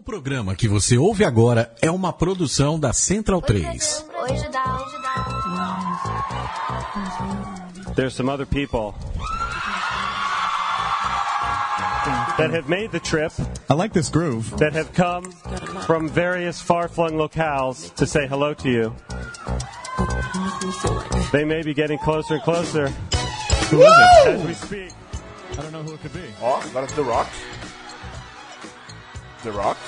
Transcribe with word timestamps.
O 0.00 0.02
programa 0.02 0.56
que 0.56 0.66
você 0.66 0.96
ouve 0.96 1.26
agora 1.26 1.70
é 1.82 1.90
uma 1.90 2.10
produção 2.10 2.80
da 2.80 2.90
Central 2.90 3.42
3. 3.42 4.06
Hoje 4.22 4.48
dá, 4.48 4.78
hoje 4.80 4.96
dá. 5.02 5.12
There's 7.94 8.14
some 8.14 8.30
other 8.30 8.46
people 8.46 8.94
that 12.38 12.50
have 12.50 12.66
made 12.66 12.88
the 12.92 12.98
trip, 12.98 13.30
I 13.68 13.74
like 13.74 13.92
this 13.92 14.08
groove. 14.08 14.56
that 14.56 14.72
have 14.74 14.90
come 14.94 15.30
from 15.84 16.08
various 16.08 16.62
far 16.62 16.88
flung 16.88 17.18
locales 17.18 17.92
to 17.96 18.06
say 18.06 18.26
hello 18.26 18.54
to 18.54 18.70
you. 18.70 18.94
They 21.30 21.44
may 21.44 21.62
be 21.62 21.74
getting 21.74 21.98
closer 21.98 22.36
and 22.36 22.42
closer 22.42 22.88
Who 23.68 23.82
is 23.82 23.92
it? 23.92 24.28
as 24.28 24.46
we 24.46 24.54
speak. 24.54 24.92
I 25.52 25.56
don't 25.56 25.72
know 25.72 25.82
who 25.82 25.92
it 25.92 26.00
could 26.00 26.14
be. 26.14 26.24
Ó, 26.40 26.58
agora 26.64 26.86
The 26.86 27.02
Rock. 27.02 27.28
The 29.42 29.50
Rock. 29.50 29.78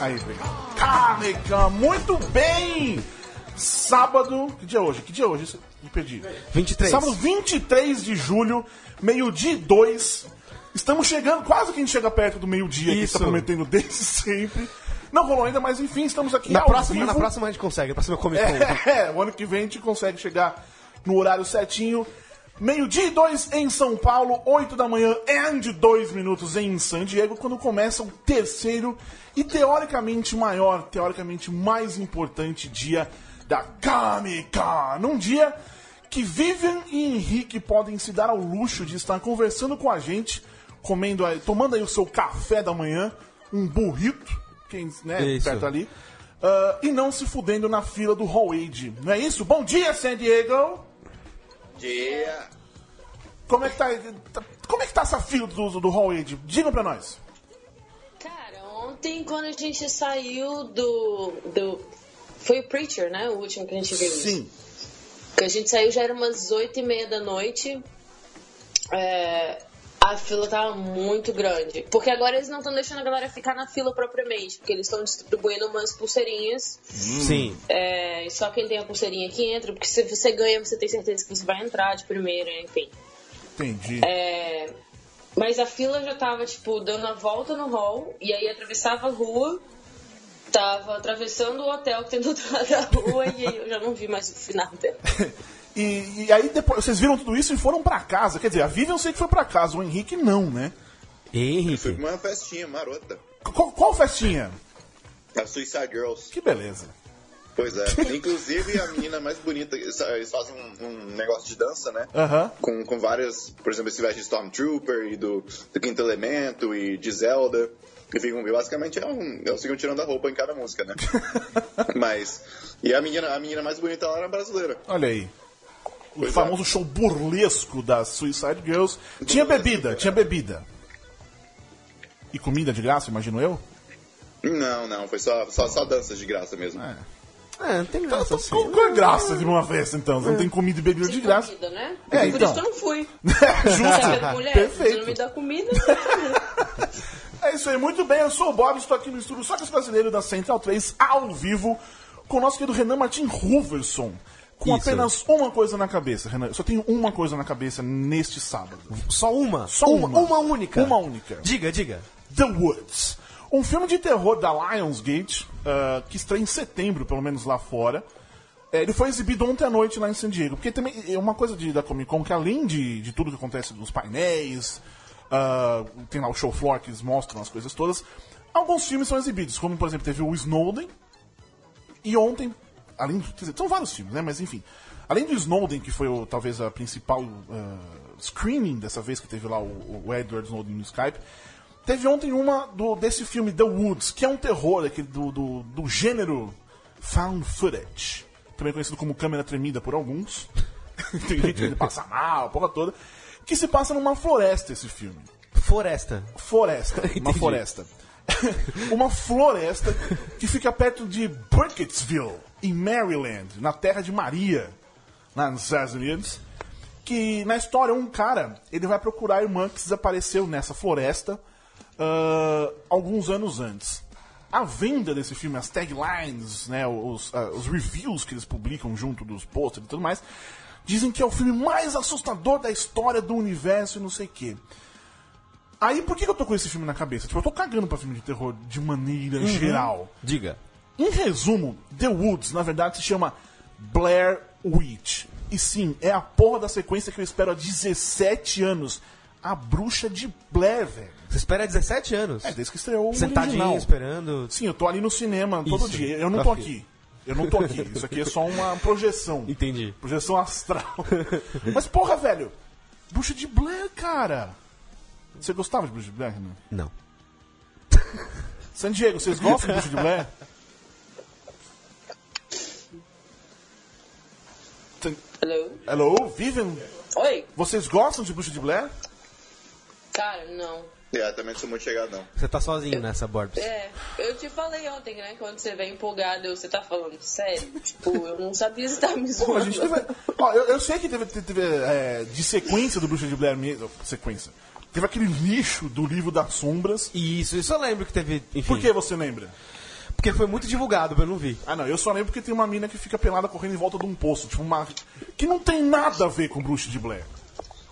Aí, 0.00 0.14
vem. 0.16 0.36
Carrega, 0.76 1.68
muito 1.70 2.16
bem! 2.28 3.02
Sábado. 3.56 4.46
Que 4.60 4.66
dia 4.66 4.78
é 4.78 4.82
hoje? 4.82 5.02
Que 5.02 5.12
dia 5.12 5.24
é 5.24 5.28
hoje? 5.28 5.58
Me 5.82 5.88
perdi. 5.90 6.22
23. 6.52 6.90
Sábado 6.90 7.12
23 7.12 8.04
de 8.04 8.14
julho, 8.14 8.64
meio-dia 9.02 9.52
e 9.52 9.56
dois. 9.56 10.26
Estamos 10.74 11.06
chegando, 11.08 11.42
quase 11.44 11.72
que 11.72 11.78
a 11.78 11.80
gente 11.80 11.90
chega 11.90 12.10
perto 12.10 12.38
do 12.38 12.46
meio-dia 12.46 12.92
que 12.94 13.00
está 13.02 13.18
prometendo 13.18 13.64
desde 13.64 13.92
sempre. 13.92 14.68
Não 15.10 15.26
rolou 15.26 15.44
ainda, 15.46 15.58
mas 15.58 15.80
enfim, 15.80 16.04
estamos 16.04 16.34
aqui 16.34 16.52
Na 16.52 16.60
próxima, 16.60 16.94
vivo. 17.00 17.06
na 17.06 17.14
próxima 17.14 17.46
a 17.48 17.50
gente 17.50 17.58
consegue, 17.60 17.88
na 17.88 17.94
próxima 17.94 18.16
Comic 18.18 18.42
Con. 18.44 18.52
É, 18.90 19.10
o 19.10 19.22
ano 19.22 19.32
que 19.32 19.46
vem 19.46 19.60
a 19.60 19.62
gente 19.62 19.78
consegue 19.78 20.18
chegar 20.18 20.64
no 21.04 21.16
horário 21.16 21.44
certinho. 21.44 22.06
Meio-dia 22.60 23.04
e 23.04 23.10
dois 23.10 23.52
em 23.52 23.70
São 23.70 23.96
Paulo, 23.96 24.42
8 24.44 24.74
da 24.74 24.88
manhã 24.88 25.14
and 25.28 25.60
dois 25.78 26.10
minutos 26.10 26.56
em 26.56 26.76
San 26.76 27.04
Diego, 27.04 27.36
quando 27.36 27.56
começa 27.56 28.02
o 28.02 28.10
terceiro 28.26 28.98
e 29.36 29.44
teoricamente 29.44 30.36
maior, 30.36 30.88
teoricamente 30.88 31.52
mais 31.52 31.98
importante 31.98 32.68
dia 32.68 33.08
da 33.46 33.62
Con. 33.62 34.98
Num 35.00 35.16
dia 35.16 35.54
que 36.10 36.24
Vivian 36.24 36.82
e 36.90 37.04
Henrique 37.04 37.60
podem 37.60 37.96
se 37.96 38.10
dar 38.12 38.28
ao 38.28 38.38
luxo 38.38 38.84
de 38.84 38.96
estar 38.96 39.20
conversando 39.20 39.76
com 39.76 39.88
a 39.88 40.00
gente, 40.00 40.42
comendo, 40.82 41.24
tomando 41.46 41.76
aí 41.76 41.82
o 41.82 41.88
seu 41.88 42.04
café 42.04 42.60
da 42.60 42.74
manhã, 42.74 43.12
um 43.52 43.68
burrito, 43.68 44.36
quem, 44.68 44.90
né, 45.04 45.24
Isso. 45.24 45.48
perto 45.48 45.64
ali, 45.64 45.88
ah, 46.42 46.78
e 46.82 46.90
não 46.90 47.12
se 47.12 47.24
fudendo 47.24 47.68
na 47.68 47.82
fila 47.82 48.16
do 48.16 48.24
Hall 48.24 48.50
Age. 48.50 48.92
Não 49.00 49.12
é 49.12 49.18
isso? 49.18 49.44
Bom 49.44 49.62
dia, 49.62 49.94
San 49.94 50.16
Diego! 50.16 50.87
Dia. 51.78 52.48
Como 53.46 53.64
é 53.64 53.70
que 53.70 53.76
tá, 53.76 53.88
tá- 54.32 54.44
como 54.68 54.82
é 54.82 54.86
que 54.86 54.92
tá 54.92 55.02
essa 55.02 55.20
fila 55.20 55.46
do, 55.46 55.80
do 55.80 55.88
Hall 55.88 56.10
Age? 56.10 56.36
Digam 56.44 56.70
pra 56.70 56.82
nós. 56.82 57.18
Cara, 58.18 58.62
ontem 58.84 59.24
quando 59.24 59.46
a 59.46 59.52
gente 59.52 59.88
saiu 59.88 60.64
do. 60.64 61.32
do 61.54 61.80
foi 62.40 62.60
o 62.60 62.68
Preacher, 62.68 63.10
né? 63.10 63.28
O 63.30 63.38
último 63.38 63.66
que 63.66 63.74
a 63.74 63.78
gente 63.78 63.94
viu. 63.94 64.10
Sim. 64.10 64.50
Que 65.36 65.44
a 65.44 65.48
gente 65.48 65.70
saiu 65.70 65.90
já 65.90 66.02
era 66.02 66.12
umas 66.12 66.50
oito 66.50 66.78
e 66.78 66.82
meia 66.82 67.06
da 67.06 67.20
noite. 67.20 67.82
É, 68.92 69.62
a 70.00 70.16
fila 70.16 70.46
tava 70.48 70.74
muito 70.74 71.32
grande. 71.32 71.84
Porque 71.90 72.10
agora 72.10 72.36
eles 72.36 72.48
não 72.48 72.58
estão 72.58 72.72
deixando 72.72 73.00
a 73.00 73.02
galera 73.02 73.28
ficar 73.28 73.54
na 73.54 73.66
fila 73.66 73.92
propriamente. 73.92 74.58
Porque 74.58 74.72
eles 74.72 74.86
estão 74.86 75.02
distribuindo 75.02 75.66
umas 75.66 75.92
pulseirinhas. 75.96 76.78
Sim. 76.84 77.56
É, 77.68 78.26
e 78.26 78.30
só 78.30 78.50
quem 78.50 78.68
tem 78.68 78.78
a 78.78 78.84
pulseirinha 78.84 79.28
que 79.28 79.44
entra. 79.52 79.72
Porque 79.72 79.86
se 79.86 80.02
você 80.04 80.32
ganha, 80.32 80.64
você 80.64 80.76
tem 80.76 80.88
certeza 80.88 81.24
que 81.26 81.34
você 81.34 81.44
vai 81.44 81.62
entrar 81.64 81.94
de 81.96 82.04
primeira, 82.04 82.50
enfim. 82.62 82.88
Entendi. 83.58 84.00
É, 84.04 84.70
mas 85.36 85.58
a 85.58 85.66
fila 85.66 86.02
já 86.02 86.14
tava, 86.14 86.44
tipo, 86.44 86.80
dando 86.80 87.06
a 87.06 87.14
volta 87.14 87.56
no 87.56 87.68
hall, 87.68 88.14
e 88.20 88.32
aí 88.32 88.48
atravessava 88.48 89.08
a 89.08 89.10
rua, 89.10 89.60
tava 90.50 90.96
atravessando 90.96 91.60
o 91.60 91.70
hotel 91.70 92.04
que 92.04 92.10
tem 92.10 92.20
do 92.20 92.30
outro 92.30 92.52
lado 92.52 92.68
da 92.68 92.80
rua, 92.80 93.26
e 93.26 93.46
aí 93.46 93.56
eu 93.56 93.68
já 93.68 93.78
não 93.78 93.94
vi 93.94 94.08
mais 94.08 94.30
o 94.30 94.34
final 94.34 94.70
dela. 94.80 94.98
E, 95.76 96.24
e 96.26 96.32
aí 96.32 96.48
depois, 96.48 96.84
vocês 96.84 96.98
viram 96.98 97.16
tudo 97.16 97.36
isso 97.36 97.52
e 97.54 97.58
foram 97.58 97.82
pra 97.82 98.00
casa. 98.00 98.38
Quer 98.38 98.48
dizer, 98.48 98.62
a 98.62 98.66
Vivian 98.66 98.94
eu 98.94 98.98
sei 98.98 99.12
que 99.12 99.18
foi 99.18 99.28
pra 99.28 99.44
casa, 99.44 99.76
o 99.76 99.82
Henrique 99.82 100.16
não, 100.16 100.50
né? 100.50 100.72
Henrique? 101.32 101.92
pra 101.92 102.10
uma 102.10 102.18
festinha 102.18 102.66
marota. 102.66 103.18
Qual, 103.42 103.72
qual 103.72 103.94
festinha? 103.94 104.50
A 105.36 105.46
Suicide 105.46 105.88
Girls. 105.92 106.30
Que 106.30 106.40
beleza. 106.40 106.86
Pois 107.58 107.76
é. 107.76 107.86
Inclusive 108.14 108.80
a 108.80 108.86
menina 108.88 109.18
mais 109.18 109.36
bonita, 109.38 109.76
eles 109.76 110.30
fazem 110.30 110.54
um, 110.54 110.86
um 110.86 111.04
negócio 111.16 111.48
de 111.48 111.56
dança, 111.56 111.90
né? 111.90 112.06
Com, 112.60 112.84
com 112.84 112.98
várias, 113.00 113.50
por 113.50 113.72
exemplo, 113.72 113.88
esse 113.88 114.00
veste 114.00 114.16
de 114.16 114.22
Stormtrooper 114.22 115.12
e 115.12 115.16
do, 115.16 115.44
do 115.72 115.80
Quinto 115.80 116.02
Elemento 116.02 116.72
e 116.72 116.96
de 116.96 117.10
Zelda. 117.10 117.68
E 118.14 118.20
ficam, 118.20 118.42
basicamente 118.44 118.98
é 118.98 119.06
um, 119.06 119.42
eles 119.44 119.60
ficam 119.60 119.76
tirando 119.76 120.00
a 120.00 120.04
roupa 120.04 120.30
em 120.30 120.34
cada 120.34 120.54
música, 120.54 120.84
né? 120.84 120.94
Mas. 121.94 122.42
E 122.82 122.94
a 122.94 123.02
menina, 123.02 123.34
a 123.34 123.40
menina 123.40 123.60
mais 123.60 123.80
bonita 123.80 124.06
lá 124.06 124.18
era 124.18 124.28
brasileira. 124.28 124.78
Olha 124.86 125.08
aí. 125.08 125.28
O 126.16 126.20
Pois 126.20 126.30
é. 126.30 126.32
famoso 126.34 126.64
show 126.64 126.84
burlesco 126.84 127.82
das 127.82 128.08
Suicide 128.08 128.62
Girls. 128.64 128.98
Tinha 129.24 129.44
bebida, 129.44 129.94
tinha 129.94 130.10
bebida. 130.12 130.64
E 132.32 132.38
comida 132.38 132.72
de 132.72 132.82
graça, 132.82 133.10
imagino 133.10 133.40
eu? 133.40 133.58
Não, 134.42 134.86
não, 134.86 135.08
foi 135.08 135.18
só, 135.18 135.46
só, 135.50 135.66
só 135.68 135.84
danças 135.84 136.18
de 136.18 136.26
graça 136.26 136.56
mesmo. 136.56 136.80
É. 136.82 136.96
É, 137.60 137.78
não 137.78 137.84
tem 137.86 138.02
graça 138.06 138.36
assim. 138.36 138.50
Qual, 138.50 138.66
qual 138.70 138.86
é 138.86 138.90
a 138.90 138.94
graça 138.94 139.34
de 139.36 139.44
uma 139.44 139.64
festa, 139.66 139.96
então? 139.96 140.20
Você 140.20 140.30
não 140.30 140.36
tem 140.36 140.48
comida 140.48 140.78
e 140.78 140.82
bebida 140.82 141.08
de 141.08 141.14
Sem 141.14 141.22
graça. 141.22 141.48
comida, 141.48 141.70
né? 141.70 141.96
É, 142.10 142.18
Por 142.18 142.36
então. 142.36 142.44
isso 142.44 142.52
que 142.54 142.60
eu 142.60 142.64
não 142.64 142.72
fui. 142.74 143.08
Justo. 143.64 144.32
Mulher, 144.32 144.52
você 144.52 144.68
não 144.68 144.68
Perfeito. 144.68 145.06
me 145.06 145.14
dá 145.14 145.28
comida. 145.28 145.70
É 147.40 147.54
isso 147.54 147.70
aí, 147.70 147.76
muito 147.78 148.04
bem. 148.04 148.18
Eu 148.18 148.30
sou 148.32 148.50
o 148.50 148.52
Bob, 148.52 148.76
estou 148.78 148.96
aqui 148.96 149.10
no 149.10 149.18
estúdio 149.18 149.44
Socas 149.44 149.70
Brasileiro 149.70 150.10
da 150.10 150.20
Central 150.20 150.58
3, 150.58 150.96
ao 150.98 151.32
vivo, 151.32 151.78
com 152.26 152.38
o 152.38 152.40
nosso 152.40 152.58
querido 152.58 152.76
Renan 152.76 152.96
Martin 152.96 153.26
Ruverson. 153.26 154.12
Com 154.58 154.76
Isso. 154.76 154.88
apenas 154.88 155.24
uma 155.28 155.50
coisa 155.50 155.76
na 155.76 155.86
cabeça, 155.86 156.28
Renan. 156.28 156.46
Eu 156.46 156.54
só 156.54 156.62
tenho 156.62 156.82
uma 156.88 157.12
coisa 157.12 157.36
na 157.36 157.44
cabeça 157.44 157.80
neste 157.80 158.40
sábado. 158.40 158.78
Só 159.08 159.32
uma? 159.32 159.68
Só 159.68 159.86
uma. 159.86 160.08
uma. 160.08 160.20
Uma 160.20 160.38
única. 160.38 160.82
Uma 160.82 160.96
única. 160.96 161.36
Diga, 161.42 161.70
diga. 161.70 162.00
The 162.34 162.44
Woods. 162.44 163.18
Um 163.52 163.62
filme 163.62 163.86
de 163.86 163.98
terror 163.98 164.38
da 164.38 164.52
Lionsgate, 164.52 165.48
ah, 165.64 166.02
que 166.08 166.16
estreia 166.16 166.42
em 166.42 166.46
setembro, 166.46 167.06
pelo 167.06 167.22
menos 167.22 167.44
lá 167.44 167.58
fora. 167.58 168.04
É, 168.72 168.82
ele 168.82 168.92
foi 168.92 169.08
exibido 169.08 169.48
ontem 169.48 169.64
à 169.64 169.70
noite 169.70 169.98
lá 169.98 170.10
em 170.10 170.14
San 170.14 170.28
Diego. 170.28 170.56
Porque 170.56 170.72
também 170.72 170.92
é 171.08 171.18
uma 171.18 171.34
coisa 171.34 171.56
de, 171.56 171.72
da 171.72 171.82
Comic 171.82 172.10
Con 172.10 172.24
que 172.24 172.32
além 172.32 172.66
de, 172.66 173.00
de 173.00 173.12
tudo 173.12 173.30
que 173.30 173.36
acontece 173.36 173.72
dos 173.72 173.90
painéis, 173.90 174.82
ah, 175.30 175.84
tem 176.10 176.20
lá 176.20 176.28
o 176.28 176.34
show 176.34 176.52
floor 176.52 176.80
que 176.80 176.90
eles 176.90 177.00
mostram 177.00 177.40
as 177.40 177.48
coisas 177.48 177.72
todas, 177.74 178.04
alguns 178.52 178.86
filmes 178.86 179.08
são 179.08 179.16
exibidos. 179.16 179.58
Como, 179.58 179.76
por 179.76 179.88
exemplo, 179.88 180.04
teve 180.04 180.20
o 180.22 180.34
Snowden. 180.34 180.88
E 182.04 182.16
ontem, 182.16 182.54
além 182.98 183.18
dizer, 183.36 183.54
são 183.56 183.68
vários 183.68 183.92
filmes, 183.92 184.12
né? 184.14 184.20
Mas 184.20 184.40
enfim. 184.40 184.62
Além 185.08 185.24
do 185.24 185.32
Snowden, 185.32 185.80
que 185.80 185.90
foi 185.90 186.06
o- 186.08 186.26
talvez 186.26 186.60
a 186.60 186.70
principal 186.70 187.24
ah, 187.50 187.78
screening 188.20 188.78
dessa 188.78 189.00
vez 189.00 189.18
que 189.20 189.26
teve 189.28 189.46
lá 189.48 189.58
o, 189.58 190.02
o 190.06 190.14
Edward 190.14 190.46
Snowden 190.48 190.74
no 190.74 190.82
Skype, 190.82 191.18
teve 191.86 192.06
ontem 192.06 192.32
uma 192.32 192.66
do, 192.66 192.94
desse 192.94 193.24
filme 193.24 193.50
The 193.52 193.62
Woods, 193.62 194.10
que 194.10 194.24
é 194.24 194.28
um 194.28 194.36
terror 194.36 194.84
aquele 194.84 195.06
do, 195.08 195.32
do, 195.32 195.62
do 195.62 195.88
gênero 195.88 196.52
found 197.00 197.44
footage, 197.44 198.26
também 198.56 198.72
conhecido 198.72 198.96
como 198.96 199.14
câmera 199.14 199.42
tremida 199.44 199.80
por 199.80 199.94
alguns. 199.94 200.48
Tem 201.28 201.38
gente 201.40 201.68
que 201.70 201.74
passa 201.76 202.04
mal, 202.06 202.46
a 202.46 202.48
porra 202.50 202.68
toda. 202.68 202.92
Que 203.46 203.56
se 203.56 203.66
passa 203.68 203.94
numa 203.94 204.14
floresta 204.14 204.72
esse 204.74 204.88
filme. 204.88 205.18
Floresta. 205.54 206.22
Floresta. 206.36 207.02
Uma 207.20 207.32
floresta. 207.32 207.86
uma 208.90 209.10
floresta 209.10 209.92
que 210.38 210.46
fica 210.46 210.72
perto 210.72 211.06
de 211.06 211.28
Burkittsville, 211.28 212.36
em 212.62 212.72
Maryland, 212.72 213.48
na 213.58 213.72
terra 213.72 214.00
de 214.00 214.12
Maria, 214.12 214.70
lá 215.34 215.50
nos 215.50 215.62
Estados 215.62 215.94
Unidos. 215.94 216.40
Que 217.04 217.44
na 217.46 217.56
história, 217.56 217.94
um 217.94 218.06
cara 218.06 218.60
ele 218.70 218.86
vai 218.86 218.98
procurar 218.98 219.36
a 219.36 219.42
irmã 219.42 219.68
que 219.68 219.76
desapareceu 219.76 220.46
nessa 220.46 220.74
floresta 220.74 221.40
ah, 221.98 222.72
alguns 222.88 223.28
anos 223.28 223.60
antes. 223.60 224.02
A 224.50 224.64
venda 224.64 225.14
desse 225.14 225.34
filme, 225.34 225.58
as 225.58 225.68
taglines, 225.68 226.68
né, 226.68 226.86
os, 226.86 227.34
ah, 227.34 227.50
os 227.50 227.66
reviews 227.66 228.24
que 228.24 228.34
eles 228.34 228.44
publicam 228.44 228.96
junto 228.96 229.24
dos 229.24 229.44
posters 229.44 229.84
e 229.84 229.88
tudo 229.88 230.00
mais, 230.00 230.22
dizem 230.84 231.10
que 231.10 231.20
é 231.20 231.26
o 231.26 231.30
filme 231.30 231.52
mais 231.52 231.96
assustador 231.96 232.58
da 232.58 232.70
história 232.70 233.20
do 233.20 233.34
universo 233.34 233.98
e 233.98 234.02
não 234.02 234.08
sei 234.08 234.26
o 234.26 234.30
quê. 234.30 234.56
Aí, 235.80 236.02
por 236.02 236.16
que 236.16 236.28
eu 236.28 236.34
tô 236.34 236.44
com 236.44 236.54
esse 236.54 236.68
filme 236.68 236.86
na 236.86 236.94
cabeça? 236.94 237.26
Tipo, 237.28 237.38
eu 237.38 237.42
tô 237.42 237.52
cagando 237.52 237.86
pra 237.86 237.96
filme 237.96 238.14
de 238.14 238.20
terror 238.20 238.54
de 238.68 238.80
maneira 238.80 239.44
geral. 239.46 240.12
Diga. 240.22 240.58
Em 240.98 241.10
resumo, 241.10 241.76
The 241.96 242.08
Woods, 242.08 242.52
na 242.52 242.62
verdade, 242.62 242.96
se 242.96 243.02
chama 243.02 243.32
Blair 243.78 244.40
Witch. 244.64 245.26
E 245.50 245.58
sim, 245.58 245.96
é 246.00 246.10
a 246.10 246.20
porra 246.20 246.60
da 246.60 246.68
sequência 246.68 247.12
que 247.12 247.20
eu 247.20 247.24
espero 247.24 247.52
há 247.52 247.54
17 247.54 248.62
anos. 248.62 249.00
A 249.40 249.54
Bruxa 249.54 250.10
de 250.10 250.32
Blair, 250.50 250.86
velho. 250.86 251.10
Você 251.28 251.38
espera 251.38 251.64
17 251.64 252.14
anos. 252.14 252.44
É, 252.44 252.52
desde 252.52 252.72
que 252.72 252.76
estreou 252.76 253.10
o 253.10 253.14
Sentadinho, 253.14 253.62
original. 253.62 253.78
esperando. 253.78 254.46
Sim, 254.50 254.66
eu 254.66 254.74
tô 254.74 254.88
ali 254.88 255.00
no 255.00 255.10
cinema 255.10 255.62
todo 255.62 255.86
Isso. 255.86 255.96
dia. 255.96 256.16
Eu 256.16 256.28
não 256.28 256.42
tô 256.42 256.50
aqui. 256.50 256.84
Eu 257.24 257.36
não 257.36 257.48
tô 257.48 257.58
aqui. 257.58 257.82
Isso 257.94 258.04
aqui 258.04 258.22
é 258.22 258.24
só 258.24 258.46
uma 258.46 258.76
projeção. 258.76 259.44
Entendi. 259.46 259.94
Projeção 260.00 260.36
astral. 260.36 260.96
Mas 261.72 261.86
porra, 261.86 262.16
velho. 262.16 262.50
Bruxa 263.12 263.32
de 263.32 263.46
Blair, 263.46 263.90
cara. 263.94 264.50
Você 265.40 265.52
gostava 265.52 265.86
de 265.86 265.92
Bruxa 265.92 266.10
de 266.10 266.16
Blair, 266.16 266.32
Renan? 266.34 266.56
Não. 266.70 266.90
San 268.74 268.92
Diego, 268.92 269.18
vocês 269.18 269.38
gostam 269.40 269.68
de 269.68 269.72
Bruxa 269.74 269.88
de 269.88 269.96
Blair? 269.96 270.26
Hello? 275.40 275.78
Hello, 275.86 276.28
Vivian? 276.36 276.74
Oi? 277.16 277.44
Vocês 277.56 277.86
gostam 277.86 278.24
de 278.24 278.32
Bruxa 278.32 278.50
de 278.50 278.60
Blair? 278.60 278.90
Cara, 280.12 280.44
não. 280.46 280.84
É, 281.12 281.32
também 281.32 281.54
não 281.54 281.60
sou 281.60 281.70
muito 281.70 281.82
chegado, 281.82 282.10
não. 282.10 282.26
Você 282.36 282.46
tá 282.46 282.60
sozinho 282.60 283.00
nessa, 283.00 283.26
Borbs. 283.26 283.56
É, 283.56 283.90
eu 284.18 284.36
te 284.36 284.50
falei 284.50 284.86
ontem, 284.90 285.16
né? 285.16 285.36
Quando 285.38 285.58
você 285.58 285.74
vem 285.74 285.94
empolgado, 285.94 286.54
você 286.54 286.68
tá 286.68 286.82
falando 286.82 287.16
sério. 287.20 287.70
Tipo, 287.80 288.10
eu 288.10 288.38
não 288.38 288.52
sabia 288.52 288.86
se 288.88 289.00
tá 289.00 289.16
me 289.16 289.26
Pô, 289.26 289.32
zoando. 289.32 289.56
a 289.56 289.64
gente 289.64 289.80
teve. 289.80 289.94
Ó, 290.38 290.52
eu, 290.52 290.64
eu 290.64 290.80
sei 290.80 290.98
que 290.98 291.08
teve, 291.08 291.24
teve, 291.24 291.62
é, 291.62 292.24
de 292.24 292.44
sequência 292.44 293.00
do 293.00 293.08
Bruxa 293.08 293.26
de 293.26 293.34
Blair 293.36 293.56
mesmo. 293.56 293.90
Sequência. 294.04 294.52
Teve 294.92 295.06
aquele 295.06 295.26
lixo 295.26 295.88
do 295.88 296.06
livro 296.06 296.30
das 296.30 296.54
sombras. 296.54 297.10
Isso, 297.14 297.56
isso 297.56 297.72
eu 297.72 297.80
lembro 297.80 298.06
que 298.06 298.12
teve. 298.12 298.42
Enfim, 298.54 298.66
Por 298.66 298.78
que 298.78 298.92
você 298.92 299.14
lembra? 299.14 299.52
Porque 300.16 300.32
foi 300.32 300.48
muito 300.48 300.66
divulgado, 300.66 301.14
eu 301.20 301.26
não 301.26 301.36
vi. 301.36 301.56
Ah, 301.64 301.76
não, 301.76 301.86
eu 301.86 301.96
só 301.96 302.10
lembro 302.10 302.26
porque 302.26 302.42
tem 302.42 302.52
uma 302.52 302.66
mina 302.66 302.88
que 302.88 302.98
fica 302.98 303.16
pelada 303.16 303.46
correndo 303.46 303.74
em 303.74 303.76
volta 303.76 303.96
de 303.96 304.04
um 304.04 304.14
poço. 304.14 304.48
Tipo, 304.48 304.62
uma. 304.62 304.86
Que 305.36 305.46
não 305.46 305.60
tem 305.60 305.82
nada 305.82 306.24
a 306.24 306.28
ver 306.28 306.48
com 306.48 306.60
Bruxa 306.60 306.90
de 306.90 306.98
Blair. 306.98 307.24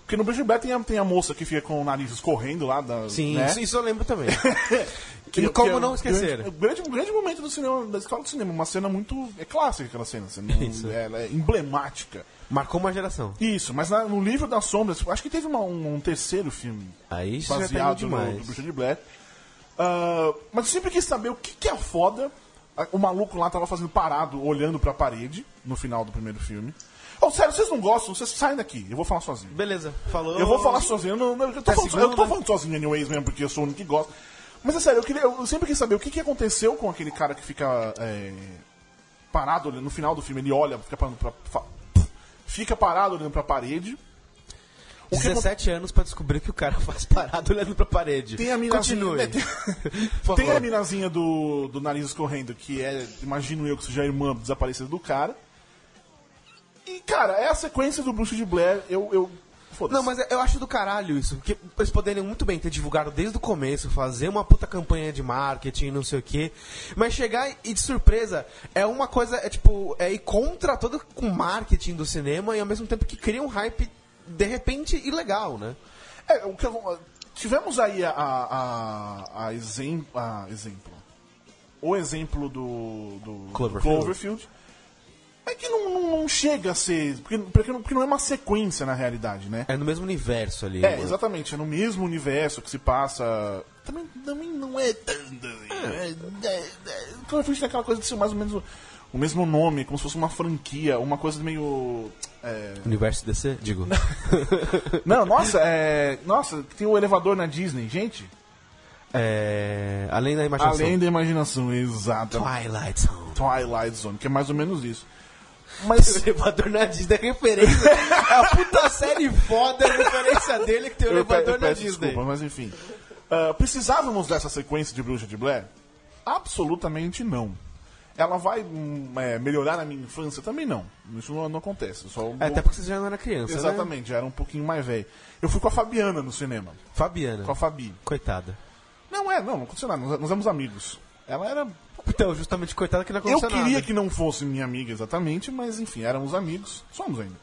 Porque 0.07 0.17
no 0.17 0.25
Bruxa 0.25 0.41
de 0.41 0.45
Blair 0.45 0.61
tem 0.61 0.73
a, 0.73 0.81
tem 0.81 0.99
a 0.99 1.05
moça 1.05 1.35
que 1.35 1.45
fica 1.45 1.61
com 1.61 1.81
o 1.81 1.85
nariz 1.85 2.11
escorrendo 2.11 2.67
lá. 2.67 2.81
Da, 2.81 3.09
Sim, 3.09 3.37
né? 3.37 3.47
isso, 3.47 3.61
isso 3.61 3.77
eu 3.77 3.83
lembro 3.83 4.05
também. 4.05 4.29
Que- 5.43 5.47
E 5.47 5.53
como 5.53 5.71
que 5.71 5.77
é 5.77 5.81
não 5.81 5.95
esquecer? 5.95 6.37
Grande, 6.39 6.51
um 6.51 6.53
grande, 6.61 6.81
um 6.83 6.91
grande 6.91 7.13
momento 7.13 7.43
do 7.43 7.51
cinema, 7.51 7.87
da 7.87 7.99
escola 7.99 8.23
de 8.23 8.31
cinema. 8.31 8.53
Uma 8.53 8.65
cena 8.65 8.89
muito. 8.89 9.29
É 9.39 9.45
clássica 9.45 9.89
aquela 9.89 10.05
cena. 10.05 10.29
cena 10.29 10.53
Isso. 10.65 10.89
Ela 10.89 11.19
é 11.23 11.27
emblemática. 11.29 12.25
Marcou 12.51 12.81
uma 12.81 12.93
geração. 12.93 13.35
Isso, 13.41 13.75
mas 13.75 13.91
na- 13.91 14.05
no 14.05 14.23
livro 14.23 14.47
das 14.47 14.65
sombras, 14.67 15.03
acho 15.09 15.23
que 15.23 15.31
teve 15.31 15.47
uma- 15.47 15.61
um, 15.61 15.97
um 15.97 16.01
terceiro 16.01 16.51
filme 16.51 16.89
Aí 17.11 17.41
já 17.41 17.55
tá 17.55 17.61
baseado 17.61 17.89
no, 18.03 18.09
demais. 18.09 18.39
no 18.39 18.45
Bruxa 18.45 18.63
de 18.63 18.73
Blair. 18.73 18.99
Ah, 19.79 20.33
mas 20.53 20.67
eu 20.67 20.73
sempre 20.73 20.91
quis 20.91 21.05
saber 21.05 21.29
o 21.31 21.35
que, 21.35 21.53
que 21.55 21.69
é 21.69 21.77
foda. 21.77 22.31
O 22.93 22.99
maluco 22.99 23.39
lá 23.39 23.49
tava 23.49 23.67
fazendo 23.67 23.89
parado, 23.89 24.45
olhando 24.45 24.79
pra 24.79 24.93
parede, 24.93 25.47
no 25.65 25.77
final 25.77 26.05
do 26.05 26.13
primeiro 26.13 26.39
filme. 26.39 26.75
Oh, 27.21 27.31
sério, 27.31 27.51
vocês 27.53 27.71
não 27.71 27.81
gostam? 27.81 28.15
Vocês 28.15 28.29
saem 28.31 28.57
daqui, 28.57 28.87
eu 28.91 28.97
vou 28.97 29.05
falar 29.05 29.23
sozinho. 29.23 29.51
Beleza, 29.55 29.95
falou. 30.13 30.39
Eu 30.39 30.47
vou 30.47 30.59
falar 30.59 30.83
sozinho, 30.83 31.13
eu, 31.13 31.17
não, 31.17 31.47
eu, 31.49 31.55
tô 31.55 31.63
Tá 31.63 31.73
falando, 31.73 31.91
seguro, 31.91 32.13
eu 32.13 32.15
tô 32.17 32.23
né? 32.25 32.29
falando 32.29 32.47
sozinho 32.47 32.77
anyways 32.77 33.09
mesmo, 33.09 33.25
porque 33.25 33.43
eu 33.43 33.49
sou 33.49 33.63
o 33.65 33.67
único 33.67 33.79
que 33.79 33.85
gosta. 33.85 34.13
Mas 34.67 34.75
é 34.75 34.81
sério, 34.81 34.99
eu, 34.99 35.05
queria, 35.05 35.23
eu 35.23 35.47
sempre 35.47 35.69
quis 35.69 35.79
saber 35.79 35.95
o 35.95 36.01
que, 36.01 36.11
que 36.11 36.19
aconteceu 36.19 36.75
com 36.75 36.91
aquele 36.91 37.13
cara 37.13 37.37
que 37.37 37.43
fica 37.43 37.95
é, 38.01 38.33
parado 39.31 39.71
no 39.71 39.89
final 39.89 40.13
do 40.13 40.21
filme, 40.21 40.41
ele 40.41 40.51
olha, 40.51 40.77
fica 40.77 40.97
parado 40.97 41.17
pra, 41.17 41.63
fica 42.45 42.75
parado 42.75 43.15
olhando 43.15 43.31
pra 43.31 43.45
parede. 43.45 43.97
O 45.09 45.17
que 45.17 45.29
17 45.29 45.71
anos 45.71 45.93
pra 45.93 46.03
descobrir 46.03 46.41
que 46.41 46.51
o 46.51 46.53
cara 46.53 46.75
faz 46.83 47.05
parado 47.05 47.53
olhando 47.53 47.77
pra 47.77 47.87
parede. 47.87 48.37
Tem 48.37 48.51
a 48.51 48.59
minazinha, 48.59 49.01
Continue. 49.05 49.19
né, 49.19 49.29
tem, 49.29 50.35
tem 50.35 50.51
a 50.51 50.59
minazinha 50.59 51.09
do, 51.09 51.69
do 51.69 51.81
nariz 51.81 52.07
escorrendo, 52.07 52.53
que 52.53 52.83
é, 52.83 53.07
imagino 53.23 53.69
eu 53.69 53.77
que 53.77 53.85
seja 53.85 54.03
a 54.03 54.05
irmã 54.05 54.35
desaparecida 54.35 54.89
do 54.89 54.99
cara. 54.99 55.37
E, 56.85 56.99
cara, 57.07 57.35
é 57.35 57.49
a 57.49 57.55
sequência 57.55 58.03
do 58.03 58.13
Bruxo 58.13 58.35
de 58.35 58.45
Blair, 58.45 58.83
eu. 58.91 59.11
eu. 59.13 59.31
Não, 59.91 60.03
mas 60.03 60.19
eu 60.31 60.41
acho 60.41 60.59
do 60.59 60.67
caralho 60.67 61.19
isso. 61.19 61.37
Porque 61.37 61.57
eles 61.79 61.91
poderiam 61.91 62.25
muito 62.25 62.45
bem 62.47 62.59
ter 62.59 62.71
divulgado 62.71 63.11
desde 63.11 63.37
o 63.37 63.41
começo, 63.41 63.91
fazer 63.91 64.29
uma 64.29 64.43
puta 64.45 64.67
campanha 64.67 65.13
de 65.13 65.23
marketing, 65.23 65.91
não 65.91 66.03
sei 66.03 66.19
o 66.19 66.23
quê. 66.23 66.51
Mas 66.97 67.13
chegar 67.13 67.51
e 67.63 67.75
de 67.75 67.81
surpresa 67.81 68.47
é 68.75 68.87
uma 68.87 69.07
coisa, 69.07 69.37
é 69.37 69.51
tipo, 69.51 69.95
é 69.99 70.11
ir 70.13 70.21
contra 70.21 70.77
todo 70.77 71.03
o 71.17 71.27
marketing 71.31 71.95
do 71.95 72.07
cinema 72.07 72.57
e 72.57 72.61
ao 72.61 72.67
mesmo 72.67 72.87
tempo 72.87 73.05
que 73.05 73.17
cria 73.17 73.43
um 73.43 73.49
hype 73.49 73.91
de 74.27 74.45
repente 74.47 74.97
ilegal, 75.07 75.59
né? 75.59 75.77
É, 76.29 76.45
o 76.47 76.57
que 76.57 76.65
eu- 76.67 76.99
tivemos 77.35 77.79
aí 77.79 78.03
a, 78.03 78.11
a, 78.11 78.25
a, 79.45 79.47
a 79.49 79.55
exem- 79.55 80.07
a 80.15 80.47
exemplo. 80.51 80.93
O 81.83 81.95
exemplo 81.95 82.49
do, 82.49 83.19
do 83.23 83.51
Cloverfield. 83.53 83.99
Cloverfield. 83.99 84.49
É 85.47 85.55
que 85.55 85.69
não, 85.69 85.89
não, 85.89 86.11
não 86.19 86.29
chega 86.29 86.73
a 86.73 86.75
ser. 86.75 87.19
Porque, 87.19 87.39
porque, 87.39 87.73
não, 87.73 87.81
porque 87.81 87.95
não 87.95 88.03
é 88.03 88.05
uma 88.05 88.19
sequência 88.19 88.85
na 88.85 88.95
realidade, 88.95 89.49
né? 89.49 89.65
É 89.69 89.77
no 89.77 89.85
mesmo 89.85 90.05
universo 90.05 90.67
ali. 90.67 90.85
É, 90.85 90.97
né? 90.97 91.01
exatamente, 91.01 91.55
é 91.55 91.57
no 91.57 91.65
mesmo 91.65 92.05
universo 92.05 92.61
que 92.61 92.69
se 92.69 92.79
passa. 92.79 93.65
Também, 93.85 94.05
também 94.25 94.49
não 94.49 94.79
é 94.79 94.93
tanto. 94.93 95.47
assim, 95.47 95.67
É, 95.71 96.47
é, 96.49 96.51
é, 96.51 96.65
Cloverfield 97.29 97.61
tem 97.61 97.69
aquela 97.69 97.85
coisa 97.85 98.01
de 98.01 98.07
ser 98.09 98.17
mais 98.17 98.33
ou 98.33 98.39
menos 98.39 98.55
o, 98.55 98.63
o 99.13 99.19
mesmo 99.19 99.47
nome, 99.47 99.85
como 99.85 99.97
se 99.97 100.03
fosse 100.03 100.17
uma 100.17 100.29
franquia, 100.29 100.99
uma 100.99 101.17
coisa 101.17 101.41
meio. 101.41 102.11
é, 102.43 102.75
Universo 102.85 103.25
DC? 103.25 103.59
Digo. 103.63 103.87
Não, 105.07 105.25
nossa, 105.25 105.61
é. 105.63 106.19
Nossa, 106.27 106.65
tem 106.77 106.89
o 106.89 106.99
elevador 106.99 107.37
na 107.37 107.47
Disney, 107.47 107.89
gente. 107.89 108.29
É, 109.15 110.09
além 110.11 110.37
da 110.37 110.45
imaginação. 110.45 110.85
Além 110.85 110.99
da 110.99 111.07
imaginação, 111.07 111.73
exato. 111.73 112.39
Twilight 112.39 113.01
Zone. 113.01 113.33
Twilight 113.35 113.97
Zone, 113.97 114.19
que 114.19 114.27
é 114.27 114.31
mais 114.31 114.49
ou 114.51 114.57
menos 114.57 114.85
isso. 114.85 115.07
O 115.85 115.89
Mas. 115.89 116.17
elevador 116.27 116.71
na 116.71 116.85
Disney 116.87 117.17
é 117.17 117.19
referência. 117.19 117.89
é 117.91 118.35
a 118.35 118.45
puta 118.45 118.89
série 118.89 119.31
foda, 119.31 119.85
a 119.87 119.93
referência 119.93 120.59
dele 120.65 120.91
que 120.91 120.97
tem 120.97 121.09
o 121.09 121.13
eu 121.19 121.25
pe- 121.25 121.35
elevador 121.35 121.55
eu 121.57 121.61
na 121.69 121.73
Disney. 121.75 121.91
desculpa, 122.09 122.25
mas 122.25 122.43
enfim. 122.43 122.73
Ah, 123.31 123.53
precisávamos 123.55 124.27
dessa 124.29 124.49
sequência 124.49 124.95
de 124.95 125.03
Bruxa 125.03 125.27
de 125.27 125.37
Blair? 125.37 125.65
Absolutamente 126.25 127.23
não. 127.23 127.53
Ela 128.17 128.39
vai 128.39 128.63
hum, 128.63 129.13
é, 129.17 129.39
melhorar 129.39 129.79
a 129.79 129.85
minha 129.85 130.03
infância? 130.03 130.43
Também 130.43 130.65
não. 130.65 130.87
Isso 131.19 131.35
não, 131.35 131.49
não 131.51 131.59
acontece. 131.59 132.09
Só 132.09 132.33
É, 132.41 132.47
até 132.47 132.63
porque 132.63 132.81
você 132.81 132.89
já 132.89 132.99
não 132.99 133.07
era 133.07 133.19
criança, 133.19 133.53
né? 133.53 133.59
Exatamente, 133.59 134.09
já 134.09 134.17
era 134.17 134.25
um 134.27 134.31
pouquinho 134.31 134.65
mais 134.65 134.85
velho. 134.87 135.05
Eu 135.43 135.49
fui 135.51 135.61
com 135.61 135.69
a 135.69 135.71
Fabiana 135.71 136.23
no 136.23 136.33
cinema. 136.33 136.73
Fabiana. 136.95 137.45
Com 137.45 137.53
a 137.53 137.55
Fabi. 137.55 137.95
Coitada. 138.05 138.57
Não 139.11 139.31
é, 139.31 139.41
não, 139.43 139.59
não 139.59 139.65
aconteceu 139.65 139.87
nada. 139.89 140.01
Nós, 140.01 140.11
nós 140.19 140.31
éramos 140.31 140.47
amigos. 140.47 140.99
Ela 141.29 141.47
era 141.49 141.67
Então, 142.09 142.35
justamente 142.35 142.75
coitada 142.75 143.05
que 143.05 143.13
não 143.13 143.21
Eu 143.21 143.27
aconteceu 143.29 143.49
queria 143.49 143.75
nada. 143.75 143.83
que 143.87 143.93
não 143.93 144.09
fosse 144.09 144.45
minha 144.45 144.65
amiga 144.65 144.93
exatamente, 144.93 145.51
mas 145.51 145.81
enfim, 145.81 146.03
éramos 146.03 146.35
amigos. 146.35 146.85
Somos 146.93 147.19
ainda. 147.21 147.37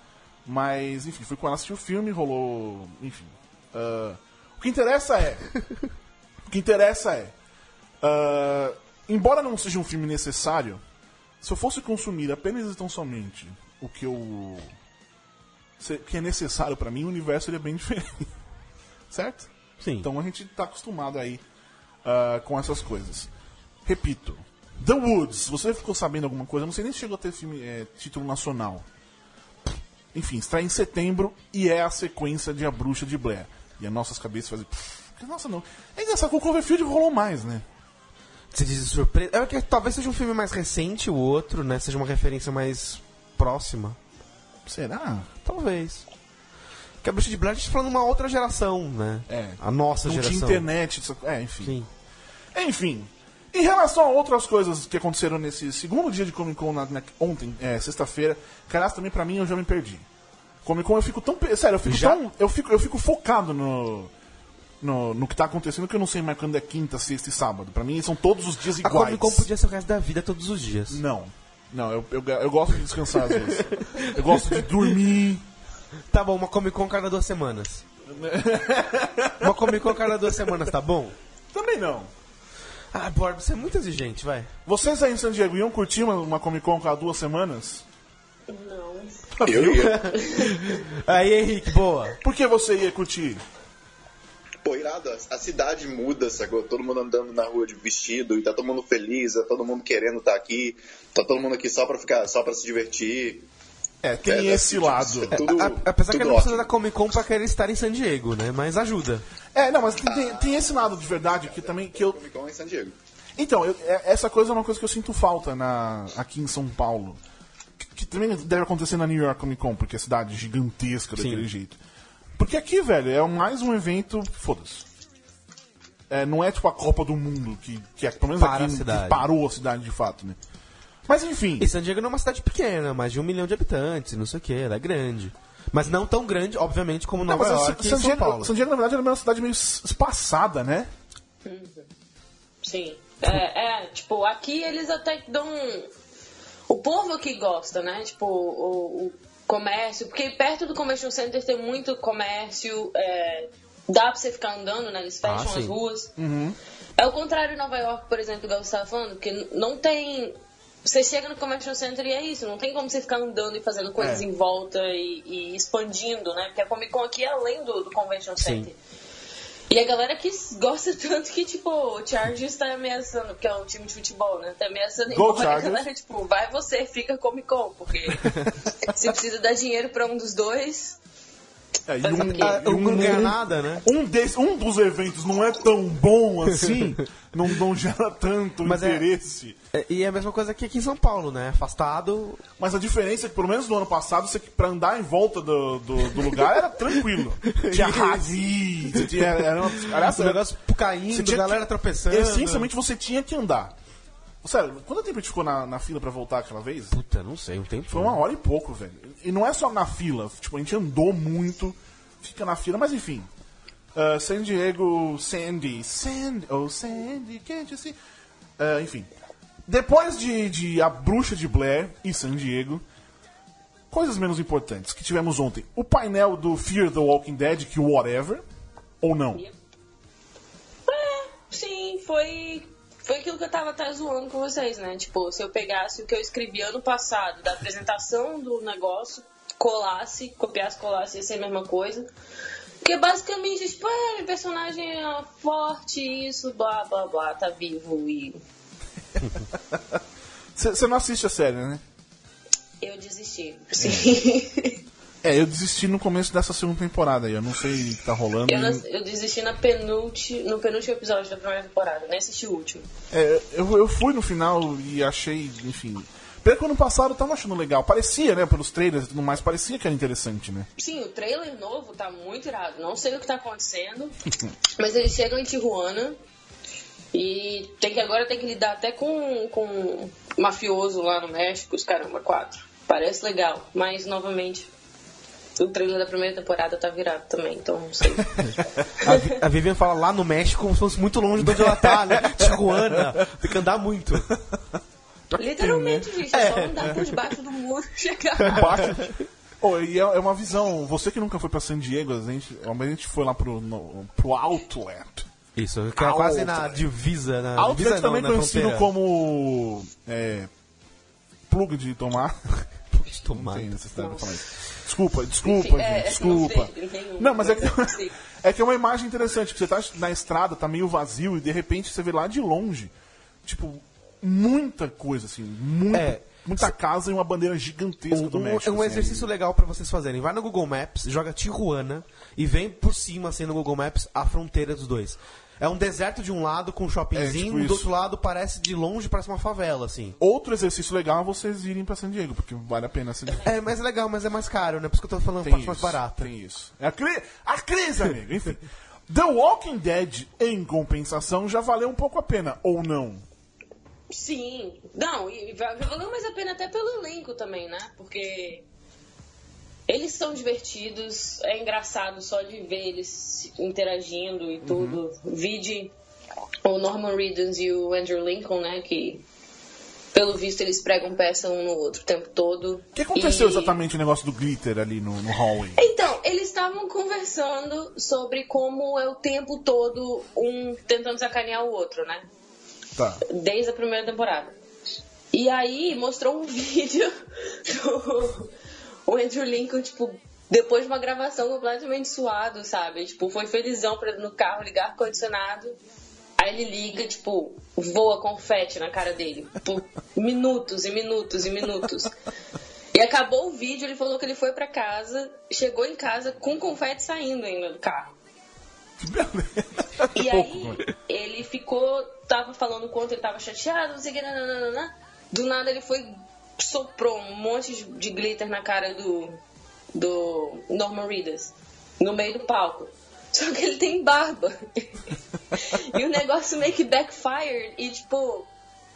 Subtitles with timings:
[0.45, 2.87] Mas, enfim, fui com ela assistir o filme, rolou.
[3.01, 3.25] Enfim.
[3.75, 4.15] ah,
[4.57, 5.37] o que interessa é.
[6.47, 7.31] o que interessa é.
[8.01, 8.71] ah,
[9.07, 10.79] embora não seja um filme necessário,
[11.41, 13.47] se eu fosse consumir apenas e tão somente
[13.81, 14.57] o que eu.
[15.79, 18.11] se- que é necessário pra mim, o universo seria bem diferente.
[19.09, 19.49] certo?
[19.79, 19.97] Sim.
[19.97, 21.39] Então a gente tá acostumado aí
[22.05, 23.29] ah, com essas coisas.
[23.85, 24.37] Repito,
[24.85, 26.63] The Woods, você ficou sabendo alguma coisa?
[26.63, 28.83] Eu não sei nem se chegou a ter filme, é, título nacional.
[30.15, 33.45] Enfim, estreia em setembro e é a sequência de A Bruxa de Blair.
[33.81, 34.65] E as nossas cabeças fazem.
[34.65, 35.63] "Pff, Nossa, não.
[35.95, 37.61] É engraçado que o Cloverfield rolou mais, né?
[38.53, 39.31] Você diz surpresa.
[39.33, 41.79] É que talvez seja um filme mais recente, o outro, né?
[41.79, 43.01] Seja uma referência mais
[43.37, 43.95] próxima.
[44.67, 45.19] Será?
[45.45, 46.05] Talvez.
[47.01, 49.21] Que a Bruxa de Blair a gente tá falando de uma outra geração, né?
[49.29, 49.49] É.
[49.61, 50.47] A nossa Não tinha geração.
[50.49, 50.99] internet.
[50.99, 51.65] isso- É, enfim.
[51.65, 51.85] Sim.
[52.55, 53.07] Enfim,
[53.53, 57.03] em relação a outras coisas que aconteceram nesse segundo dia de Comic Con na- na-
[57.19, 58.37] ontem, é, sexta-feira,
[58.69, 59.99] caraca, também pra mim eu já me perdi.
[60.65, 61.37] Comic Con eu fico tão.
[61.55, 62.15] Sério, eu fico Já?
[62.15, 62.31] tão.
[62.39, 64.05] Eu fico, eu fico focado no,
[64.81, 65.13] no.
[65.13, 67.69] no que tá acontecendo que eu não sei mais quando é quinta, sexta e sábado.
[67.71, 68.95] Pra mim são todos os dias A iguais.
[69.05, 70.91] Comic Con podia ser o resto da vida todos os dias.
[70.91, 71.25] Não.
[71.73, 73.65] Não, eu, eu, eu gosto de descansar às vezes.
[74.15, 75.39] Eu gosto de dormir.
[76.11, 77.83] Tá bom, uma Comic Con cada duas semanas.
[79.41, 81.09] uma Comic Con cada duas semanas, tá bom?
[81.53, 82.03] Também não.
[82.93, 84.45] Ah, Borb, você é muito exigente, vai.
[84.67, 87.83] Vocês aí em San Diego iam curtir uma, uma Comic Con cada duas semanas?
[88.47, 88.93] Não.
[89.47, 90.01] Eu ia.
[91.07, 92.07] Aí, Henrique, boa.
[92.23, 93.35] Por que você ia curtir?
[94.63, 96.61] Pô, irado, a- cidade muda, sacou?
[96.63, 99.83] Todo mundo andando na rua de vestido e tá todo mundo feliz, tá todo mundo
[99.83, 100.75] querendo estar aqui,
[101.13, 103.43] tá todo mundo aqui só pra ficar, só pra se divertir.
[104.03, 105.23] É, tem É, esse tipo, lado.
[105.23, 107.75] é tudo- A- apesar que tudo não precisa da Comic Con pra querer estar em
[107.75, 108.51] San Diego, né?
[108.51, 109.21] Mas ajuda.
[109.55, 112.29] É, não, mas tem, tem- tem esse lado de verdade que também que eu Comic
[112.31, 112.91] Con em San Diego.
[113.37, 116.47] Então, eu- é- essa coisa é uma coisa que eu sinto falta na, aqui em
[116.47, 117.15] São Paulo.
[117.79, 121.47] Que, que também deve acontecer na New York Comic Con, porque é cidade gigantesca daquele
[121.47, 121.77] jeito.
[122.37, 124.21] Porque aqui, velho, é mais um evento.
[124.33, 124.83] Foda-se.
[126.09, 128.81] É, não é tipo a Copa do Mundo, que, que é pelo menos Para aqui
[128.81, 130.35] a que parou a cidade de fato, né?
[131.07, 131.59] Mas enfim.
[131.61, 134.25] E San Diego não é uma cidade pequena, mais de um milhão de habitantes, não
[134.25, 135.31] sei o que, ela é grande.
[135.71, 138.45] Mas não tão grande, obviamente, como Não, Nova mas York San, e São Diego, Paulo.
[138.45, 140.87] San Diego, na verdade, era uma cidade meio es- espaçada, né?
[142.61, 142.95] Sim.
[143.21, 145.47] É, é, tipo, aqui eles até dão.
[146.67, 148.01] O povo que gosta, né?
[148.03, 149.13] Tipo, o, o
[149.47, 150.07] comércio.
[150.07, 152.91] Porque perto do Convention Center tem muito comércio.
[152.95, 153.47] é,
[153.87, 155.01] dá pra você ficar andando, né?
[155.01, 156.13] Eles fecham Ah, as ruas.
[156.97, 160.33] É o contrário em Nova York, por exemplo, igual você estava falando, porque não tem.
[160.83, 163.61] Você chega no Convention Center e é isso, não tem como você ficar andando e
[163.61, 164.25] fazendo coisas É.
[164.25, 166.47] em volta e, e expandindo, né?
[166.47, 168.73] Porque a Comic Con aqui é além do, do Convention Center.
[169.69, 173.63] E a galera que gosta tanto que, tipo, o Chargers tá ameaçando, porque é um
[173.65, 174.53] time de futebol, né?
[174.59, 175.55] Tá ameaçando Go embora.
[175.55, 177.99] A galera, tipo, vai você, fica Comic Con, porque
[178.93, 180.99] se precisa dar dinheiro pra um dos dois.
[181.87, 183.81] É, e um, e um- não ganha um- nada, né?
[183.89, 186.95] um, desse, um dos eventos não é tão bom assim,
[187.33, 189.55] não, não gera tanto Mas é- interesse.
[189.57, 191.49] É, E é a mesma coisa que aqui em São Paulo, né?
[191.49, 192.37] Afastado.
[192.59, 195.41] Mas a diferença é que, pelo menos no ano passado, você, pra andar em volta
[195.41, 197.33] do, do, do lugar era tranquilo.
[197.73, 199.25] Tinha ravi, tinha.
[199.25, 202.15] Era, uma- aliás, O negócio caindo, tinha galera que- tropeçando.
[202.15, 203.75] Essencialmente você tinha que andar.
[204.45, 206.85] Sério, quanto tempo a gente ficou na, na fila pra voltar aquela vez?
[206.89, 207.89] Puta, não sei, um tempo.
[207.89, 208.91] Foi uma hora e pouco, velho.
[209.23, 211.75] E não é só na fila, tipo, a gente andou muito,
[212.21, 213.23] fica na fila, mas enfim.
[213.95, 217.95] Uh, San Diego, Sandy, Sandy, oh Sandy, can't you see?
[218.59, 219.03] Uh, enfim.
[219.67, 222.81] Depois de, de A Bruxa de Blair e San Diego,
[223.89, 225.65] coisas menos importantes que tivemos ontem.
[225.75, 228.41] O painel do Fear the Walking Dead, que o Whatever,
[228.99, 229.37] ou não?
[229.37, 232.67] É, sim, foi.
[232.97, 234.95] Foi aquilo que eu tava até zoando com vocês, né?
[234.95, 239.21] Tipo, se eu pegasse o que eu escrevi ano passado, da apresentação do negócio,
[239.57, 242.07] colasse, copiasse, colasse, ia ser a mesma coisa.
[242.79, 248.33] Porque basicamente, tipo, é, personagem é forte, isso, blá blá blá, tá vivo e.
[250.55, 251.79] Você não assiste a série, né?
[252.81, 253.55] Eu desisti.
[253.71, 254.83] Sim.
[255.23, 258.13] É, eu desisti no começo dessa segunda temporada aí, eu não sei o que tá
[258.13, 258.53] rolando.
[258.53, 262.51] eu, não- eu desisti na penúltimo, no penúltimo episódio da primeira temporada, nem assisti o
[262.51, 262.83] último.
[263.11, 266.03] É, eu, eu fui no final e achei, enfim.
[266.43, 267.85] Pelo que ano passado eu tava achando legal.
[267.85, 270.67] Parecia, né, pelos trailers e tudo mais, parecia que era interessante, né?
[270.77, 272.81] Sim, o trailer novo tá muito irado.
[272.81, 274.11] Não sei o que tá acontecendo,
[274.77, 276.13] mas eles chegam em Tijuana
[277.13, 281.83] e tem que agora tem que lidar até com, com mafioso lá no México, os
[281.83, 282.59] caramba, quatro.
[282.87, 284.67] Parece legal, mas novamente
[285.59, 288.11] o trailer da primeira temporada tá virado também, então não sei.
[289.41, 291.75] A, a Vivian fala lá no México como se fosse muito longe de onde ela
[291.75, 292.21] tá, né?
[292.37, 293.27] Tijuana.
[293.41, 294.13] Tem que andar muito.
[295.37, 298.37] Literalmente, gente, é só andar por debaixo do muro e chegar.
[299.61, 300.85] Oh, e é, é uma visão.
[300.85, 304.05] Você que nunca foi pra San Diego, a gente, a gente foi lá pro, no,
[304.15, 305.25] pro Outlet.
[305.55, 306.75] Isso, que é quase na Outlet.
[306.77, 308.77] divisa, na Outlet divisa não, também na conhecido fronteira.
[308.79, 309.85] como.
[310.07, 310.47] É,
[311.49, 312.35] plug de tomar.
[313.05, 313.59] De tomate.
[313.59, 314.45] Tem necessidade de falar isso.
[314.85, 316.69] Desculpa, desculpa, Enfim, gente, é, desculpa.
[316.75, 317.61] não sei, Não, mas é que,
[318.43, 321.39] é que é uma imagem interessante, que você tá na estrada, tá meio vazio, e
[321.41, 322.89] de repente você vê lá de longe,
[323.45, 323.79] tipo,
[324.21, 326.21] muita coisa, assim, muita, É.
[326.45, 328.71] muita casa e uma bandeira gigantesca do Um, México.
[328.71, 330.19] um assim, exercício legal pra vocês fazerem.
[330.21, 332.03] Vai no Google Maps, joga Tijuana
[332.35, 335.17] e vem por cima, assim, no Google Maps, a fronteira dos dois.
[335.59, 337.73] É um deserto de um lado com um shoppingzinho, É, tipo do isso.
[337.73, 340.13] outro lado parece de longe, parece uma favela, assim.
[340.19, 343.11] Outro exercício legal é vocês irem pra San Diego, porque vale a pena.
[343.11, 344.89] Assim, É, mas é legal, mas é mais caro, né?
[344.89, 346.23] Por isso que eu tô falando tem parte mais barata.
[346.23, 346.73] Tem isso.
[346.79, 348.33] É a, cri a crise, amigo.
[348.33, 348.57] Enfim.
[349.13, 353.15] The Walking Dead, em compensação, já valeu um pouco a pena, ou não?
[354.09, 354.73] Sim.
[354.93, 357.77] Não, e va- valeu mais a pena até pelo elenco também, né?
[357.97, 358.63] Porque
[359.87, 365.11] eles são divertidos, é engraçado só de ver eles interagindo e tudo.
[365.23, 365.91] Vide
[366.63, 368.81] o Norman Reedus e o Andrew Lincoln, né?
[368.81, 369.19] Que
[370.13, 372.75] pelo visto eles pregam peça um no outro o tempo todo.
[372.75, 375.71] O que aconteceu E- exatamente o negócio do glitter ali no, no hallway?
[375.77, 382.05] Então, eles estavam conversando sobre como é o tempo todo um tentando sacanear o outro,
[382.05, 382.21] né?
[382.95, 383.17] Tá.
[383.31, 384.53] desde a primeira temporada.
[385.33, 387.11] E aí mostrou um vídeo
[387.73, 388.49] do
[389.05, 390.13] o Andrew Lincoln, tipo,
[390.49, 393.05] depois de uma gravação completamente suado, sabe?
[393.05, 395.75] Tipo, foi felizão pra, no carro ligar ar-condicionado.
[396.37, 399.47] Aí ele liga, tipo, voa confete na cara dele.
[399.63, 399.83] Por
[400.15, 402.07] minutos e minutos e minutos.
[402.93, 406.59] E acabou o vídeo, ele falou que ele foi pra casa, chegou em casa com
[406.59, 408.15] confete saindo ainda do carro.
[410.15, 414.95] E aí, ele ficou, tava falando quanto ele tava chateado, não sei o que, nananana.
[415.31, 416.03] Do nada ele foi,
[416.57, 419.29] soprou um monte de- glitter na cara do,
[419.93, 421.53] do Norman Reedus,
[421.99, 422.87] no meio do palco.
[423.31, 424.55] Só que ele tem barba.
[425.97, 427.73] e o negócio meio que backfired.
[427.79, 428.45] E, tipo,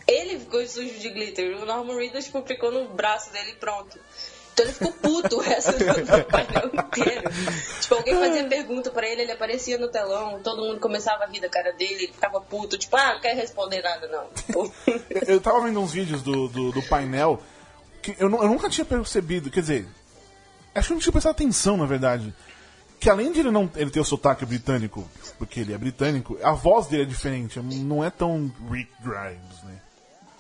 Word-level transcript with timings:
ele 0.08 0.40
ficou 0.40 0.66
sujo 0.68 1.00
de 1.00 1.10
glitter. 1.10 1.58
O 1.58 1.66
Norman 1.66 1.98
Reedus, 1.98 2.26
tipo, 2.26 2.42
ficou 2.44 2.72
no 2.72 2.88
braço 2.90 3.32
dele 3.32 3.54
pronto. 3.54 4.00
Então 4.54 4.66
ele 4.66 4.74
ficou 4.74 4.92
puto 4.92 5.38
o 5.38 5.40
resto 5.40 5.72
do, 5.74 5.86
do 5.86 6.26
painel 6.30 6.72
inteiro. 6.74 7.30
Tipo, 7.82 7.96
alguém 7.96 8.16
fazia 8.16 8.48
pergunta 8.48 8.90
pra 9.08 9.12
ele, 9.14 9.22
ele 9.24 9.32
aparecia 9.32 9.78
no 9.78 9.88
telão, 9.88 10.40
todo 10.42 10.64
mundo 10.64 10.80
começava 10.80 11.24
a 11.24 11.28
rir 11.28 11.40
da 11.40 11.50
cara 11.50 11.72
dele, 11.74 11.94
ele 12.06 12.14
ficava 12.14 12.42
puto, 12.42 12.78
tipo, 12.78 12.96
ah, 12.96 13.14
não 13.14 13.22
quer 13.22 13.36
responder 13.36 13.82
nada, 13.82 14.08
não. 14.08 14.28
Tipo, 14.36 14.74
Eu- 15.28 15.42
tava 15.42 15.62
vendo 15.62 15.80
uns 15.80 15.92
vídeos 15.92 16.22
do, 16.22 16.48
do, 16.48 16.72
do 16.72 16.82
painel 16.84 17.42
que 18.02 18.12
eu, 18.20 18.30
eu 18.30 18.48
nunca 18.48 18.70
tinha 18.70 18.86
percebido, 18.86 19.50
quer 19.50 19.62
dizer, 19.62 19.88
acho 20.76 20.88
que 20.88 20.94
eu 20.94 20.96
não 20.96 21.02
tinha 21.02 21.12
prestado 21.12 21.32
atenção, 21.32 21.78
na 21.78 21.86
verdade. 21.86 22.34
Que 23.00 23.10
além 23.12 23.32
de 23.32 23.42
ele 23.42 23.52
não 23.52 23.70
ele 23.76 23.92
ter 23.92 24.00
o 24.00 24.04
sotaque 24.04 24.44
britânico, 24.46 25.08
porque 25.38 25.60
ele 25.60 25.72
é 25.74 25.78
britânico, 25.78 26.38
a 26.42 26.52
voz 26.52 26.88
dele 26.88 27.04
é 27.04 27.06
diferente, 27.06 27.60
não 27.60 28.04
é 28.04 28.10
tão 28.10 28.52
Rick 28.72 28.92
Grimes, 29.04 29.64
né? 29.64 29.80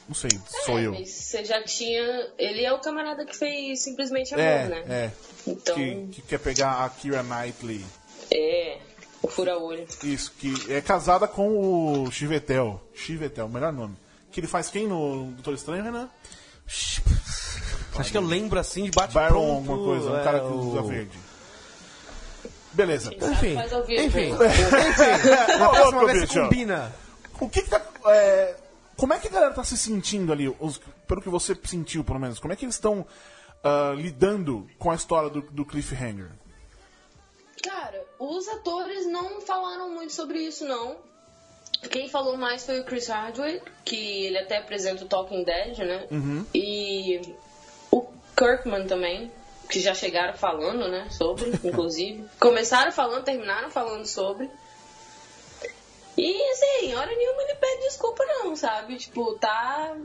Não 0.08 0.16
sei, 0.16 0.30
sou 0.66 0.80
é, 0.80 0.88
eu. 0.88 0.94
você 1.06 1.44
já 1.46 1.62
tinha. 1.64 2.02
Ele 2.38 2.64
é 2.64 2.72
o 2.74 2.80
camarada 2.80 3.26
que 3.26 3.36
fez 3.38 3.84
simplesmente 3.84 4.34
amor, 4.34 4.44
É, 4.46 4.68
né? 4.70 4.84
é. 4.90 5.12
Então, 5.46 5.76
Que, 5.76 6.08
que 6.14 6.22
quer 6.22 6.40
pegar 6.40 6.86
a 6.86 6.90
Kira 6.90 7.22
Knightley. 7.22 7.86
É. 8.31 8.77
O 9.22 9.27
fura-olho. 9.27 9.86
Isso, 10.03 10.31
que 10.38 10.72
é 10.72 10.79
casada 10.79 11.27
com 11.27 12.03
o 12.03 12.12
Chivetel. 12.12 12.79
Chivetel, 12.93 13.50
melhor 13.50 13.74
nome. 13.74 13.96
Que 14.31 14.39
ele 14.39 14.48
faz 14.48 14.69
quem 14.69 14.88
no 14.88 15.31
Doutor 15.31 15.55
Estranho, 15.55 15.84
Renan? 15.84 16.07
Acho 17.98 18.12
que 18.12 18.17
eu 18.17 18.22
lembro 18.22 18.60
assim 18.60 18.84
de 18.84 18.91
bate 18.91 19.13
Byron 19.13 19.29
pronto. 19.29 19.72
alguma 19.72 19.77
coisa, 19.86 20.12
um 20.12 20.19
é, 20.19 20.24
cara 20.24 20.39
que 20.41 20.46
o- 20.46 20.60
usa 20.60 20.81
verde. 20.84 21.17
Beleza. 22.74 23.12
Enfim, 23.13 23.57
enfim. 24.05 24.36
Próxima 25.57 26.05
vez 26.05 26.22
bicho, 26.22 26.34
você 26.34 26.39
combina. 26.41 26.93
O 27.39 27.50
que, 27.50 27.62
que 27.63 27.69
tá. 27.69 27.81
é, 28.07 28.55
como 28.96 29.13
é 29.13 29.19
que 29.19 29.27
a 29.27 29.31
galera 29.31 29.53
tá 29.53 29.63
se 29.63 29.75
sentindo 29.77 30.31
ali? 30.31 30.48
os- 30.60 30.79
pelo 31.07 31.22
que 31.22 31.29
você 31.29 31.57
sentiu, 31.63 32.03
pelo 32.03 32.19
menos. 32.19 32.38
Como 32.39 32.53
é 32.53 32.55
que 32.55 32.65
eles 32.65 32.75
estão 32.75 33.03
ah, 33.63 33.93
lidando 33.96 34.67
com 34.77 34.91
a 34.91 34.96
história 34.96 35.29
do, 35.29 35.41
do 35.41 35.65
Cliffhanger? 35.65 36.29
Cara, 37.63 37.97
os 38.20 38.48
atores 38.48 39.06
não 39.06 39.42
falaram 39.42 39.90
muito 39.90 40.14
sobre 40.14 40.40
isso, 40.40 40.66
não. 40.66 40.98
Quem 41.90 42.10
falou 42.10 42.38
mais 42.38 42.66
foi 42.66 42.80
o 42.80 42.84
Chris 42.84 43.08
Hardwick, 43.08 43.62
que 43.86 44.26
ele 44.26 44.40
até 44.40 44.58
apresenta 44.58 45.04
o 45.06 45.08
Talking 45.08 45.44
Dead, 45.44 45.78
né? 45.80 46.08
E 46.54 47.36
o 47.92 48.08
Kirkman 48.36 48.88
também, 48.88 49.32
que 49.70 49.80
já 49.80 49.94
chegaram 49.94 50.36
falando, 50.36 50.88
né? 50.88 51.08
Sobre, 51.12 51.50
inclusive. 51.64 52.28
Começaram 52.40 52.92
falando, 52.92 53.24
terminaram 53.24 53.70
falando 53.70 54.06
sobre. 54.06 54.50
E 56.18 56.52
assim, 56.52 56.96
hora 56.96 57.16
nenhuma 57.16 57.44
ele 57.44 57.56
pede 57.56 57.82
desculpa, 57.84 58.26
não, 58.26 58.56
sabe? 58.56 58.98
Tipo, 58.98 59.36
tá. 59.36 59.96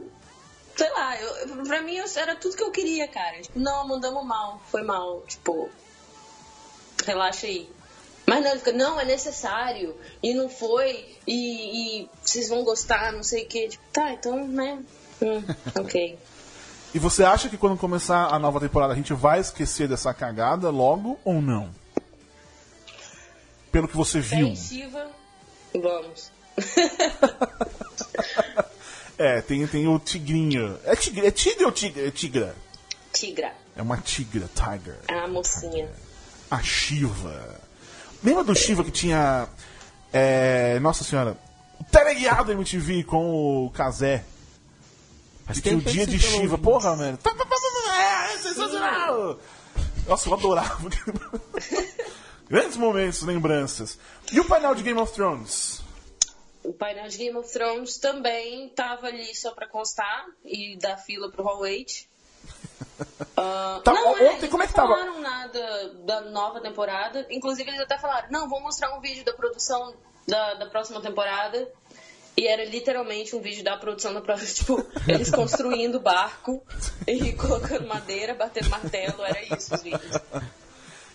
Sei 0.77 0.91
lá, 0.91 1.21
eu, 1.21 1.65
pra 1.65 1.81
mim 1.81 1.97
era 2.17 2.37
tudo 2.37 2.57
que 2.57 2.63
eu 2.63 2.71
queria, 2.71 3.09
cara. 3.09 3.41
Tipo, 3.41 3.59
não, 3.59 3.89
mandamos 3.89 4.25
mal, 4.25 4.61
foi 4.71 4.83
mal. 4.83 5.23
Tipo, 5.27 5.71
relaxa 7.05 7.47
aí. 7.47 7.69
Mas 8.27 8.43
não, 8.43 8.51
ele 8.51 8.59
fica, 8.59 8.73
não, 8.73 9.01
é 9.01 9.05
necessário. 9.05 9.97
E 10.23 10.33
não 10.35 10.49
foi. 10.49 11.05
E, 11.27 12.03
e 12.03 12.11
vocês 12.23 12.49
vão 12.49 12.63
gostar, 12.65 13.13
não 13.13 13.23
sei 13.23 13.45
o 13.45 13.47
que. 13.49 13.69
Tipo, 13.69 13.85
tá, 13.93 14.13
então, 14.13 14.47
né? 14.47 14.79
Hum, 15.21 15.43
ok. 15.81 16.19
E 16.95 16.99
você 16.99 17.25
acha 17.25 17.49
que 17.49 17.57
quando 17.57 17.77
começar 17.79 18.27
a 18.27 18.39
nova 18.39 18.61
temporada 18.61 18.93
a 18.93 18.97
gente 18.97 19.15
vai 19.15 19.41
esquecer 19.41 19.89
dessa 19.89 20.13
cagada 20.13 20.71
logo 20.71 21.19
ou 21.25 21.41
não? 21.41 21.71
Pelo 23.71 23.89
que 23.89 23.97
você 23.97 24.21
viu. 24.21 24.49
Fé 24.49 24.55
Shiva, 24.57 25.07
vamos. 25.75 26.31
É, 29.19 29.41
tem, 29.41 29.65
tem 29.69 29.87
o 29.87 30.01
tigrinho. 30.01 30.77
É 30.85 30.97
tigre, 30.97 31.27
é 31.27 31.31
tigre 31.31 31.65
ou 31.65 31.71
tigre? 31.71 32.09
É 32.09 32.11
tigra? 32.11 32.57
Tigra, 33.13 33.55
É 33.77 33.83
uma 33.83 33.97
tigra, 33.99 34.51
tiger. 34.53 34.97
é 35.07 35.17
a 35.17 35.29
mocinha. 35.29 35.89
A 36.51 36.61
Shiva. 36.61 37.61
Lembra 38.23 38.45
do 38.45 38.55
Shiva 38.55 38.85
que 38.85 38.91
tinha. 38.91 39.49
é, 40.13 40.79
nossa 40.81 41.03
senhora. 41.05 41.37
O 41.81 41.85
teleguiado 41.85 42.53
MTV 42.53 43.05
com 43.05 43.65
o 43.67 43.71
Kazé. 43.71 44.25
Que 45.53 45.61
tinha 45.61 45.77
o 45.77 45.81
tempo 45.81 45.91
dia 45.91 46.07
de 46.07 46.19
Shiva. 46.19 46.57
Porra, 46.57 46.95
mano. 46.97 47.19
É, 47.99 48.39
sensacional! 48.39 49.39
Nossa, 50.07 50.29
eu 50.29 50.35
adorava. 50.35 50.89
Grandes 52.49 52.77
momentos, 52.77 53.23
lembranças. 53.23 53.99
E 54.31 54.39
o 54.39 54.45
painel 54.45 54.75
de 54.75 54.83
Game 54.83 55.01
of 55.01 55.13
Thrones? 55.13 55.81
O 56.63 56.73
painel 56.73 57.09
de 57.09 57.19
Game 57.19 57.37
of 57.37 57.53
Thrones 57.53 57.97
também 57.99 58.69
tava 58.69 59.09
ali 59.09 59.35
só 59.35 59.51
pra 59.53 59.67
constar 59.67 60.27
e 60.45 60.77
dar 60.77 60.97
fila 60.97 61.31
pro 61.31 61.43
Hall 61.43 61.61
8. 61.61 62.12
Ah, 63.37 63.81
Tá, 63.85 63.93
não, 63.93 64.13
ontem, 64.13 64.25
é, 64.25 64.33
eles 64.39 64.51
como 64.51 64.63
é 64.63 64.67
não 64.67 64.73
que 64.73 64.75
tava? 64.77 64.89
falaram 64.95 65.21
nada 65.21 65.89
da 66.05 66.21
nova 66.23 66.61
temporada. 66.61 67.27
Inclusive, 67.31 67.69
eles 67.71 67.81
até 67.81 67.99
falaram: 67.99 68.29
não, 68.31 68.49
vou 68.49 68.61
mostrar 68.61 68.97
um 68.97 69.01
vídeo 69.01 69.25
da 69.25 69.33
produção 69.33 69.95
da, 70.27 70.55
da 70.55 70.67
próxima 70.67 71.01
temporada. 71.01 71.69
E 72.37 72.47
era 72.49 72.65
literalmente 72.65 73.37
um 73.37 73.41
vídeo 73.43 73.63
da 73.63 73.77
produção 73.77 74.15
da 74.15 74.21
próxima. 74.23 74.49
Tipo, 74.55 74.87
eles 75.07 75.31
construindo 75.31 76.01
barco 76.01 76.63
e 77.07 77.33
colocando 77.37 77.87
madeira, 77.87 78.35
batendo 78.35 78.71
martelo. 78.71 79.23
Era 79.23 79.43
isso 79.55 79.75
os 79.75 79.83
vídeos. 79.83 80.17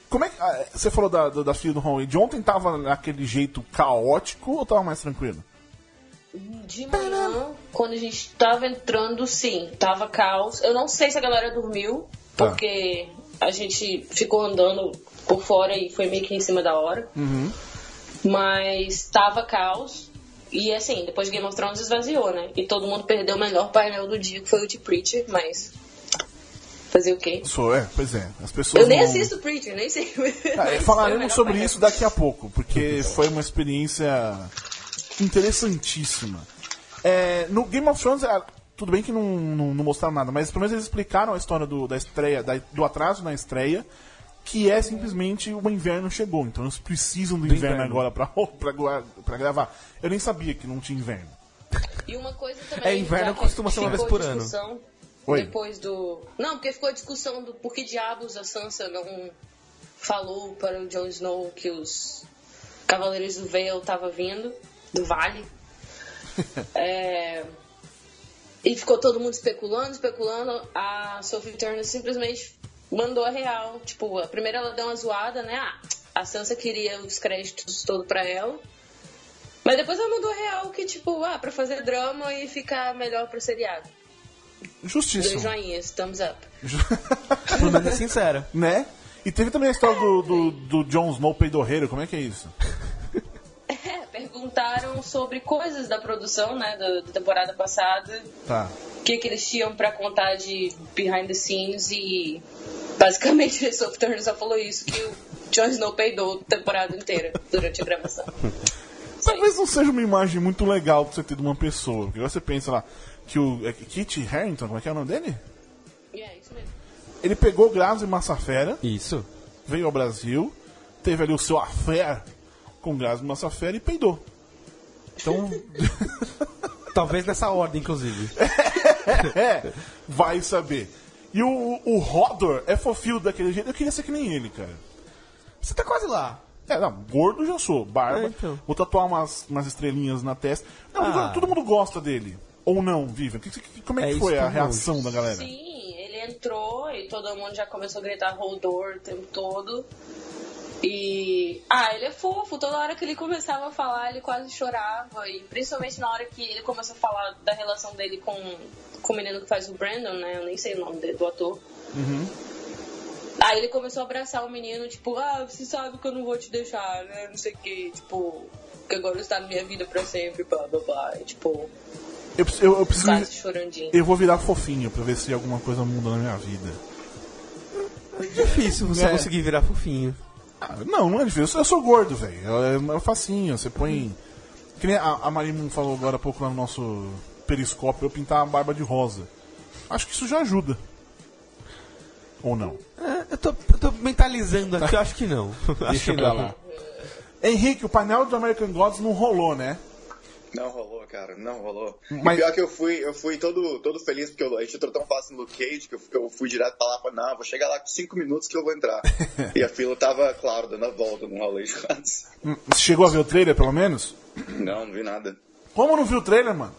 Como 0.10 0.24
é 0.26 0.30
que. 0.30 0.36
ah, 0.42 0.66
Você 0.74 0.92
falou 0.92 1.10
da, 1.10 1.30
da, 1.30 1.42
da 1.44 1.54
filha 1.54 1.74
do 1.74 1.80
Ron 1.80 2.06
De 2.06 2.18
ontem 2.18 2.42
tava 2.42 2.78
naquele 2.78 3.26
jeito 3.26 3.64
caótico 3.74 4.52
ou 4.58 4.66
tava 4.66 4.84
mais 4.84 5.02
tranquilo? 5.02 5.44
De 6.34 6.86
manhã, 6.88 7.48
quando 7.72 7.94
a 7.94 7.98
gente 7.98 8.30
tava 8.38 8.68
entrando, 8.68 9.26
sim, 9.26 9.70
tava 9.80 10.08
caos. 10.08 10.62
Eu 10.62 10.74
não 10.74 10.88
sei 10.88 11.10
se 11.10 11.18
a 11.18 11.22
galera 11.22 11.52
dormiu, 11.52 12.08
Tá. 12.36 12.50
porque 12.50 13.08
a 13.40 13.50
gente 13.50 14.06
ficou 14.12 14.42
andando 14.42 14.92
por 15.26 15.42
fora 15.42 15.76
e 15.78 15.90
foi 15.90 16.08
meio 16.08 16.24
que 16.24 16.36
em 16.36 16.40
cima 16.40 16.62
da 16.62 16.78
hora. 16.78 17.10
Mas 18.24 19.08
tava 19.12 19.44
caos. 19.44 20.10
E 20.52 20.74
assim, 20.74 21.06
depois 21.06 21.28
de 21.28 21.34
Game 21.34 21.46
of 21.46 21.56
Thrones 21.56 21.80
esvaziou, 21.80 22.32
né? 22.34 22.50
E 22.56 22.66
todo 22.66 22.88
mundo 22.88 23.04
perdeu 23.04 23.36
o 23.36 23.40
melhor 23.40 23.72
painel 23.72 24.08
do 24.08 24.18
dia, 24.18 24.40
que 24.42 24.50
foi 24.50 24.64
o 24.64 24.68
de 24.68 24.78
Preacher, 24.78 25.26
mas. 25.28 25.74
Fazer 26.90 27.12
o 27.14 27.18
quê? 27.18 27.42
Sou, 27.44 27.76
é, 27.76 27.86
pois 27.96 28.16
é. 28.16 28.28
As 28.42 28.52
pessoas. 28.52 28.82
Eu 28.82 28.88
nem 28.88 29.00
não- 29.00 29.06
assisto 29.06 29.38
Preacher, 29.40 29.76
nem 29.76 29.90
sei. 29.90 30.14
Ah, 30.58 30.82
falaremos 30.82 31.34
sobre 31.34 31.52
painel. 31.54 31.66
isso 31.66 31.80
daqui 31.80 32.04
a 32.06 32.10
pouco, 32.10 32.50
porque 32.52 33.02
foi 33.04 33.28
uma 33.28 33.42
experiência 33.42 34.08
interessantíssima. 35.20 36.46
É, 37.04 37.48
no 37.50 37.66
Game 37.66 37.88
of 37.88 38.02
Thrones, 38.02 38.24
é, 38.24 38.42
tudo 38.76 38.92
bem 38.92 39.02
que 39.04 39.12
não, 39.12 39.22
não, 39.38 39.74
não 39.74 39.84
mostraram 39.84 40.14
nada, 40.16 40.32
mas 40.32 40.50
pelo 40.50 40.62
menos 40.62 40.74
eles 40.74 40.84
explicaram 40.86 41.34
a 41.34 41.38
história 41.38 41.66
do, 41.66 41.88
da 41.88 41.96
estreia, 41.98 42.44
da- 42.44 42.60
do 42.72 42.84
atraso 42.84 43.24
na 43.24 43.34
estreia, 43.34 43.86
que 44.44 44.72
é 44.72 44.82
simplesmente 44.82 45.54
o 45.54 45.70
inverno 45.70 46.10
chegou, 46.10 46.46
então 46.46 46.64
eles 46.64 46.78
precisam 46.78 47.38
do, 47.40 47.46
inverno, 47.46 47.76
inverno. 47.76 47.84
agora 47.84 48.12
pra, 48.12 48.28
pra, 48.60 49.04
pra 49.26 49.38
gravar. 49.38 49.76
Eu 50.02 50.10
nem 50.10 50.20
sabia 50.20 50.54
que 50.54 50.66
não 50.68 50.80
tinha 50.80 50.98
inverno. 50.98 51.30
E 52.08 52.16
uma 52.16 52.34
coisa 52.34 52.60
também. 52.70 52.88
É, 52.88 52.98
inverno 52.98 53.36
costuma 53.36 53.70
ser 53.70 53.82
uma 53.82 53.90
vez 53.90 54.04
por 54.04 54.22
discussão 54.22 54.80
Oi. 55.26 55.44
Depois 55.44 55.78
do. 55.78 56.22
Não, 56.40 56.52
porque 56.52 56.72
ficou 56.72 56.88
a 56.88 56.94
discussão 56.94 57.44
do 57.44 57.54
por 57.54 57.74
que 57.74 57.84
diabos 57.84 58.38
a 58.38 58.46
Sansa 58.46 58.88
não 58.88 59.30
falou 59.98 60.54
para 60.56 60.80
o 60.82 60.88
Jon 60.88 61.06
Snow 61.08 61.52
que 61.54 61.70
os 61.70 62.24
Cavaleiros 62.88 63.36
do 63.36 63.46
Vale 63.50 63.68
estavam 63.78 64.10
vindo, 64.10 64.54
do 64.94 65.06
Vale. 65.06 65.46
É, 66.76 67.44
E 68.64 68.76
ficou 68.76 69.00
todo 69.00 69.20
mundo 69.20 69.34
especulando, 69.34 69.92
especulando. 69.92 70.68
A 70.76 71.20
Sophie 71.24 71.54
Turner 71.54 71.84
simplesmente 71.86 72.56
mandou 72.92 73.26
a 73.26 73.30
real. 73.30 73.82
Tipo, 73.86 74.20
a 74.20 74.28
primeira 74.28 74.60
ela 74.60 74.72
deu 74.72 74.86
uma 74.86 74.96
zoada, 74.96 75.42
né? 75.42 75.56
Ah, 75.56 75.80
a 76.14 76.26
Sansa 76.26 76.56
queria 76.56 77.00
os 77.02 77.18
créditos 77.18 77.84
todo 77.84 78.04
pra 78.06 78.24
ela. 78.28 78.60
Mas 79.64 79.78
depois 79.78 79.98
ela 80.00 80.10
mandou 80.10 80.32
a 80.32 80.36
real 80.36 80.70
que, 80.70 80.86
tipo, 80.86 81.24
ah, 81.24 81.38
pra 81.40 81.52
fazer 81.52 81.84
drama 81.84 82.34
e 82.34 82.48
ficar 82.48 82.94
melhor 82.96 83.28
pro 83.30 83.42
seriado. 83.42 83.90
Dois 84.82 84.92
Justíssimo. 84.94 85.40
joinhas, 85.40 85.92
thumbs 85.92 86.20
up. 86.20 86.36
Pelo 87.60 87.72
menos 87.72 87.88
é 87.88 87.92
sincero. 87.92 88.46
né? 88.54 88.86
E 89.26 89.32
teve 89.32 89.52
também 89.52 89.68
a 89.70 89.72
história 89.72 90.00
do, 90.00 90.22
do, 90.22 90.52
do 90.52 90.84
Jon 90.86 91.12
Snow 91.12 91.34
peidorreiro, 91.36 91.90
como 91.90 92.02
é 92.02 92.08
que 92.08 92.16
é 92.16 92.20
isso? 92.20 92.48
Perguntaram 94.38 95.02
sobre 95.02 95.40
coisas 95.40 95.88
da 95.88 95.98
produção, 95.98 96.56
né, 96.56 96.78
da, 96.78 97.02
da 97.02 97.12
temporada 97.12 97.54
passada. 97.54 98.22
Tá. 98.46 98.70
O 99.00 99.04
que, 99.04 99.18
que 99.18 99.28
eles 99.28 99.50
tinham 99.50 99.76
pra 99.76 99.92
contar 99.92 100.36
de 100.36 100.72
behind 100.94 101.26
the 101.26 101.34
scenes 101.34 101.90
e 101.90 102.40
basicamente 103.00 103.66
a 103.66 103.74
Sophie 103.74 103.98
Turner 103.98 104.24
só 104.24 104.36
falou 104.36 104.58
isso, 104.58 104.86
que 104.86 105.02
o 105.02 105.12
Jon 105.52 105.66
Snow 105.66 105.94
peidou 105.94 106.40
a 106.40 106.44
temporada 106.56 106.96
inteira 106.96 107.34
durante 107.52 107.82
a 107.82 107.86
gravação. 107.86 108.26
Talvez 109.26 109.58
não 109.58 109.66
seja 109.66 109.90
uma 109.90 110.02
imagem 110.02 110.40
muito 110.40 110.64
legal 110.66 111.04
pra 111.04 111.16
você 111.16 111.24
ter 111.24 111.36
de 111.36 111.42
uma 111.42 111.56
pessoa. 111.56 112.06
Porque 112.06 112.20
você 112.20 112.40
pensa 112.40 112.72
lá 112.72 112.84
que 113.26 113.40
o 113.40 113.68
é, 113.68 113.74
Kit 113.74 114.26
Harington, 114.32 114.68
como 114.68 114.78
é 114.78 114.82
que 114.82 114.88
é 114.88 114.92
o 114.92 114.96
nome 114.96 115.08
dele? 115.08 115.36
É 116.14 116.38
isso 116.38 116.54
mesmo. 116.54 116.70
Ele 117.24 117.36
pegou 117.36 117.72
Grazi 117.72 118.06
Massafera, 118.06 118.78
Isso. 118.84 119.26
veio 119.66 119.88
ao 119.88 119.92
Brasil, 119.92 120.54
teve 121.04 121.24
ali 121.24 121.34
o 121.34 121.38
seu 121.38 121.58
affair 121.58 122.22
com 122.88 122.96
Grazi 122.98 123.22
Massafera 123.24 123.76
e 123.76 123.80
peidou. 123.82 124.18
Então, 125.20 125.50
Talvez 126.96 127.26
nessa 127.26 127.50
ordem, 127.50 127.82
inclusive. 127.82 128.30
é, 129.36 129.72
vai 130.08 130.42
saber. 130.42 130.90
E 131.34 131.44
o, 131.44 131.80
o 131.86 132.00
Hodor 132.00 132.64
é 132.66 132.76
fofinho 132.78 133.20
daquele 133.20 133.52
jeito, 133.52 133.70
eu 133.70 133.74
queria 133.74 133.92
ser 133.92 134.04
que 134.04 134.12
nem 134.12 134.34
ele, 134.34 134.50
cara. 134.50 134.74
Você 135.62 135.74
tá 135.74 135.84
quase 135.84 136.08
lá. 136.08 136.40
É, 136.68 136.80
não, 136.80 136.92
gordo 137.12 137.46
já 137.46 137.60
sou, 137.60 137.84
barba. 137.86 138.24
É, 138.24 138.26
então. 138.28 138.60
Vou 138.66 138.76
tatuar 138.76 139.06
umas, 139.06 139.46
umas 139.50 139.68
estrelinhas 139.68 140.24
na 140.24 140.34
testa. 140.34 140.66
Não, 140.94 141.04
Ah. 141.04 141.30
todo 141.34 141.48
mundo 141.48 141.64
gosta 141.64 142.00
dele. 142.02 142.38
Ou 142.66 142.82
não, 142.82 143.06
Vivian? 143.06 143.40
Que- 143.40 143.50
que- 143.50 143.82
como 143.82 144.00
é 144.00 144.08
que 144.08 144.16
É 144.16 144.20
foi 144.20 144.34
isso 144.34 144.44
a 144.44 144.48
que 144.48 144.54
reação 144.54 145.04
da 145.04 145.12
galera? 145.12 145.36
Sim, 145.36 145.94
ele 145.98 146.32
entrou 146.32 146.90
e 146.92 147.08
todo 147.08 147.36
mundo 147.36 147.54
já 147.56 147.66
começou 147.66 148.00
a 148.00 148.04
gritar 148.04 148.32
Holdor 148.36 148.96
o 148.96 149.00
tempo 149.00 149.26
todo. 149.32 149.86
E. 150.84 151.62
Ah, 151.70 151.94
ele 151.96 152.06
é 152.06 152.12
fofo. 152.12 152.58
Toda 152.58 152.78
hora 152.78 152.96
que 152.96 153.04
ele 153.04 153.16
começava 153.16 153.68
a 153.68 153.72
falar, 153.72 154.12
ele 154.12 154.22
quase 154.22 154.50
chorava. 154.52 155.28
E 155.28 155.40
principalmente 155.42 156.00
na 156.00 156.12
hora 156.12 156.26
que 156.26 156.44
ele 156.44 156.62
começou 156.62 156.96
a 156.96 157.00
falar 157.00 157.36
da 157.44 157.54
relação 157.54 157.96
dele 157.96 158.18
com, 158.18 158.36
com 159.02 159.14
o 159.14 159.16
menino 159.16 159.42
que 159.42 159.48
faz 159.48 159.68
o 159.70 159.74
Brandon, 159.74 160.14
né? 160.14 160.38
Eu 160.38 160.46
nem 160.46 160.56
sei 160.58 160.76
o 160.76 160.80
nome 160.80 160.98
dele, 160.98 161.14
do 161.18 161.26
ator. 161.28 161.60
Aí 163.40 163.60
ele 163.60 163.68
começou 163.70 164.02
a 164.02 164.06
abraçar 164.06 164.44
o 164.46 164.50
menino, 164.50 164.88
tipo, 164.88 165.16
ah, 165.16 165.46
você 165.48 165.64
sabe 165.66 165.98
que 166.00 166.08
eu 166.08 166.12
não 166.12 166.26
vou 166.26 166.38
te 166.38 166.50
deixar, 166.52 167.04
né? 167.06 167.28
Não 167.30 167.38
sei 167.38 167.54
o 167.54 167.58
que, 167.58 167.92
tipo, 167.92 168.46
que 168.90 168.96
agora 168.96 169.18
você 169.22 169.30
tá 169.30 169.40
na 169.40 169.48
minha 169.48 169.64
vida 169.64 169.86
pra 169.86 170.04
sempre, 170.04 170.44
blá 170.44 170.68
blá 170.68 170.80
blá. 170.80 171.14
E, 171.20 171.24
tipo, 171.24 171.70
Eu, 172.38 172.46
preciso- 172.46 172.66
eu, 172.66 172.80
eu 172.80 172.86
quase 172.86 173.06
preciso. 173.06 173.42
chorandinho. 173.42 173.92
Eu 173.94 174.04
vou 174.06 174.16
virar 174.16 174.38
fofinho 174.40 174.90
pra 174.90 175.04
ver 175.04 175.16
se 175.16 175.32
alguma 175.32 175.60
coisa 175.60 175.84
muda 175.86 176.10
na 176.12 176.18
minha 176.18 176.38
vida. 176.38 176.74
Difícil 178.34 178.88
você 178.88 179.06
É. 179.06 179.10
conseguir 179.12 179.42
virar 179.44 179.62
fofinho. 179.62 180.16
Ah, 180.60 180.76
não, 180.86 181.10
não 181.10 181.22
é 181.22 181.26
difícil. 181.26 181.60
Eu 181.60 181.66
sou, 181.66 181.82
gordo, 181.82 182.16
velho. 182.16 182.92
É, 182.92 182.96
é 182.96 183.00
facinho. 183.00 183.58
Você 183.58 183.70
põe. 183.70 184.16
Que 184.80 184.88
nem 184.88 184.96
a, 184.96 185.20
a 185.24 185.32
Marimun 185.32 185.70
falou 185.70 185.96
agora 185.96 186.16
há 186.16 186.20
pouco 186.20 186.44
lá 186.44 186.50
no 186.50 186.56
nosso 186.56 187.08
periscópio, 187.48 188.06
eu 188.06 188.10
pintar 188.10 188.42
a 188.42 188.46
barba 188.46 188.74
de 188.74 188.84
rosa. 188.84 189.24
Acho 189.90 190.06
que 190.06 190.14
isso 190.14 190.28
já 190.28 190.40
ajuda. 190.40 190.78
Ou 192.44 192.56
não? 192.56 192.76
É, 193.00 193.26
eu, 193.32 193.38
tô, 193.38 193.50
eu 193.50 193.78
tô 193.80 193.92
mentalizando 193.92 194.78
aqui, 194.78 194.96
eu 194.96 195.00
acho 195.00 195.16
que 195.16 195.26
não. 195.26 195.52
acho 195.68 195.92
Deixa 195.92 196.12
que 196.12 196.18
pra 196.18 196.30
não. 196.30 196.36
lá. 196.36 196.56
Henrique, 197.42 197.86
o 197.86 197.90
painel 197.90 198.26
do 198.26 198.36
American 198.36 198.68
Gods 198.72 199.00
não 199.00 199.12
rolou, 199.12 199.56
né? 199.56 199.78
Não 200.54 200.70
rolou, 200.70 201.06
cara, 201.08 201.36
não 201.38 201.60
rolou. 201.60 202.00
Mas- 202.10 202.38
E 202.38 202.42
pior 202.42 202.52
que 202.54 202.62
eu 202.62 202.68
fui, 202.68 202.96
eu 203.04 203.14
fui 203.14 203.38
todo, 203.38 203.80
todo 203.80 204.00
feliz, 204.00 204.30
porque 204.30 204.44
eu, 204.44 204.58
a 204.58 204.62
gente 204.62 204.76
entrou 204.78 204.92
tão 204.92 205.06
fácil 205.06 205.34
no 205.36 205.42
Luke 205.42 205.58
Cage 205.58 205.88
que 205.88 205.96
eu, 205.96 206.00
que 206.00 206.16
eu 206.18 206.30
fui 206.30 206.48
direto 206.50 206.78
pra 206.78 206.88
lá 206.88 206.98
e 206.98 207.02
falei, 207.02 207.16
não, 207.18 207.36
vou 207.36 207.44
chegar 207.46 207.68
lá 207.68 207.80
com 207.80 207.88
5 207.88 208.16
minutos 208.18 208.48
que 208.48 208.58
eu 208.58 208.64
vou 208.64 208.74
entrar. 208.74 209.02
e 209.56 209.64
a 209.64 209.70
fila 209.70 209.96
tava, 209.96 210.34
claro, 210.36 210.68
dando 210.68 210.86
a 210.86 210.90
volta 210.92 211.28
no 211.28 211.38
rolê 211.38 211.64
antes. 211.90 212.28
Hum, 212.44 212.56
Você 212.68 212.80
chegou 212.82 213.06
a 213.06 213.10
ver 213.10 213.18
o 213.20 213.24
trailer, 213.26 213.56
pelo 213.56 213.72
menos? 213.72 214.16
Não, 214.50 214.86
não 214.86 214.94
vi 214.94 215.04
nada. 215.04 215.36
Como 215.74 215.96
não 215.96 216.06
viu 216.06 216.20
o 216.20 216.24
trailer, 216.24 216.54
mano? 216.56 216.76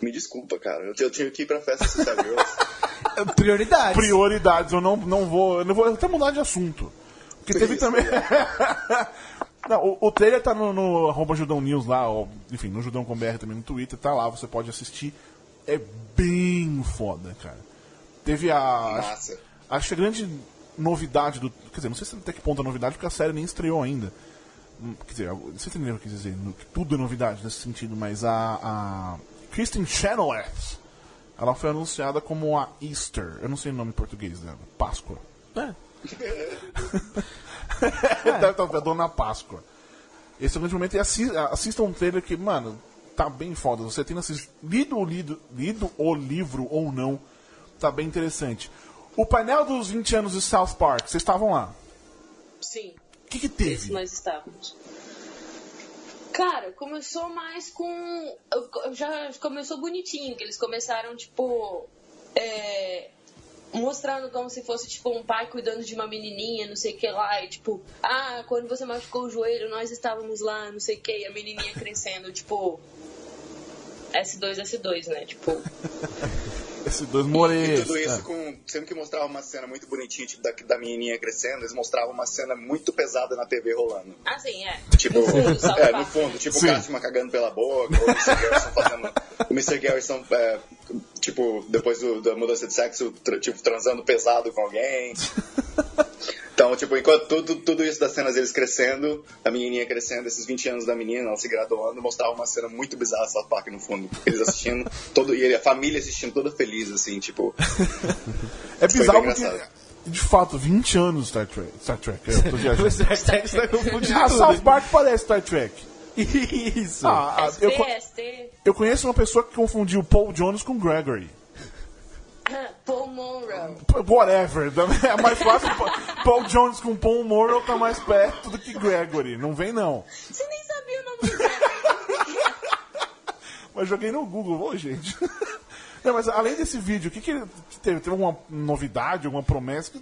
Me 0.00 0.10
desculpa, 0.12 0.58
cara. 0.58 0.84
Eu, 0.84 0.94
eu 0.98 1.10
tinha 1.10 1.30
que 1.30 1.42
ir 1.42 1.46
pra 1.46 1.60
festa 1.60 1.86
Sister 1.86 2.14
Girls. 2.22 2.56
Prioridades. 3.36 3.96
Prioridades, 3.96 4.72
eu 4.72 4.80
não, 4.80 4.96
não 4.96 5.26
vou. 5.26 5.60
Eu 5.60 5.64
não 5.64 5.74
vou 5.74 5.84
até 5.86 6.06
mudar 6.08 6.30
de 6.32 6.40
assunto. 6.40 6.92
Porque 7.38 7.58
teve 7.58 7.74
Isso, 7.76 7.84
também. 7.84 8.04
Não, 9.68 9.84
o, 9.84 9.98
o 10.00 10.12
trailer 10.12 10.42
tá 10.42 10.54
no, 10.54 10.72
no 10.72 11.08
arroba 11.08 11.34
Judão 11.34 11.60
News 11.60 11.86
lá, 11.86 12.08
ó, 12.10 12.26
enfim, 12.52 12.68
no 12.68 12.80
Judão 12.82 13.04
com 13.04 13.16
BR 13.16 13.38
também 13.38 13.56
no 13.56 13.62
Twitter, 13.62 13.98
tá 13.98 14.12
lá, 14.14 14.28
você 14.28 14.46
pode 14.46 14.70
assistir. 14.70 15.12
É 15.66 15.80
bem 16.16 16.82
foda, 16.96 17.34
cara. 17.42 17.58
Teve 18.24 18.50
a. 18.50 18.58
Massa. 19.02 19.38
Acho 19.68 19.88
que 19.88 19.94
a 19.94 19.96
grande 19.96 20.28
novidade 20.78 21.40
do. 21.40 21.50
Quer 21.50 21.76
dizer, 21.76 21.88
não 21.88 21.96
sei 21.96 22.06
se 22.06 22.14
até 22.16 22.32
que 22.32 22.40
ponto 22.40 22.60
é 22.62 22.64
novidade, 22.64 22.94
porque 22.94 23.06
a 23.06 23.10
série 23.10 23.32
nem 23.32 23.42
estreou 23.44 23.82
ainda. 23.82 24.12
Hum, 24.80 24.94
Quer 25.06 25.12
dizer, 25.12 25.32
você 25.32 25.68
entendeu 25.68 25.94
o 25.94 25.98
que 25.98 26.06
eu 26.06 26.10
quis 26.12 26.22
dizer? 26.22 26.36
no- 26.36 26.52
que 26.52 26.66
Tudo 26.66 26.94
é 26.94 26.98
novidade 26.98 27.42
nesse 27.42 27.60
sentido, 27.60 27.96
mas 27.96 28.22
a. 28.24 28.60
a 28.62 29.16
Kristen 29.50 29.84
Chenoweth, 29.86 30.78
ela 31.38 31.54
foi 31.54 31.70
anunciada 31.70 32.20
como 32.20 32.56
a 32.58 32.68
Easter. 32.80 33.38
Eu 33.42 33.48
não 33.48 33.56
sei 33.56 33.72
o 33.72 33.74
nome 33.74 33.90
em 33.90 33.94
português 33.94 34.38
dela. 34.40 34.58
Páscoa. 34.78 35.18
É. 35.56 35.74
Estar 38.24 38.76
a 38.76 38.80
Dona 38.80 39.08
Páscoa. 39.08 39.62
Esse 40.40 40.56
é 40.56 40.58
o 40.58 40.60
grande 40.60 40.74
momento. 40.74 40.94
E 40.94 40.98
assi- 40.98 41.36
assista 41.36 41.82
um 41.82 41.92
trailer 41.92 42.22
que, 42.22 42.36
mano, 42.36 42.80
tá 43.16 43.28
bem 43.30 43.54
foda. 43.54 43.82
Você 43.82 44.04
tendo 44.04 44.20
assistido, 44.20 44.50
lido, 44.62 44.96
o 44.98 45.04
lido, 45.04 45.40
lido 45.54 45.90
o 45.96 46.14
livro 46.14 46.66
ou 46.70 46.92
não, 46.92 47.18
tá 47.80 47.90
bem 47.90 48.06
interessante. 48.06 48.70
O 49.16 49.24
painel 49.24 49.64
dos 49.64 49.88
20 49.88 50.16
anos 50.16 50.32
de 50.32 50.42
South 50.42 50.74
Park, 50.78 51.08
vocês 51.08 51.22
estavam 51.22 51.52
lá. 51.52 51.72
Sim. 52.60 52.94
O 53.24 53.28
que, 53.28 53.38
que 53.40 53.46
Esse 53.46 53.54
teve? 53.56 53.92
nós 53.92 54.12
estávamos. 54.12 54.76
Cara, 56.32 56.70
começou 56.72 57.30
mais 57.30 57.70
com. 57.70 58.36
Já 58.92 59.30
começou 59.40 59.80
bonitinho, 59.80 60.36
que 60.36 60.44
eles 60.44 60.58
começaram, 60.58 61.16
tipo. 61.16 61.86
é, 62.34 63.10
mostrando 63.72 64.30
como 64.30 64.48
se 64.48 64.62
fosse, 64.62 64.88
tipo, 64.88 65.10
um 65.10 65.22
pai 65.22 65.46
cuidando 65.48 65.84
de 65.84 65.94
uma 65.94 66.06
menininha, 66.06 66.66
não 66.66 66.76
sei 66.76 66.94
o 66.94 66.96
que 66.96 67.08
lá. 67.08 67.42
E, 67.44 67.48
tipo, 67.48 67.80
ah, 68.02 68.44
quando 68.46 68.68
você 68.68 68.84
machucou 68.84 69.24
o 69.24 69.30
joelho, 69.30 69.68
nós 69.68 69.90
estávamos 69.90 70.40
lá, 70.40 70.70
não 70.70 70.80
sei 70.80 70.96
o 70.96 71.00
que. 71.00 71.12
E 71.18 71.26
a 71.26 71.32
menininha 71.32 71.72
crescendo, 71.74 72.30
tipo. 72.32 72.80
S2, 74.12 74.56
S2, 74.62 75.08
né? 75.08 75.24
Tipo. 75.26 75.60
Esse 76.86 77.04
dois 77.06 77.26
E 77.26 77.28
moreiros. 77.28 77.84
tudo 77.84 77.98
isso 77.98 78.22
com. 78.22 78.56
Sendo 78.64 78.86
que 78.86 78.94
mostrava 78.94 79.26
uma 79.26 79.42
cena 79.42 79.66
muito 79.66 79.88
bonitinha, 79.88 80.24
tipo, 80.24 80.40
da, 80.40 80.52
da 80.52 80.78
menininha 80.78 81.18
crescendo, 81.18 81.58
eles 81.62 81.72
mostravam 81.74 82.12
uma 82.14 82.26
cena 82.26 82.54
muito 82.54 82.92
pesada 82.92 83.34
na 83.34 83.44
TV 83.44 83.74
rolando. 83.74 84.14
Assim, 84.24 84.64
é. 84.64 84.80
Tipo, 84.96 85.18
No 85.18 85.26
fundo, 85.26 85.80
é, 85.80 85.90
no 85.92 86.06
fundo, 86.06 86.38
tipo 86.38 86.54
Sim. 86.54 86.66
o 86.66 86.70
Cartman 86.70 87.00
cagando 87.00 87.32
pela 87.32 87.50
boca, 87.50 87.92
ou 88.00 88.06
o 88.06 88.10
Mr. 88.12 88.36
Garrison 88.36 88.70
fazendo. 88.70 89.12
O 89.50 89.52
Mr. 89.52 89.78
Garrison, 89.80 90.24
é, 90.30 90.58
tipo, 91.26 91.64
depois 91.68 91.98
do- 91.98 92.20
da 92.22 92.34
mudança 92.34 92.66
de 92.66 92.72
sexo, 92.72 93.12
tra- 93.22 93.38
tipo, 93.40 93.60
transando 93.62 94.02
pesado 94.04 94.52
com 94.52 94.62
alguém. 94.62 95.12
Então, 96.54 96.74
tipo, 96.74 96.96
enquanto 96.96 97.26
tudo, 97.26 97.56
tudo 97.56 97.84
isso 97.84 98.00
das 98.00 98.12
cenas 98.12 98.34
deles 98.34 98.50
crescendo, 98.50 99.22
a 99.44 99.50
menininha 99.50 99.84
crescendo, 99.84 100.26
esses 100.26 100.46
20 100.46 100.70
anos 100.70 100.86
da 100.86 100.96
menina, 100.96 101.28
ela 101.28 101.36
se 101.36 101.46
graduando, 101.48 102.00
mostrava 102.00 102.32
uma 102.32 102.46
cena 102.46 102.66
muito 102.66 102.96
bizarra 102.96 103.26
de 103.26 103.32
South 103.32 103.44
Park 103.50 103.66
no 103.66 103.78
fundo. 103.78 104.08
Eles 104.24 104.40
assistindo, 104.40 104.90
todo, 105.12 105.34
e 105.34 105.54
a 105.54 105.60
família 105.60 105.98
assistindo 105.98 106.32
toda 106.32 106.50
feliz, 106.50 106.90
assim, 106.90 107.20
tipo. 107.20 107.54
É 108.80 108.88
bizarro 108.88 109.22
porque, 109.24 109.60
de 110.06 110.18
fato, 110.20 110.56
20 110.56 110.96
anos 110.96 111.22
de 111.24 111.28
Star 111.28 111.46
Trek. 111.46 111.68
Star 111.82 111.98
Trek, 111.98 112.20
eu 112.26 112.42
tô 112.50 112.56
viajando. 112.56 112.88
Está 112.88 113.68
confundindo 113.68 114.18
Ah, 114.18 114.28
South 114.30 114.54
tudo. 114.54 114.62
Park 114.64 114.84
parece 114.90 115.24
Star 115.24 115.42
Trek. 115.42 115.74
Isso. 116.76 117.06
Ah, 117.06 117.36
ah, 117.38 117.52
eu, 117.60 117.72
co- 117.72 117.84
ST, 118.00 118.50
eu 118.64 118.74
conheço 118.74 119.06
uma 119.06 119.14
pessoa 119.14 119.44
que 119.44 119.54
confundiu 119.54 120.02
Paul 120.02 120.32
Jones 120.32 120.62
com 120.62 120.78
Gregory. 120.78 121.30
Paul 122.86 123.08
Monroe. 123.08 123.76
Whatever. 124.08 124.72
É 125.04 125.20
mais 125.20 125.38
fácil. 125.42 125.68
Paul 126.24 126.44
Jones 126.44 126.80
com 126.80 126.94
Paul 126.96 127.24
Morrow 127.24 127.60
tá 127.62 127.76
mais 127.76 127.98
perto 127.98 128.50
do 128.50 128.58
que 128.58 128.72
Gregory. 128.72 129.36
Não 129.36 129.52
vem, 129.54 129.72
não. 129.72 130.04
Você 130.08 130.46
nem 130.46 130.62
sabia 130.64 131.00
o 131.00 131.04
nome 131.04 131.36
dele. 131.36 131.54
Mas 133.74 133.88
joguei 133.88 134.10
no 134.10 134.24
Google, 134.24 134.62
ô, 134.62 134.76
gente. 134.76 135.16
Não, 136.02 136.14
mas 136.14 136.28
além 136.28 136.54
desse 136.56 136.78
vídeo, 136.78 137.08
o 137.08 137.10
que, 137.10 137.20
que 137.20 137.30
ele 137.32 137.44
teve? 137.82 138.00
Teve 138.00 138.10
alguma 138.10 138.38
novidade, 138.48 139.26
alguma 139.26 139.42
promessa? 139.42 139.90
Que, 139.90 139.98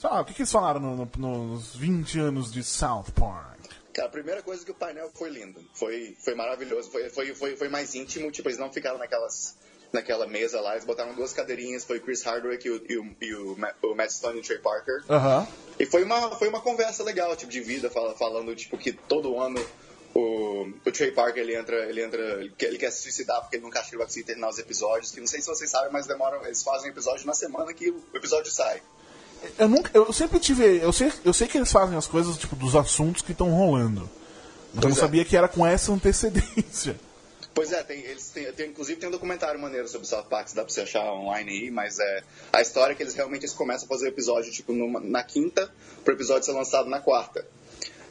sei 0.00 0.08
lá, 0.10 0.20
o 0.20 0.24
que, 0.24 0.32
que 0.32 0.42
eles 0.42 0.52
falaram 0.52 0.80
no- 0.80 1.08
no- 1.18 1.44
nos 1.48 1.74
20 1.76 2.18
anos 2.20 2.52
de 2.52 2.62
South 2.62 3.06
Park? 3.14 3.53
Cara, 3.94 4.08
a 4.08 4.10
primeira 4.10 4.42
coisa 4.42 4.64
que 4.64 4.70
o 4.70 4.74
painel 4.74 5.10
foi 5.14 5.30
lindo. 5.30 5.64
Foi, 5.72 6.16
foi 6.22 6.34
maravilhoso. 6.34 6.90
Foi, 6.90 7.08
foi, 7.08 7.34
foi, 7.34 7.56
foi 7.56 7.68
mais 7.68 7.94
íntimo. 7.94 8.30
Tipo, 8.30 8.48
eles 8.48 8.58
não 8.58 8.72
ficaram 8.72 8.98
naquelas, 8.98 9.56
naquela 9.92 10.26
mesa 10.26 10.60
lá. 10.60 10.72
Eles 10.72 10.84
botaram 10.84 11.14
duas 11.14 11.32
cadeirinhas. 11.32 11.84
Foi 11.84 11.98
o 11.98 12.00
Chris 12.02 12.22
Hardwick 12.22 12.66
e 12.66 12.70
o, 12.70 12.84
e 12.88 12.98
o, 12.98 13.16
e 13.20 13.34
o, 13.34 13.56
Ma- 13.56 13.74
o 13.82 13.94
Matt 13.94 14.10
Stone 14.10 14.36
e 14.36 14.40
o 14.40 14.42
Trey 14.44 14.58
Parker. 14.58 15.04
Aham. 15.08 15.46
E 15.78 15.86
foi 15.86 16.02
uma, 16.04 16.32
foi 16.36 16.48
uma 16.48 16.60
conversa 16.60 17.02
legal, 17.02 17.34
tipo, 17.36 17.50
de 17.50 17.60
vida, 17.60 17.88
fala- 17.88 18.14
falando, 18.16 18.54
tipo, 18.54 18.76
que 18.76 18.92
todo 18.92 19.38
ano 19.40 19.64
o, 20.14 20.68
o 20.86 20.92
Trey 20.92 21.10
Parker, 21.10 21.42
ele 21.42 21.56
entra, 21.56 21.76
ele 21.88 22.02
entra, 22.02 22.40
ele 22.60 22.78
quer 22.78 22.90
se 22.92 23.02
suicidar 23.02 23.40
porque 23.40 23.56
ele 23.56 23.64
nunca 23.64 23.80
acha 23.80 23.88
que 23.88 23.94
ele 23.94 23.98
vai 23.98 24.06
conseguir 24.06 24.26
terminar 24.26 24.48
os 24.48 24.58
episódios, 24.58 25.10
que 25.10 25.18
não 25.18 25.26
sei 25.26 25.40
se 25.40 25.46
vocês 25.48 25.68
sabem, 25.68 25.90
mas 25.92 26.06
demoram, 26.06 26.44
eles 26.44 26.62
fazem 26.62 26.90
episódio 26.90 27.26
na 27.26 27.34
semana 27.34 27.72
que 27.74 27.90
o 27.90 28.02
episódio 28.14 28.52
sai. 28.52 28.80
Eu, 29.58 29.68
nunca, 29.68 29.90
eu 29.94 30.12
sempre 30.12 30.38
tive. 30.38 30.78
Eu 30.78 30.92
sei, 30.92 31.12
eu 31.24 31.32
sei 31.32 31.46
que 31.48 31.58
eles 31.58 31.70
fazem 31.70 31.96
as 31.96 32.06
coisas 32.06 32.36
tipo 32.36 32.56
dos 32.56 32.74
assuntos 32.76 33.22
que 33.22 33.32
estão 33.32 33.50
rolando. 33.50 34.08
Mas 34.74 34.84
eu 34.84 34.90
não 34.90 34.96
é. 34.96 35.00
sabia 35.00 35.24
que 35.24 35.36
era 35.36 35.48
com 35.48 35.64
essa 35.66 35.92
antecedência. 35.92 36.96
Pois 37.54 37.70
é, 37.72 37.84
tem, 37.84 38.00
eles 38.00 38.30
têm, 38.30 38.50
tem- 38.52 38.70
inclusive 38.70 38.98
tem 38.98 39.08
um 39.08 39.12
documentário 39.12 39.60
maneiro 39.60 39.86
sobre 39.86 40.08
South 40.08 40.24
Park, 40.24 40.48
que 40.48 40.56
dá 40.56 40.64
pra 40.64 40.74
você 40.74 40.80
achar 40.80 41.04
online 41.12 41.48
aí, 41.52 41.70
mas 41.70 42.00
é 42.00 42.22
a 42.52 42.60
história 42.60 42.92
é 42.92 42.96
que 42.96 43.02
eles 43.04 43.14
realmente 43.14 43.42
eles 43.42 43.54
começam 43.54 43.84
a 43.84 43.88
fazer 43.88 44.06
o 44.06 44.08
episódio 44.08 44.50
tipo 44.50 44.72
numa- 44.72 44.98
na 44.98 45.22
quinta, 45.22 45.70
pro 46.04 46.14
episódio 46.14 46.44
ser 46.44 46.50
lançado 46.52 46.88
na 46.90 46.98
quarta. 46.98 47.46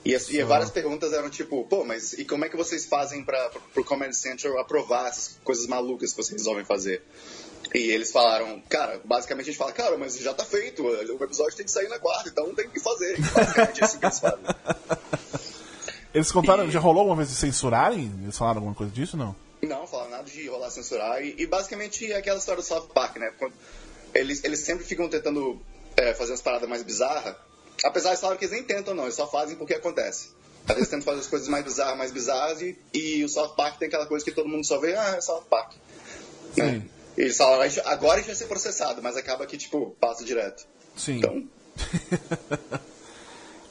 E, 0.05 0.13
as- 0.13 0.29
e 0.29 0.43
várias 0.43 0.69
perguntas 0.69 1.13
eram 1.13 1.29
tipo, 1.29 1.63
pô, 1.65 1.83
mas 1.85 2.13
e 2.13 2.25
como 2.25 2.43
é 2.45 2.49
que 2.49 2.57
vocês 2.57 2.85
fazem 2.85 3.23
para 3.23 3.49
pro 3.73 3.83
Comedy 3.85 4.15
Central 4.15 4.57
aprovar 4.59 5.07
essas 5.07 5.37
coisas 5.43 5.65
malucas 5.67 6.11
que 6.11 6.17
vocês 6.17 6.37
resolvem 6.37 6.65
fazer? 6.65 7.01
E 7.73 7.89
eles 7.91 8.11
falaram, 8.11 8.61
cara, 8.69 8.99
basicamente 9.05 9.45
a 9.45 9.51
gente 9.51 9.57
fala, 9.57 9.71
cara, 9.71 9.97
mas 9.97 10.17
já 10.19 10.33
tá 10.33 10.43
feito, 10.45 10.83
o 10.83 11.23
episódio 11.23 11.55
tem 11.55 11.65
que 11.65 11.71
sair 11.71 11.87
na 11.87 11.97
quarta, 11.97 12.29
então 12.29 12.53
tem 12.53 12.69
que 12.69 12.79
fazer. 12.79 13.17
Basicamente 13.19 13.81
é 13.81 13.85
isso 13.85 13.99
que 13.99 14.05
eles 14.05 14.19
fazem. 14.19 14.39
Eles 16.13 16.31
contaram, 16.31 16.69
já 16.69 16.79
rolou 16.79 16.99
alguma 16.99 17.15
vez 17.17 17.29
de 17.29 17.35
censurarem? 17.35 18.13
Eles 18.21 18.37
falaram 18.37 18.57
alguma 18.59 18.75
coisa 18.75 18.91
disso, 18.91 19.17
não? 19.17 19.35
Não, 19.63 19.87
falaram 19.87 20.11
nada 20.11 20.23
de 20.25 20.47
rolar 20.47 20.69
censurar. 20.69 21.23
E, 21.23 21.33
e 21.39 21.47
basicamente 21.47 22.11
é 22.11 22.17
aquela 22.17 22.37
história 22.37 22.61
do 22.61 22.65
South 22.67 22.89
Park, 22.93 23.17
né? 23.17 23.31
Quando 23.39 23.53
eles, 24.13 24.43
eles 24.43 24.59
sempre 24.59 24.85
ficam 24.85 25.09
tentando 25.09 25.59
é, 25.97 26.13
fazer 26.13 26.33
umas 26.33 26.41
paradas 26.41 26.69
mais 26.69 26.83
bizarras. 26.83 27.35
Apesar 27.83 28.13
de 28.15 28.21
falar 28.21 28.37
que 28.37 28.45
eles 28.45 28.53
nem 28.55 28.63
tentam, 28.63 28.93
não. 28.93 29.03
Eles 29.03 29.15
só 29.15 29.27
fazem 29.27 29.55
porque 29.55 29.73
acontece. 29.73 30.29
Às 30.67 30.75
vezes 30.75 30.89
tentam 30.89 31.05
fazer 31.05 31.19
as 31.21 31.27
coisas 31.27 31.47
mais 31.47 31.63
bizarras, 31.63 31.97
mais 31.97 32.11
bizarras. 32.11 32.61
E, 32.61 32.77
e 32.93 33.23
o 33.23 33.29
South 33.29 33.55
Park 33.55 33.77
tem 33.77 33.87
aquela 33.87 34.05
coisa 34.05 34.23
que 34.23 34.31
todo 34.31 34.47
mundo 34.47 34.65
só 34.65 34.79
vê, 34.79 34.95
ah, 34.95 35.15
é 35.17 35.21
South 35.21 35.43
Park. 35.49 35.73
Né? 36.55 36.83
E 37.17 37.21
eles 37.21 37.35
falam, 37.37 37.59
"A 37.61 37.67
gente- 37.67 37.85
agora 37.85 38.13
a 38.13 38.17
gente 38.17 38.27
vai 38.27 38.35
ser 38.35 38.45
processado, 38.47 39.01
mas 39.03 39.17
acaba 39.17 39.45
que, 39.45 39.57
tipo, 39.57 39.95
passa 39.99 40.23
direto. 40.23 40.65
Sim. 40.95 41.17
Então, 41.17 41.43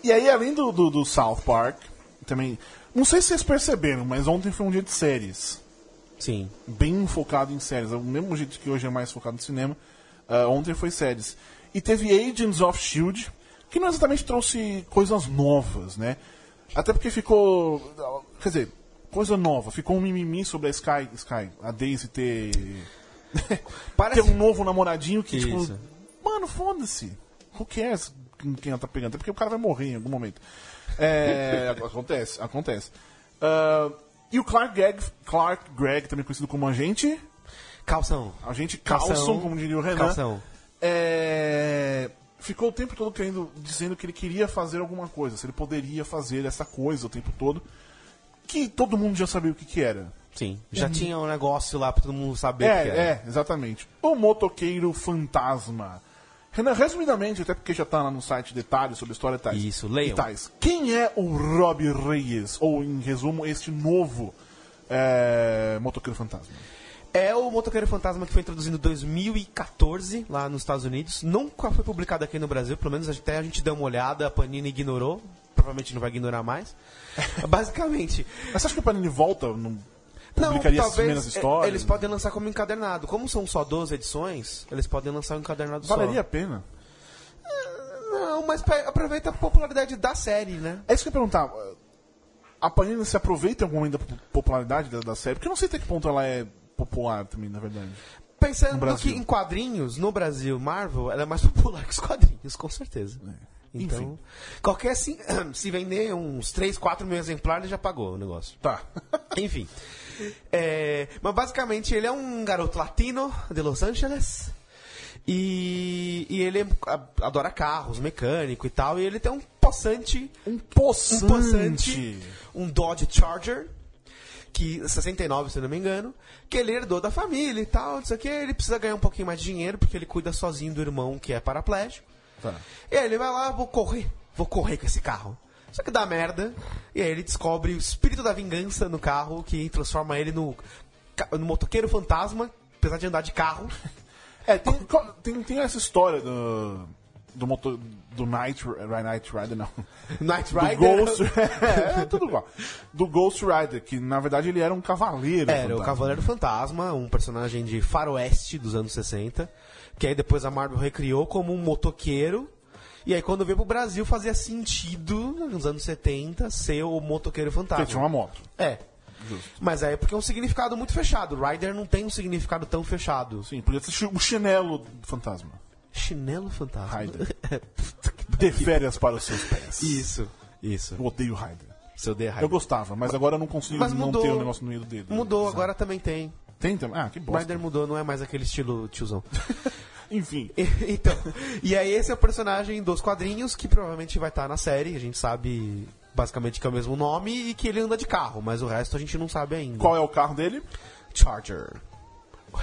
E 0.05 0.11
aí, 0.11 0.29
além 0.29 0.53
do, 0.53 0.73
do, 0.73 0.91
do 0.91 1.05
South 1.05 1.43
Park, 1.47 1.79
também. 2.27 2.59
Não 2.95 3.05
sei 3.05 3.21
se 3.23 3.29
vocês 3.29 3.43
perceberam, 3.43 4.05
mas 4.05 4.27
ontem 4.27 4.51
foi 4.53 4.67
um 4.67 4.71
dia 4.71 4.83
de 4.83 4.91
séries. 4.91 5.61
Sim. 6.19 6.51
Bem 6.67 7.07
focado 7.07 7.53
em 7.53 7.61
séries. 7.61 7.91
Do 7.91 8.01
mesmo 8.01 8.37
jeito 8.37 8.59
que 8.59 8.69
hoje 8.69 8.87
é 8.87 8.91
mais 8.91 9.11
focado 9.13 9.37
no 9.37 9.43
cinema, 9.43 9.77
ah, 10.29 10.47
ontem 10.49 10.75
foi 10.75 10.91
séries. 10.91 11.37
E 11.73 11.81
teve 11.81 12.11
Agents 12.11 12.61
of 12.61 12.79
Shield, 12.79 13.33
que 13.73 13.81
não 13.81 13.89
exatamente 13.89 14.25
trouxe 14.25 14.87
coisas 14.91 15.27
novas, 15.27 15.97
né? 15.97 16.19
Até 16.75 16.93
porque 16.93 17.11
ficou. 17.11 17.81
Quer 18.41 18.49
dizer, 18.51 18.73
coisa 19.11 19.37
nova. 19.37 19.71
Ficou 19.71 19.97
um 19.97 20.01
mimimi 20.01 20.45
sobre 20.45 20.69
a 20.69 20.71
Sky, 20.71 21.09
Sky 21.15 21.51
a 21.63 21.73
Daisy 21.73 22.07
ter. 22.09 22.53
Parece- 23.97 24.23
ter 24.23 24.31
um 24.31 24.37
novo 24.37 24.63
namoradinho 24.63 25.23
que, 25.23 25.41
tipo. 25.41 25.57
Isso. 25.63 25.81
Mano, 26.23 26.47
foda-se. 26.47 27.17
Who 27.59 27.67
cares 27.67 28.15
quem 28.61 28.71
ela 28.71 28.79
tá 28.79 28.87
pegando? 28.87 29.09
Até 29.09 29.19
porque 29.19 29.31
o 29.31 29.35
cara 29.35 29.51
vai 29.51 29.59
morrer 29.59 29.89
em 29.93 29.95
algum 29.97 30.11
momento. 30.11 30.41
É, 30.99 31.75
acontece, 31.83 32.41
acontece. 32.43 32.91
Ah, 33.41 33.91
e 34.31 34.39
o 34.39 34.45
Clark 34.45 34.75
Gregg, 34.75 35.03
Clark 35.25 35.71
Gregg, 35.77 36.09
também 36.09 36.25
conhecido 36.25 36.47
como 36.49 36.67
agente. 36.69 37.19
Calção. 37.85 38.33
Agente 38.47 38.79
Carlson, 38.79 39.09
Calção. 39.09 39.41
como 39.41 39.57
diria 39.57 39.77
o 39.77 39.81
Renan. 39.81 39.99
Calção. 39.99 40.43
É, 40.81 42.11
ficou 42.43 42.69
o 42.69 42.73
tempo 42.73 42.95
todo 42.95 43.13
querendo, 43.13 43.51
dizendo 43.57 43.97
que 43.97 44.05
ele 44.05 44.13
queria 44.13 44.49
fazer 44.49 44.81
alguma 44.81 45.09
coisa, 45.09 45.37
se 45.37 45.47
ele 45.47 45.53
poderia 45.53 46.05
fazer 46.05 46.45
essa 46.45 46.65
coisa 46.65 47.07
o 47.07 47.09
tempo 47.09 47.33
todo, 47.39 47.63
que 48.47 48.69
todo 48.69 48.99
mundo 48.99 49.17
já 49.17 49.27
sabia 49.27 49.53
o 49.53 49.55
que, 49.55 49.65
que 49.65 49.81
era. 49.81 50.13
Sim. 50.35 50.59
Já 50.73 50.89
tinha 50.89 51.19
um 51.19 51.27
negócio 51.27 51.79
lá 51.79 51.93
pra 51.93 52.03
todo 52.03 52.13
mundo 52.13 52.37
saber 52.37 52.65
o 52.65 52.69
que 52.69 52.89
era. 52.91 52.97
É, 52.97 53.11
é, 53.11 53.25
exatamente. 53.27 53.89
O 54.01 54.15
motoqueiro 54.15 54.93
fantasma. 54.93 56.03
Renan, 56.51 56.73
resumidamente, 56.75 57.41
até 57.43 57.55
porque 57.55 57.73
já 57.73 57.85
tá 57.85 58.03
lá 58.03 58.11
no 58.11 58.21
site 58.21 58.53
detalhes 58.53 58.99
sobre 58.99 59.13
a 59.13 59.15
história 59.15 59.39
Tais. 59.39 59.63
Isso, 59.63 59.89
leiam. 59.89 60.15
Tais. 60.15 60.51
Quem 60.61 60.95
é 60.95 61.11
o 61.17 61.35
Rob 61.35 61.83
Reyes? 61.93 62.59
Ou, 62.61 62.83
em 62.83 63.01
resumo, 63.01 63.47
este 63.47 63.71
novo 63.71 64.35
é, 64.91 65.79
motoqueiro 65.81 66.17
fantasma? 66.17 66.53
É 67.15 67.35
o 67.35 67.51
Motoqueiro 67.51 67.87
Fantasma 67.87 68.25
que 68.25 68.33
foi 68.33 68.41
introduzido 68.41 68.77
em 68.77 68.81
2014 68.81 70.27
lá 70.31 70.49
nos 70.49 70.63
Estados 70.63 70.85
Unidos. 70.85 71.23
Nunca 71.23 71.71
foi 71.71 71.85
publicado 71.85 72.25
aqui 72.25 72.39
no 72.39 72.49
Brasil, 72.49 72.77
pelo 72.77 72.91
menos 72.91 73.09
até 73.09 73.37
a 73.37 73.43
gente 73.43 73.63
deu 73.63 73.75
uma 73.75 73.85
olhada, 73.85 74.27
a 74.27 74.31
Panini 74.31 74.71
ignorou. 74.71 75.21
Provavelmente 75.55 75.93
não 75.93 76.01
vai 76.01 76.09
ignorar 76.09 76.43
mais. 76.43 76.75
Basicamente, 77.47 78.27
Mas 78.53 78.63
você 78.63 78.67
acha 78.69 78.75
que 78.75 78.81
o 78.81 78.83
Panini 78.83 79.09
volta? 79.09 79.49
Não 79.49 79.79
publicaria 80.35 80.81
essas 80.81 80.95
primeiras 80.95 81.27
é, 81.27 81.29
histórias? 81.29 81.69
eles 81.69 81.85
podem 81.85 82.09
lançar 82.09 82.31
como 82.31 82.49
encadernado. 82.49 83.07
Como 83.07 83.29
são 83.29 83.47
só 83.47 83.63
12 83.63 83.95
edições, 83.95 84.67
eles 84.71 84.87
podem 84.87 85.13
lançar 85.13 85.37
um 85.37 85.41
encadernado 85.41 85.87
Valeria 85.87 86.21
a 86.21 86.25
só. 86.25 86.31
pena? 86.31 86.65
Não, 88.11 88.47
mas 88.47 88.65
aproveita 88.87 89.31
a 89.31 89.33
popularidade 89.33 89.97
da 89.97 90.15
série, 90.15 90.53
né? 90.53 90.81
É 90.89 90.95
isso 90.95 91.03
que 91.03 91.09
eu 91.09 91.11
ia 91.11 91.29
perguntar. 91.29 91.53
A 92.61 92.71
Panini 92.71 93.05
se 93.05 93.17
aproveita 93.17 93.65
em 93.65 93.67
algum 93.67 93.79
momento 93.79 93.99
da 93.99 94.17
popularidade 94.33 94.89
da, 94.89 95.01
da 95.01 95.15
série? 95.15 95.35
Porque 95.35 95.49
eu 95.49 95.51
não 95.51 95.57
sei 95.57 95.69
até 95.69 95.79
que 95.79 95.87
ponto 95.87 96.09
ela 96.09 96.25
é 96.25 96.47
popular 96.77 97.25
também, 97.27 97.49
na 97.49 97.59
verdade. 97.61 97.91
Pensando 98.41 98.97
que 98.97 99.11
em 99.11 99.23
quadrinhos, 99.23 99.97
no 99.97 100.11
Brasil, 100.11 100.59
Marvel, 100.59 101.11
ela 101.13 101.23
é 101.23 101.27
mais 101.27 101.43
popular 101.47 101.85
que 101.85 101.91
os 101.93 102.01
quadrinhos, 102.01 102.57
com 102.57 102.69
certeza. 102.69 103.19
Então, 103.75 103.97
É. 103.99 104.03
Enfim. 104.03 104.19
qualquer 104.61 104.95
se, 104.97 105.19
se 105.55 105.71
vender 105.71 106.13
uns 106.13 106.51
3, 106.53 106.77
4 106.77 107.07
mil 107.07 107.17
exemplares, 107.17 107.71
já 107.71 107.79
pagou 107.79 108.15
o 108.15 108.19
negócio. 108.19 108.59
Tá. 108.61 108.83
Enfim. 109.39 109.67
É, 110.53 111.09
mas 111.23 111.35
basicamente 111.35 111.95
ele 111.95 112.07
é 112.07 112.13
um 112.13 112.45
garoto 112.45 112.77
latino 112.79 113.33
de 113.51 113.63
Los 113.63 113.83
Angeles. 113.83 114.51
E, 115.27 116.27
e 116.29 116.43
ele 116.43 116.67
adora 117.23 117.51
carros, 117.51 117.99
mecânico 118.01 118.67
e 118.67 118.71
tal. 118.71 118.99
E 118.99 119.05
ele 119.05 119.21
tem 119.21 119.31
um 119.33 119.41
possante. 119.61 120.31
Um 120.47 120.55
Um 120.55 120.59
poçante. 120.59 121.27
possante. 121.27 122.19
Um 122.55 122.69
Dodge 122.69 123.07
Charger. 123.09 123.69
Que, 124.53 124.87
69, 124.87 125.51
se 125.51 125.61
não 125.61 125.69
me 125.69 125.79
engano. 125.79 126.15
Que 126.49 126.59
ele 126.59 126.73
herdou 126.73 127.01
da 127.01 127.11
família 127.11 127.61
e 127.61 127.67
tal. 127.67 127.97
Não 127.97 128.05
sei 128.05 128.17
o 128.17 128.21
que. 128.21 128.29
Ele 128.29 128.55
precisa 128.55 128.79
ganhar 128.79 128.95
um 128.95 129.01
pouquinho 129.01 129.27
mais 129.27 129.39
de 129.39 129.47
dinheiro. 129.47 129.79
Porque 129.79 129.97
ele 129.97 130.07
cuida 130.07 130.33
sozinho 130.33 130.75
do 130.75 130.81
irmão 130.81 131.19
que 131.19 131.33
é 131.33 131.41
paraplégico. 131.41 132.07
Tá. 132.43 132.55
E 132.91 132.97
aí 132.97 133.05
ele 133.05 133.19
vai 133.19 133.31
lá, 133.31 133.51
vou 133.51 133.69
correr, 133.69 134.11
vou 134.35 134.47
correr 134.47 134.77
com 134.77 134.87
esse 134.87 135.01
carro. 135.01 135.39
Só 135.71 135.83
que 135.83 135.91
dá 135.91 136.05
merda. 136.05 136.53
E 136.95 137.01
aí 137.01 137.09
ele 137.09 137.23
descobre 137.23 137.73
o 137.73 137.79
espírito 137.79 138.23
da 138.23 138.33
vingança 138.33 138.89
no 138.89 138.99
carro 138.99 139.43
que 139.43 139.69
transforma 139.71 140.19
ele 140.19 140.33
no, 140.33 140.55
no 141.31 141.47
motoqueiro 141.47 141.89
fantasma, 141.89 142.51
apesar 142.77 142.99
de 142.99 143.07
andar 143.07 143.23
de 143.23 143.33
carro. 143.33 143.69
É, 144.45 144.59
tem, 144.59 144.75
tem, 145.23 145.43
tem 145.45 145.61
essa 145.61 145.79
história 145.79 146.21
do. 146.21 146.89
Do 147.33 147.47
motor. 147.47 147.79
Do 148.17 148.27
Night, 148.27 148.65
Ri- 148.67 149.03
Night 149.03 149.31
Rider, 149.33 149.57
não. 149.57 149.69
Night 150.21 150.53
Do 150.53 150.61
Rider. 150.61 150.79
Ghost. 150.79 151.23
é, 152.01 152.05
tudo 152.05 152.27
igual. 152.27 152.47
Do 152.93 153.07
Ghost 153.07 153.45
Rider, 153.45 153.83
que 153.83 153.99
na 153.99 154.21
verdade 154.21 154.49
ele 154.51 154.61
era 154.61 154.73
um 154.73 154.81
cavaleiro. 154.81 155.51
Era 155.51 155.67
o 155.67 155.69
fantasma. 155.71 155.85
Cavaleiro 155.85 156.23
Fantasma, 156.23 156.93
um 156.93 157.09
personagem 157.09 157.65
de 157.65 157.81
faroeste 157.81 158.59
dos 158.59 158.75
anos 158.75 158.93
60, 158.93 159.49
que 159.99 160.07
aí 160.07 160.15
depois 160.15 160.45
a 160.45 160.51
Marvel 160.51 160.79
recriou 160.79 161.27
como 161.27 161.53
um 161.53 161.59
motoqueiro. 161.59 162.49
E 163.05 163.15
aí 163.15 163.23
quando 163.23 163.45
veio 163.45 163.57
pro 163.57 163.65
Brasil 163.65 164.05
fazia 164.05 164.33
sentido, 164.35 165.33
nos 165.51 165.67
anos 165.67 165.83
70, 165.83 166.51
ser 166.51 166.85
o 166.85 167.01
motoqueiro 167.01 167.51
fantasma. 167.51 167.85
Porque 167.85 167.91
tinha 167.91 168.03
uma 168.03 168.09
moto. 168.09 168.41
É. 168.57 168.79
Mas 169.61 169.83
aí 169.83 169.95
é 169.95 169.97
porque 169.97 170.15
é 170.15 170.19
um 170.19 170.23
significado 170.23 170.77
muito 170.77 170.93
fechado. 170.93 171.37
Rider 171.41 171.73
não 171.75 171.87
tem 171.87 172.05
um 172.05 172.11
significado 172.11 172.67
tão 172.67 172.83
fechado. 172.85 173.43
Sim, 173.45 173.61
podia 173.61 173.81
ser 173.81 174.07
o 174.07 174.19
chinelo 174.19 174.79
do 174.79 175.07
fantasma. 175.07 175.51
Chinelo 175.93 176.51
fantasma. 176.51 177.01
De 178.39 178.51
férias 178.65 178.97
para 178.99 179.15
os 179.17 179.25
seus 179.25 179.43
pés. 179.45 179.83
Isso, 179.83 180.27
isso. 180.63 180.95
Eu 180.99 181.05
odeio 181.05 181.35
Rider. 181.35 181.69
Seu 181.97 182.15
The 182.15 182.35
Eu 182.41 182.49
gostava, 182.49 182.97
mas 182.97 183.15
agora 183.15 183.35
eu 183.37 183.39
não 183.39 183.47
consigo 183.47 183.79
Mas 183.79 183.93
não 183.93 184.07
mudou. 184.07 184.23
ter 184.23 184.31
o 184.31 184.39
negócio 184.39 184.63
no 184.65 184.69
meio 184.71 184.81
do 184.81 184.87
dedo. 184.87 185.15
Mudou, 185.15 185.47
agora 185.49 185.73
também 185.75 185.99
tem. 185.99 186.33
Tem 186.59 186.77
também? 186.77 187.01
Ah, 187.01 187.09
que 187.11 187.21
bosta. 187.21 187.41
Rider 187.41 187.59
mudou, 187.59 187.87
não 187.87 187.97
é 187.97 188.03
mais 188.03 188.21
aquele 188.23 188.45
estilo 188.45 188.89
tiozão. 188.89 189.23
Enfim. 190.11 190.51
então, 190.89 191.17
e 191.63 191.75
aí 191.77 191.91
esse 191.93 192.11
é 192.11 192.15
o 192.15 192.17
personagem 192.19 192.83
dos 192.83 193.01
quadrinhos 193.01 193.55
que 193.57 193.67
provavelmente 193.69 194.19
vai 194.19 194.29
estar 194.29 194.49
na 194.49 194.57
série. 194.57 194.95
A 194.97 194.99
gente 195.01 195.17
sabe 195.17 195.89
basicamente 196.15 196.61
que 196.61 196.67
é 196.67 196.71
o 196.71 196.73
mesmo 196.73 196.97
nome 196.97 197.51
e 197.51 197.55
que 197.55 197.67
ele 197.69 197.81
anda 197.81 197.97
de 197.97 198.07
carro, 198.07 198.43
mas 198.43 198.61
o 198.63 198.67
resto 198.67 198.97
a 198.97 198.99
gente 199.01 199.17
não 199.17 199.29
sabe 199.29 199.55
ainda. 199.57 199.79
Qual 199.79 199.97
é 199.97 200.01
o 200.01 200.09
carro 200.09 200.35
dele? 200.35 200.63
Charger. 201.15 201.73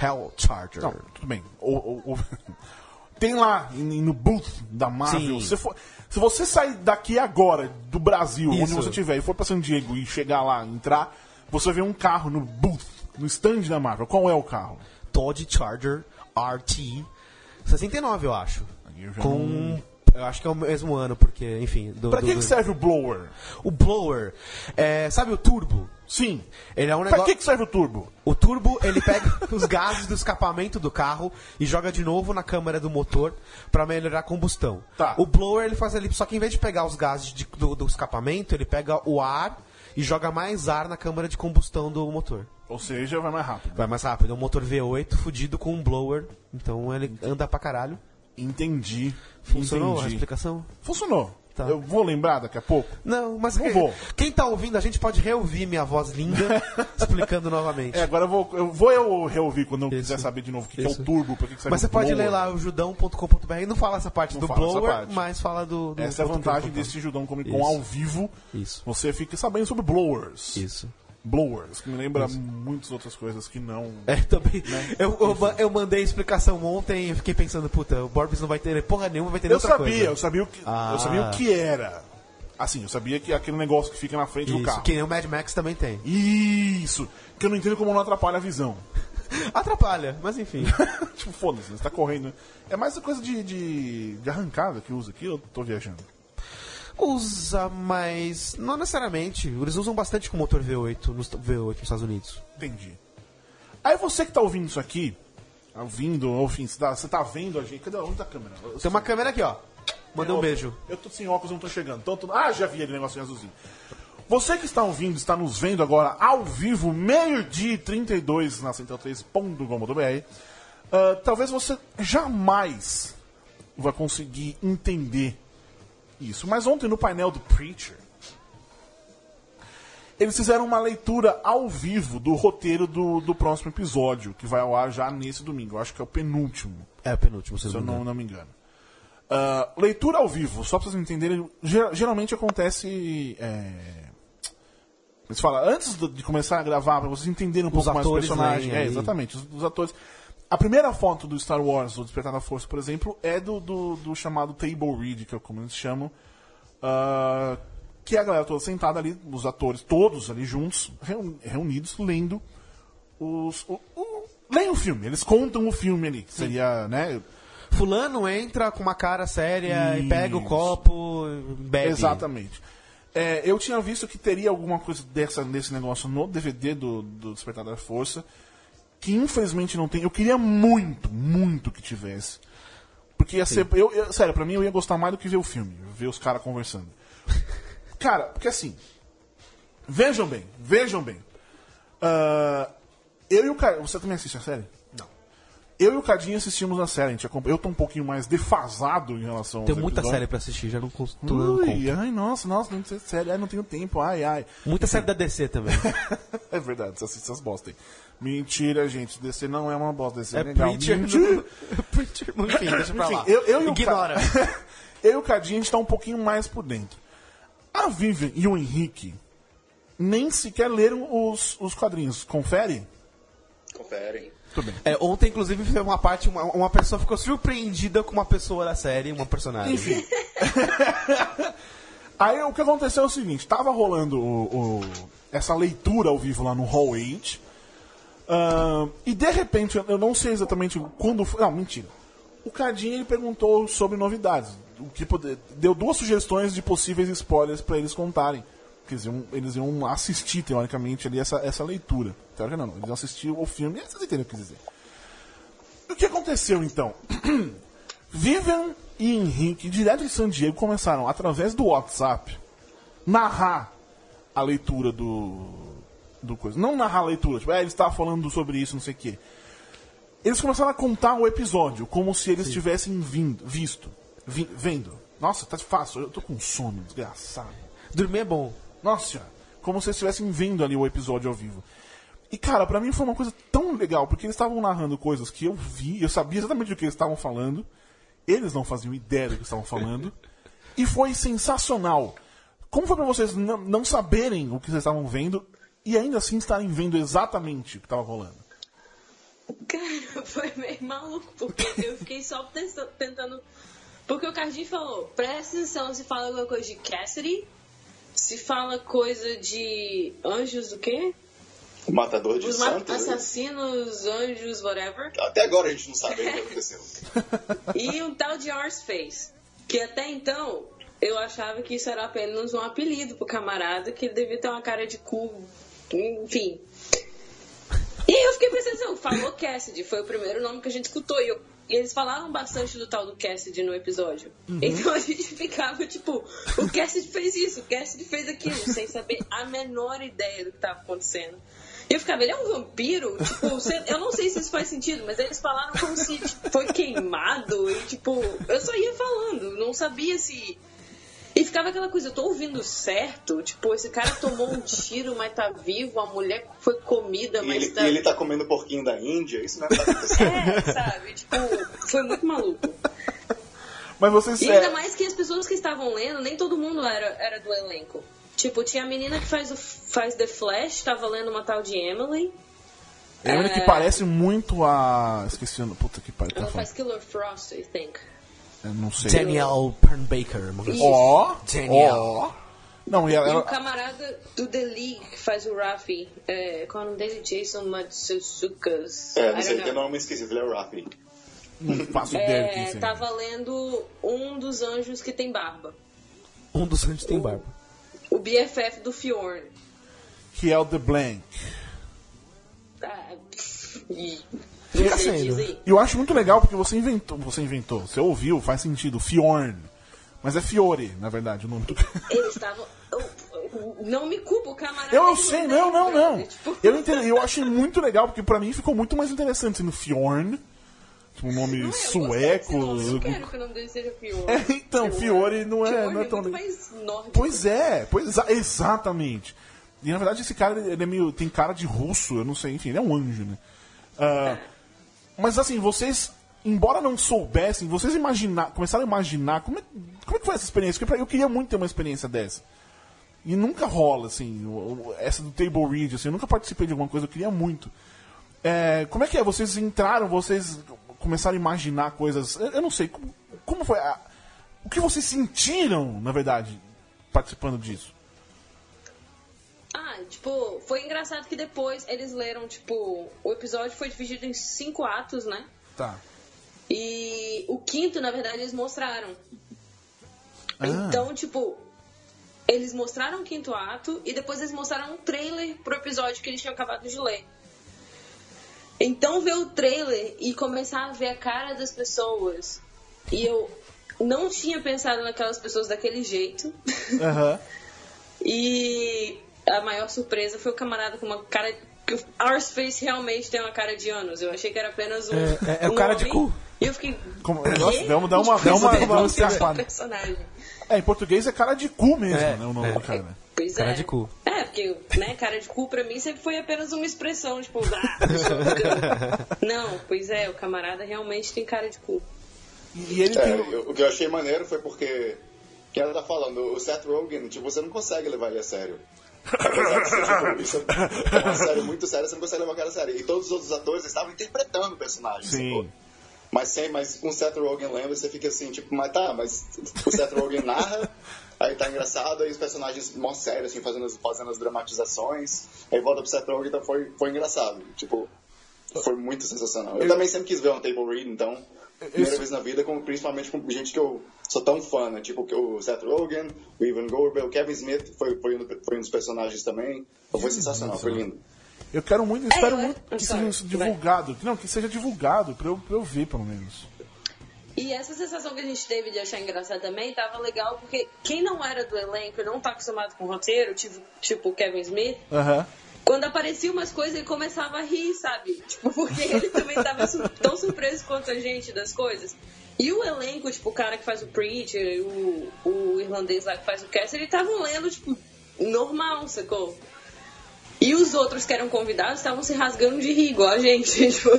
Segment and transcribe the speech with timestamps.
[0.00, 0.82] Hell Charger.
[0.82, 1.42] Não, tudo bem.
[1.60, 2.18] O- o- o-
[3.20, 5.20] Tem lá em- no booth da Marvel.
[5.38, 5.40] Sim.
[5.46, 5.76] Se, for-
[6.08, 8.74] se você sair daqui agora, do Brasil, onde Isso.
[8.74, 11.14] você estiver, e for pra San Diego e chegar lá, entrar,
[11.50, 12.84] você vê um carro no booth,
[13.18, 14.06] no stand da Marvel.
[14.06, 14.78] Qual é o carro?
[15.12, 16.02] Dodge Charger
[16.34, 17.04] RT
[17.64, 18.64] 69, eu acho.
[18.98, 19.80] Eu já Com.
[20.12, 21.92] Eu acho que é o mesmo ano, porque, enfim.
[21.92, 23.28] Do, Pra do- que, que do- serve o blower?
[23.62, 24.34] O blower.
[24.76, 25.88] É, sabe o turbo?
[26.12, 26.42] Sim.
[26.76, 27.26] Ele é um Pra negócio.
[27.32, 28.12] que, que serve o turbo?
[28.24, 32.42] O turbo, ele pega os gases do escapamento do carro e joga de novo na
[32.42, 33.32] câmara do motor
[33.70, 34.82] pra melhorar a combustão.
[34.96, 35.14] Tá.
[35.16, 37.76] O blower, ele faz ali, só que em vez de pegar os gases de- do,
[37.76, 39.62] do escapamento, ele pega o ar
[39.96, 42.44] e joga mais ar na câmara de combustão do motor.
[42.68, 43.74] Ou seja, vai mais rápido.
[43.76, 44.30] Vai mais rápido.
[44.32, 47.96] É um motor V8 fudido com um blower, então ele anda pra caralho.
[48.36, 49.14] Entendi.
[49.44, 50.14] Funcionou a Entendi.
[50.14, 50.64] explicação?
[50.80, 51.36] Funcionou.
[51.54, 51.64] Tá.
[51.64, 52.88] Eu vou lembrar daqui a pouco.
[53.04, 53.92] Não, mas Não quem, vou.
[54.16, 56.62] quem tá ouvindo, a gente pode reouvir minha voz linda
[56.96, 57.98] explicando novamente.
[57.98, 59.98] É, agora eu vou eu, vou eu reouvir quando eu Isso.
[60.00, 61.80] quiser saber de novo o que, que é o turbo, por que, que serve Mas
[61.80, 62.24] você pode blower.
[62.26, 65.12] ler lá o judão.com.br e não fala essa parte Não do blower, parte.
[65.12, 65.94] mas fala do.
[65.94, 68.30] do Essa é a vantagem desse Judão Comic Con ao vivo.
[68.54, 68.82] Isso.
[68.86, 70.56] Você fica sabendo sobre blowers.
[70.56, 70.88] Isso.
[71.22, 73.92] Blowers, que me lembra muitas outras coisas que não.
[74.06, 74.62] É, também.
[74.66, 74.96] Né?
[74.98, 78.58] Eu, eu, eu mandei a explicação ontem e fiquei pensando, puta, o Borbs não vai
[78.58, 80.04] ter porra nenhuma, vai ter Eu outra sabia, coisa.
[80.04, 80.62] eu sabia o que.
[80.64, 80.90] Ah.
[80.94, 82.02] Eu sabia o que era.
[82.58, 84.82] Assim, eu sabia que aquele negócio que fica na frente do Isso, carro.
[84.82, 85.98] que nem o Mad Max também tem.
[86.04, 87.08] Isso!
[87.38, 88.76] Que eu não entendo como não atrapalha a visão.
[89.54, 90.64] Atrapalha, mas enfim.
[91.16, 92.32] tipo, foda-se, você tá correndo.
[92.68, 96.02] É mais coisa de, de, de arrancada que usa aqui, eu tô viajando.
[97.00, 99.48] Usa, mas não necessariamente.
[99.48, 102.42] Eles usam bastante com motor V8 nos, V8 nos Estados Unidos.
[102.56, 102.92] Entendi.
[103.82, 105.16] Aí você que tá ouvindo isso aqui,
[105.74, 107.80] ouvindo, ou enfim, você tá, você tá vendo a gente.
[107.80, 108.54] Cadê onde tá a câmera?
[108.80, 109.56] Tem uma câmera aqui, ó.
[110.14, 110.76] Mandei um Eu- beijo.
[110.88, 112.00] Eu tô sem óculos, não tô chegando.
[112.00, 113.52] Então, tô- Ah, já vi aquele negocinho azulzinho.
[114.28, 120.24] Você que está ouvindo, está nos vendo agora ao vivo, meio-dia e 32 na central3.com.br.
[120.92, 123.14] ah, talvez você jamais
[123.76, 125.38] vai conseguir entender
[126.20, 126.46] isso.
[126.46, 127.96] Mas ontem no painel do Preacher,
[130.18, 134.76] eles fizeram uma leitura ao vivo do roteiro do, do próximo episódio, que vai ao
[134.76, 135.76] ar já nesse domingo.
[135.76, 138.14] Eu acho que é o penúltimo É o penúltimo, se se eu não me não,
[138.14, 138.48] me engano.
[139.30, 143.36] Ah, leitura ao vivo, só pra vocês entenderem, ger- geralmente acontece.
[143.38, 144.10] É...
[145.28, 148.26] Eles falam, antes de começar a gravar, pra vocês entenderem um pouco mais o atores
[148.28, 148.72] personagem.
[148.72, 149.94] É, exatamente, os, os atores.
[150.50, 153.94] A primeira foto do Star Wars, o Despertar da Força, por exemplo, é do, do,
[153.96, 156.10] do chamado Table Read, que é como eles chamam.
[156.82, 157.56] ah,
[158.04, 162.42] que é a galera toda sentada ali, os atores todos ali juntos, reun- reunidos, lendo
[163.20, 163.64] os.
[163.68, 167.20] O, o, leem o filme, eles contam o filme ali, que seria, né?
[167.70, 170.08] Fulano entra com uma cara séria e Isso.
[170.08, 171.26] pega o copo,
[171.58, 171.90] bebe.
[171.90, 172.60] Exatamente.
[173.14, 177.32] É, eu tinha visto que teria alguma coisa dessa, desse negócio no DVD do, do
[177.34, 178.24] Despertar da Força,
[179.00, 180.02] que infelizmente não tem.
[180.02, 182.38] Eu queria muito, muito que tivesse.
[183.16, 183.66] Porque ia ser.
[183.72, 186.06] Eu, eu- sério, pra mim eu ia gostar mais do que ver o filme, ver
[186.06, 186.86] os caras conversando.
[187.98, 188.76] Cara, porque assim.
[189.88, 191.16] Vejam bem, vejam bem.
[192.00, 192.70] Ah,
[193.28, 193.80] eu e o cara.
[193.80, 194.64] Você também assiste a série?
[194.98, 195.06] Não.
[195.78, 197.08] Eu e o Cadinho assistimos a série.
[197.08, 200.10] A gente eu tô um pouquinho mais defasado em relação Tem muita episódios.
[200.12, 201.12] série pra assistir, já não conta.
[201.32, 204.46] Ui, ai, nossa, nossa, não sei sério, ai, não tenho tempo, ai, ai.
[204.64, 205.74] Muita série da DC também.
[206.52, 207.76] É verdade, você assiste essas bosta aí.
[208.20, 210.70] Mentira, gente, DC não é uma bosta, DC é, É legal.
[210.72, 210.98] Preacher.
[210.98, 211.44] Mentira.
[211.90, 212.34] Preacher.
[212.36, 213.24] Enfim, deixa pra lá.
[213.26, 214.16] eu, eu e o Ignora.
[215.02, 216.98] Eu e o Cadinho, a gente tá um pouquinho mais por dentro.
[217.72, 219.14] A Vivian e o Henrique
[219.98, 222.22] nem sequer leram os, os quadrinhos.
[222.22, 222.86] Confere?
[223.74, 224.30] Conferem.
[224.54, 224.74] Tudo bem.
[224.84, 228.74] É, ontem, inclusive, foi uma parte, uma, uma pessoa ficou surpreendida com uma pessoa da
[228.74, 229.72] série, uma personagem.
[229.72, 230.04] Enfim.
[232.18, 234.84] Aí o que aconteceu é o seguinte, tava rolando o- o-
[235.32, 237.40] essa leitura ao vivo lá no Hall 8.
[238.30, 241.40] Ahn, e de repente, eu- não sei exatamente quando foi.
[241.40, 241.88] Não, mentira.
[242.44, 244.50] O Cadinho ele perguntou sobre novidades.
[244.78, 248.42] O que pode- deu duas sugestões de possíveis spoilers para eles contarem.
[248.88, 252.14] Quer dizer, eles iam assistir, teoricamente, ali essa, essa leitura.
[252.36, 253.78] Teoricamente não, eles iam assistir o filme.
[253.80, 254.58] Vocês entendem o que eu quis dizer.
[255.90, 256.94] O que aconteceu então?
[258.10, 262.36] Vivian e Henrique, direto de San Diego, começaram, através do WhatsApp,
[263.06, 263.72] narrar
[264.34, 265.69] a leitura do.
[266.22, 266.58] Do coisa.
[266.58, 269.18] Não narrar a leitura, tipo, é, ele estava falando sobre isso, não sei o quê.
[270.24, 273.90] Eles começaram a contar o episódio, como se eles tivessem vindo, visto.
[274.26, 274.98] vi- vendo.
[275.20, 277.48] Nossa, tá fácil, eu tô com sono, desgraçado.
[277.94, 278.52] Dormir é bom.
[278.82, 279.20] Nossa
[279.62, 281.62] como se eles estivessem vendo ali o episódio ao vivo.
[282.32, 285.44] E cara, pra mim foi uma coisa tão legal, porque eles estavam narrando coisas que
[285.44, 287.66] eu vi, eu sabia exatamente do que eles estavam falando,
[288.26, 290.12] eles não faziam ideia do que estavam falando,
[290.78, 292.14] e foi sensacional.
[292.70, 295.44] Como foi pra vocês não, não saberem o que vocês estavam vendo
[295.84, 298.38] e ainda assim estarem vendo exatamente o que estava rolando?
[299.66, 302.48] Cara, foi meio maluco, porque eu fiquei só
[302.98, 303.42] tentando.
[304.06, 307.44] Porque o Cardinho falou: presta atenção se fala alguma coisa de Cassidy,
[308.14, 311.14] se fala coisa de anjos do quê?
[311.86, 312.88] O matador de Os santos.
[312.88, 312.94] né?
[313.14, 315.12] assassinos, anjos, whatever.
[315.18, 316.80] Até agora a gente não sabe o que aconteceu.
[317.74, 319.32] E um tal de Horseface,
[319.66, 320.64] que até então
[321.00, 324.60] eu achava que isso era apenas um apelido pro camarada, que ele devia ter uma
[324.60, 325.32] cara de cu,
[325.96, 326.60] enfim.
[328.08, 330.86] E aí eu fiquei pensando, assim, falou Cassidy, foi o primeiro nome que a gente
[330.86, 331.20] escutou.
[331.20, 334.32] E, eu- e eles falaram bastante do tal do Cassidy no episódio.
[334.60, 336.24] Então a gente ficava tipo,
[336.58, 340.56] o Cassidy fez isso, o Cassidy fez aquilo, sem saber a menor ideia do que
[340.56, 341.40] estava acontecendo.
[341.88, 343.16] E eu ficava, ele é um vampiro?
[343.18, 343.46] Tipo,
[343.86, 347.70] eu não sei se isso faz sentido, mas eles falaram como se tipo, foi queimado
[347.70, 350.58] e tipo, eu só ia falando, não sabia se.
[351.34, 353.42] E E ficava aquela coisa, eu tô ouvindo certo?
[353.42, 357.56] Tipo, esse cara tomou um tiro, mas tá vivo, a mulher foi comida, E mas
[357.56, 357.82] ele, tá.
[357.82, 360.30] e ele tá comendo porquinho da Índia, isso não é tá acontecendo.
[360.34, 361.12] É, sabe?
[361.14, 361.36] Tipo,
[361.88, 362.74] foi muito maluco.
[363.98, 364.40] Mas vocês.
[364.42, 367.38] E é, ainda mais que as pessoas que estavam lendo, nem todo mundo era, era
[367.40, 368.02] do elenco.
[368.36, 371.76] Tipo, tinha a menina que faz, o, faz The Flash, tava lendo uma tal de
[371.76, 372.32] Emily.
[373.22, 375.24] é uma que é- parece muito a.
[375.26, 375.76] Esqueci o nome.
[375.78, 376.34] Puta que pariu.
[376.34, 376.66] Tá Ela falando.
[376.66, 377.98] faz Killer Frost, I think.
[378.64, 379.10] Eu não sei.
[379.10, 380.54] Daniel Pernbaker.
[380.54, 380.80] coisa assim.
[380.82, 381.36] Ó.
[381.52, 381.96] Daniel.
[381.96, 382.32] Ó.
[382.86, 383.28] Não, e ela.
[383.28, 386.98] E o camarada do The League que faz o Rafi, é, qual é o nome
[386.98, 387.20] dele?
[387.20, 389.16] Jason Matsusukas.
[389.16, 389.74] É, não sei, know.
[389.74, 390.86] nome esquisito, ele é o Rafi.
[391.60, 392.80] Não faço ideia É, seja.
[392.80, 395.74] tava lendo um dos anjos que tem barba.
[396.54, 397.44] Um dos anjos tem barba.
[398.10, 399.42] O BFF do Fjorn.
[400.34, 401.22] Que é o The Blank.
[402.82, 403.14] Ah.
[404.70, 405.40] Fica sendo.
[405.40, 407.18] E eu acho muito legal porque você inventou.
[407.18, 407.80] Você inventou.
[407.86, 408.98] Você ouviu, faz sentido.
[409.00, 409.56] Fjorn.
[410.22, 411.74] Mas é Fiore, na verdade, o nome do
[412.10, 412.64] Eles estavam.
[412.92, 414.94] eu- eu- Não me culpa, o camarada.
[414.94, 416.22] Eu, eu ele sei, é não, não, não.
[416.28, 419.72] Tipo, Eu, entendi, eu achei muito legal, porque pra mim ficou muito mais interessante sendo
[419.72, 420.38] Fjorn.
[421.14, 422.56] Tipo, um nome não é, eu sueco.
[422.58, 424.24] nome, Eu quero que o nome dele seja Fiore.
[424.30, 426.46] É, então, Fiore não é- Fiore não é tão muito legal.
[426.48, 427.10] mais nórdico.
[427.12, 429.34] Pois é, pois exa- exatamente.
[429.82, 431.10] E na verdade esse cara ele é meio.
[431.10, 433.38] tem cara de russo, eu não sei, enfim, ele é um anjo, né?
[433.98, 434.36] Ah,
[435.20, 436.12] mas assim, vocês,
[436.44, 439.62] embora não soubessem, vocês imaginar, começaram a imaginar como é,
[440.04, 440.84] como é que foi essa experiência?
[440.86, 442.42] Porque eu queria muito ter uma experiência dessa.
[443.24, 444.42] E nunca rola, assim,
[444.98, 447.70] essa do Table Read, assim, eu nunca participei de alguma coisa, eu queria muito.
[448.42, 449.22] É, como é que é?
[449.22, 450.58] Vocês entraram, vocês
[450.98, 452.36] começaram a imaginar coisas.
[452.36, 453.14] Eu, eu não sei, como,
[453.44, 453.78] como foi?
[453.78, 454.00] a-
[454.64, 456.58] o que vocês sentiram, na verdade,
[457.12, 457.94] participando disso?
[460.08, 465.24] Tipo, foi engraçado que depois eles leram, tipo, o episódio foi dividido em cinco atos,
[465.24, 465.44] né?
[465.76, 465.98] Tá.
[466.68, 469.16] E o quinto, na verdade, eles mostraram.
[470.58, 470.66] Ah.
[470.66, 471.56] Então, tipo,
[472.46, 476.40] eles mostraram o quinto ato e depois eles mostraram um trailer pro episódio que eles
[476.40, 477.24] tinham acabado de ler.
[478.78, 482.60] Então, ver o trailer e começar a ver a cara das pessoas.
[483.12, 483.50] E eu
[484.00, 486.52] não tinha pensado naquelas pessoas daquele jeito.
[487.00, 487.38] Aham.
[488.22, 489.18] E
[489.50, 491.52] a maior surpresa foi o camarada com uma cara.
[491.86, 494.22] que o Arspace realmente tem uma cara de anos.
[494.22, 495.14] Eu achei que era apenas um.
[495.18, 496.12] É, é- é o um cara de homem.
[496.28, 496.32] cu.
[496.60, 496.96] E eu fiquei.
[497.22, 497.42] Como-?
[497.58, 499.62] Nossa, vamos dar uma- Tipo, dá uma- esse dá uma é o escapada.
[499.62, 500.16] personagem.
[500.68, 502.46] É, em português é cara de cu mesmo, É, né?
[502.46, 502.72] O nome é.
[502.72, 503.18] do cara.
[503.34, 503.74] Pois Cara é.
[503.74, 504.08] de cu.
[504.26, 509.36] É, porque, né, cara de cu pra mim sempre foi apenas uma expressão, tipo, ah.
[509.44, 512.02] Não, pois é, o camarada realmente tem cara de cu.
[512.74, 513.40] E, ele É, tem.
[513.40, 515.16] o que eu achei maneiro foi porque,
[515.72, 518.78] que ela tá falando, o Seth Rogen, tipo, você não consegue levar ele a sério.
[520.40, 522.96] Isso é uma série muito séria, você não consegue levar o cara a sério.
[522.96, 525.28] E todos os outros atores estavam interpretando o personagem.
[525.28, 525.48] Sim.
[525.50, 525.66] sacou?
[526.32, 529.46] Mas sem, mas com o Seth Rogen lembra, você fica assim, tipo, mas tá, mas
[529.84, 530.88] o Seth Rogen narra,
[531.40, 535.80] aí tá engraçado, aí os personagens mó sérios, assim, fazendo, as- fazendo as dramatizações, aí
[535.80, 537.60] volta pro Seth Rogen, então foi, foi engraçado.
[537.76, 538.08] Tipo,
[538.84, 539.76] foi muito sensacional.
[539.78, 541.36] Eu, também sempre quis ver um table read, então,
[541.86, 545.00] primeira Isso- vez na vida, com, principalmente com gente que eu sou tão fã, né?
[545.00, 546.28] Tipo o Seth Rogen,
[546.58, 549.86] o Ivan Goldberg, o Kevin Smith foi, foi, um, foi um dos personagens também.
[550.10, 551.18] Foi sensacional, foi lindo.
[551.72, 554.16] Eu quero muito, espero eu- muito que sorry, seja divulgado.
[554.22, 556.66] Não, que seja divulgado pra eu, pra eu ver, pelo menos.
[557.56, 561.22] E essa sensação que a gente teve de achar engraçado também tava legal, porque quem
[561.22, 564.96] não era do elenco e não tá acostumado com roteiro, tipo, tipo o Kevin Smith,
[565.12, 565.46] Aham.
[565.90, 568.40] Quando apareciam umas coisas, ele começava a rir, sabe?
[568.46, 572.14] Tipo, porque ele também tava su- tão surpreso quanto a gente das coisas.
[572.56, 576.44] E o elenco, tipo, o cara que faz o Preacher, o, o irlandês lá que
[576.46, 577.98] faz o Cass, eles estavam lendo, tipo,
[578.38, 579.58] normal, sacou?
[580.60, 583.90] E os outros que eram convidados estavam se rasgando de rir, igual a gente.
[583.90, 584.10] Tipo,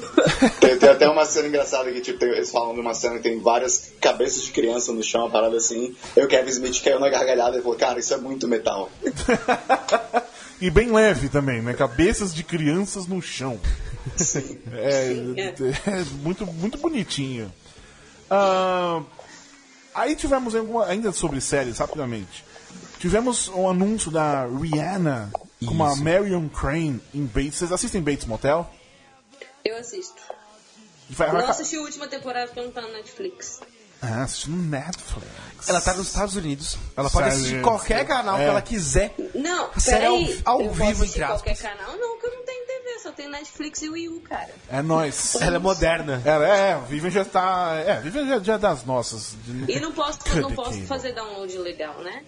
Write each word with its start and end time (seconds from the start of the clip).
Tem, 0.59 0.77
tem 0.77 0.89
até 0.89 1.07
uma 1.07 1.23
cena 1.23 1.47
engraçada 1.47 1.89
que 1.89 2.01
tipo, 2.01 2.19
tem- 2.19 2.31
eles 2.31 2.51
falam 2.51 2.73
de 2.73 2.81
uma 2.81 2.93
cena 2.93 3.15
que 3.15 3.23
tem 3.23 3.39
várias 3.39 3.93
cabeças 4.01 4.43
de 4.43 4.51
criança 4.51 4.91
no 4.91 5.01
chão, 5.03 5.21
uma 5.21 5.29
parada 5.29 5.55
assim. 5.55 5.95
E 6.17 6.19
o 6.21 6.27
Kevin 6.27 6.49
Smith 6.49 6.83
caiu 6.83 6.99
na 6.99 7.07
gargalhada 7.07 7.57
e 7.59 7.61
falou, 7.61 7.77
cara, 7.77 7.97
isso 7.99 8.13
é 8.13 8.17
muito 8.17 8.45
metal. 8.45 8.91
E 10.61 10.69
bem 10.69 10.91
leve 10.91 11.27
também, 11.27 11.61
né? 11.61 11.73
Cabeças 11.73 12.33
de 12.33 12.43
crianças 12.43 13.07
no 13.07 13.21
chão. 13.21 13.59
Sim. 14.15 14.59
É, 14.71 15.11
é. 15.37 15.91
é 15.91 16.03
muito, 16.21 16.45
muito 16.45 16.77
bonitinho. 16.77 17.51
Ah, 18.29 19.01
aí 19.95 20.15
tivemos 20.15 20.55
alguma, 20.55 20.85
ainda 20.85 21.11
sobre 21.11 21.41
séries, 21.41 21.79
rapidamente. 21.79 22.45
Tivemos 22.99 23.47
um 23.49 23.67
anúncio 23.67 24.11
da 24.11 24.45
Rihanna 24.45 25.31
com 25.65 25.83
a 25.83 25.95
Marion 25.95 26.47
Crane 26.47 27.01
em 27.13 27.25
Bates. 27.25 27.55
Vocês 27.55 27.71
assistem 27.71 28.01
Bates 28.01 28.25
Motel? 28.25 28.69
eu 29.65 29.77
assisto. 29.77 30.21
Vai, 31.09 31.29
vai, 31.29 31.41
Não 31.41 31.49
assisti 31.49 31.75
a 31.75 31.81
última 31.81 32.07
temporada 32.07 32.47
porque 32.47 32.61
não 32.61 32.71
tá 32.71 32.81
na 32.81 32.89
Netflix. 32.89 33.59
Ah, 34.01 34.23
assisti 34.23 34.49
no 34.49 34.57
Netflix. 34.63 35.69
Ela 35.69 35.79
tá 35.79 35.93
nos 35.93 36.07
Estados 36.07 36.35
Unidos. 36.35 36.77
Ela 36.97 37.09
pode 37.09 37.25
Sério? 37.29 37.39
assistir 37.39 37.61
qualquer 37.61 38.05
canal 38.07 38.37
É. 38.37 38.43
que 38.43 38.49
ela 38.49 38.61
quiser. 38.61 39.13
Não, 39.35 39.69
série 39.77 40.01
peraí. 40.01 40.41
ao- 40.43 40.53
ao 40.55 40.61
eu 40.61 40.71
vivo, 40.73 40.79
posso 40.79 40.91
assistir 41.03 41.19
entre 41.19 41.25
qualquer 41.33 41.51
aspas. 41.51 41.71
canal? 41.71 41.97
Não, 41.97 42.19
que 42.19 42.25
eu 42.25 42.31
não 42.35 42.45
tenho 42.45 42.65
TV, 42.65 42.99
só 43.03 43.11
tenho 43.11 43.29
Netflix 43.29 43.81
e 43.83 43.89
Wii 43.89 44.09
U, 44.09 44.21
cara. 44.21 44.49
É 44.69 44.81
nóis. 44.81 45.35
Ela 45.39 45.57
é 45.57 45.59
moderna. 45.59 46.21
Ela 46.25 46.47
é, 46.47 46.75
o 46.77 46.81
Vivian 46.81 47.11
já 47.11 47.23
tá. 47.25 47.73
É, 47.85 47.99
Vivian 48.01 48.27
já, 48.27 48.39
já 48.39 48.53
é 48.53 48.57
das 48.57 48.83
nossas. 48.85 49.35
De- 49.45 49.71
E 49.71 49.79
não 49.79 49.91
posso, 49.91 50.19
não 50.35 50.51
posso 50.51 50.81
fazer 50.87 51.13
download 51.13 51.55
legal, 51.59 51.99
né? 52.01 52.23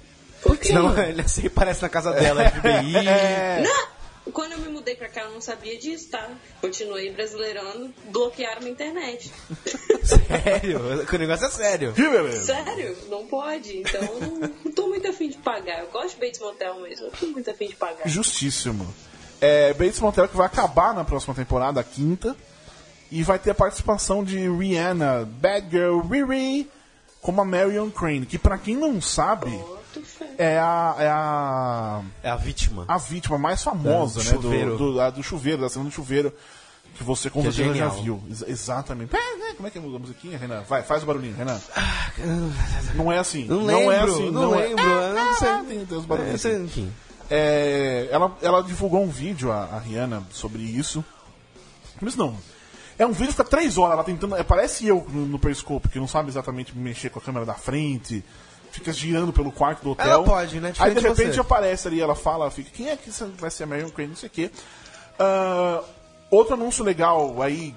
Não, 0.74 0.96
ele 1.02 1.22
assim 1.22 1.50
parece 1.50 1.82
na 1.82 1.90
casa 1.90 2.12
dela, 2.14 2.44
FBI. 2.52 2.98
É. 3.08 3.64
Não, 3.64 3.88
quando 4.32 4.54
eu 4.54 4.60
me 4.60 4.70
mudei 4.70 4.96
pra 4.96 5.10
cá, 5.10 5.22
eu 5.22 5.32
não 5.32 5.42
sabia 5.42 5.78
disso, 5.78 6.10
tá? 6.10 6.30
Continuei 6.62 7.12
brasileirando, 7.12 7.94
bloquearam 8.06 8.62
minha 8.62 8.72
internet. 8.72 9.32
Sério? 10.04 10.80
o 11.12 11.18
negócio 11.18 11.46
é 11.46 11.50
sério. 11.50 11.94
Que 11.94 12.10
beleza. 12.10 12.54
Sério? 12.54 12.98
Não 13.10 13.28
pode. 13.28 13.80
Então, 13.80 14.02
eu 14.02 14.20
não, 14.22 14.52
não 14.64 14.72
tô 14.72 14.88
muito 14.88 15.08
afim 15.08 15.30
de 15.30 15.38
pagar. 15.38 15.82
Eu 15.82 15.90
gosto 15.90 16.16
de 16.16 16.26
Bates 16.26 16.40
Motel 16.40 16.80
mesmo. 16.80 17.08
Eu 17.08 17.12
tô 17.12 17.26
muito 17.28 17.50
afim 17.50 17.68
de 17.68 17.76
pagar. 17.76 18.08
Justíssimo. 18.08 18.94
É, 19.42 19.74
Bates 19.74 20.00
Motel 20.00 20.28
que 20.28 20.38
vai 20.38 20.46
acabar 20.46 20.94
na 20.94 21.04
próxima 21.04 21.36
temporada, 21.36 21.82
a 21.82 21.84
quinta. 21.84 22.36
E 23.12 23.24
vai 23.24 23.38
ter 23.38 23.52
a 23.52 23.56
participação 23.56 24.24
de 24.24 24.50
Rihanna, 24.50 25.26
Bad 25.26 25.68
Girl 25.70 26.00
Riri, 26.00 26.68
como 27.22 27.42
a 27.42 27.46
Marion 27.46 27.92
Crane. 27.92 28.26
Que 28.26 28.40
pra 28.40 28.58
quem 28.58 28.76
não 28.76 29.00
sabe, 29.02 29.52
fé. 29.52 29.83
É 30.38 30.58
a, 30.58 30.96
é 31.00 31.08
a, 31.10 32.02
É 32.24 32.30
a 32.30 32.36
vítima. 32.36 32.86
a 32.88 32.98
vítima 32.98 33.38
mais 33.38 33.64
famosa, 33.64 34.22
É, 34.22 34.24
né? 34.24 34.30
chuveiro. 34.32 34.78
Do, 34.78 34.94
do, 34.94 35.02
a 35.02 35.10
do 35.10 35.24
chuveiro, 35.24 35.62
da 35.62 35.70
cena 35.70 35.86
do 35.86 35.92
chuveiro. 35.92 36.34
Que 36.96 37.04
você 37.04 37.28
com 37.28 37.42
Que 37.42 37.48
é 37.48 37.74
já 37.74 37.88
viu. 37.88 38.22
Ex- 38.30 38.44
exatamente. 38.48 39.16
É, 39.16 39.50
é, 39.50 39.54
Como 39.56 39.68
é 39.68 39.72
que 39.72 39.80
é 39.80 39.82
a 39.82 39.84
musiquinha, 39.84 40.38
Renan? 40.38 40.62
Vai, 40.62 40.84
faz 40.84 41.02
o 41.02 41.08
barulhinho, 41.08 41.36
Renan. 41.36 41.60
Não 42.96 43.12
é 43.12 43.18
assim. 43.18 43.46
Não 43.46 43.62
Não 43.62 43.92
é 43.92 43.98
lembro, 44.00 44.14
assim. 44.14 44.30
não 44.32 44.56
é- 44.56 44.68
lembro, 44.68 44.84
eu 44.86 45.14
não 45.16 45.34
sei. 45.36 45.48
Ah, 45.50 45.64
tem, 45.68 45.86
tem 45.86 45.98
os 45.98 46.06
barulhinhos. 46.06 46.46
É, 46.46 46.50
assim. 46.52 46.64
enfim. 46.66 46.94
É, 47.32 48.08
ela, 48.12 48.38
ela 48.42 48.62
divulgou 48.62 49.02
um 49.04 49.10
vídeo, 49.10 49.52
a, 49.52 49.64
a 49.64 49.80
Rihanna, 49.80 50.22
sobre 50.32 50.62
isso. 50.62 51.04
Mas 52.00 52.16
não. 52.16 52.36
É 53.00 53.06
um 53.08 53.12
vídeo 53.12 53.28
que 53.28 53.32
fica 53.38 53.44
três 53.44 53.78
horas, 53.78 53.94
ela 53.94 54.04
tentando. 54.04 54.36
é, 54.36 54.44
parece 54.44 54.86
eu 54.88 55.06
no, 55.10 55.26
no 55.26 55.40
Periscope, 55.40 55.90
que 55.90 55.98
não 56.00 56.08
sabe 56.08 56.30
exatamente 56.30 56.78
mexer 56.78 57.10
com 57.10 57.18
a 57.18 57.22
câmera 57.22 57.44
da 57.46 57.56
frente, 57.56 58.24
fica 58.74 58.92
girando 58.92 59.32
pelo 59.32 59.52
quarto 59.52 59.84
do 59.84 59.92
hotel. 59.92 60.08
Ela 60.08 60.24
pode, 60.24 60.60
né? 60.60 60.74
Aí 60.80 60.94
Diferente 60.94 60.96
de 60.96 61.02
de 61.02 61.08
repente 61.08 61.40
aparece 61.40 61.88
ali, 61.88 62.02
ela 62.02 62.16
fala, 62.16 62.50
fica, 62.50 62.72
quem 62.72 62.90
é 62.90 62.98
que 62.98 63.12
vai 63.38 63.52
ser 63.52 63.64
a 63.64 63.68
Marion 63.68 63.90
Crane, 63.90 64.10
não 64.10 64.16
sei 64.16 64.28
o 64.28 64.32
quê. 64.32 64.52
Ah, 65.20 65.84
outro 66.32 66.56
anúncio 66.56 66.84
legal 66.84 67.42
aí. 67.42 67.76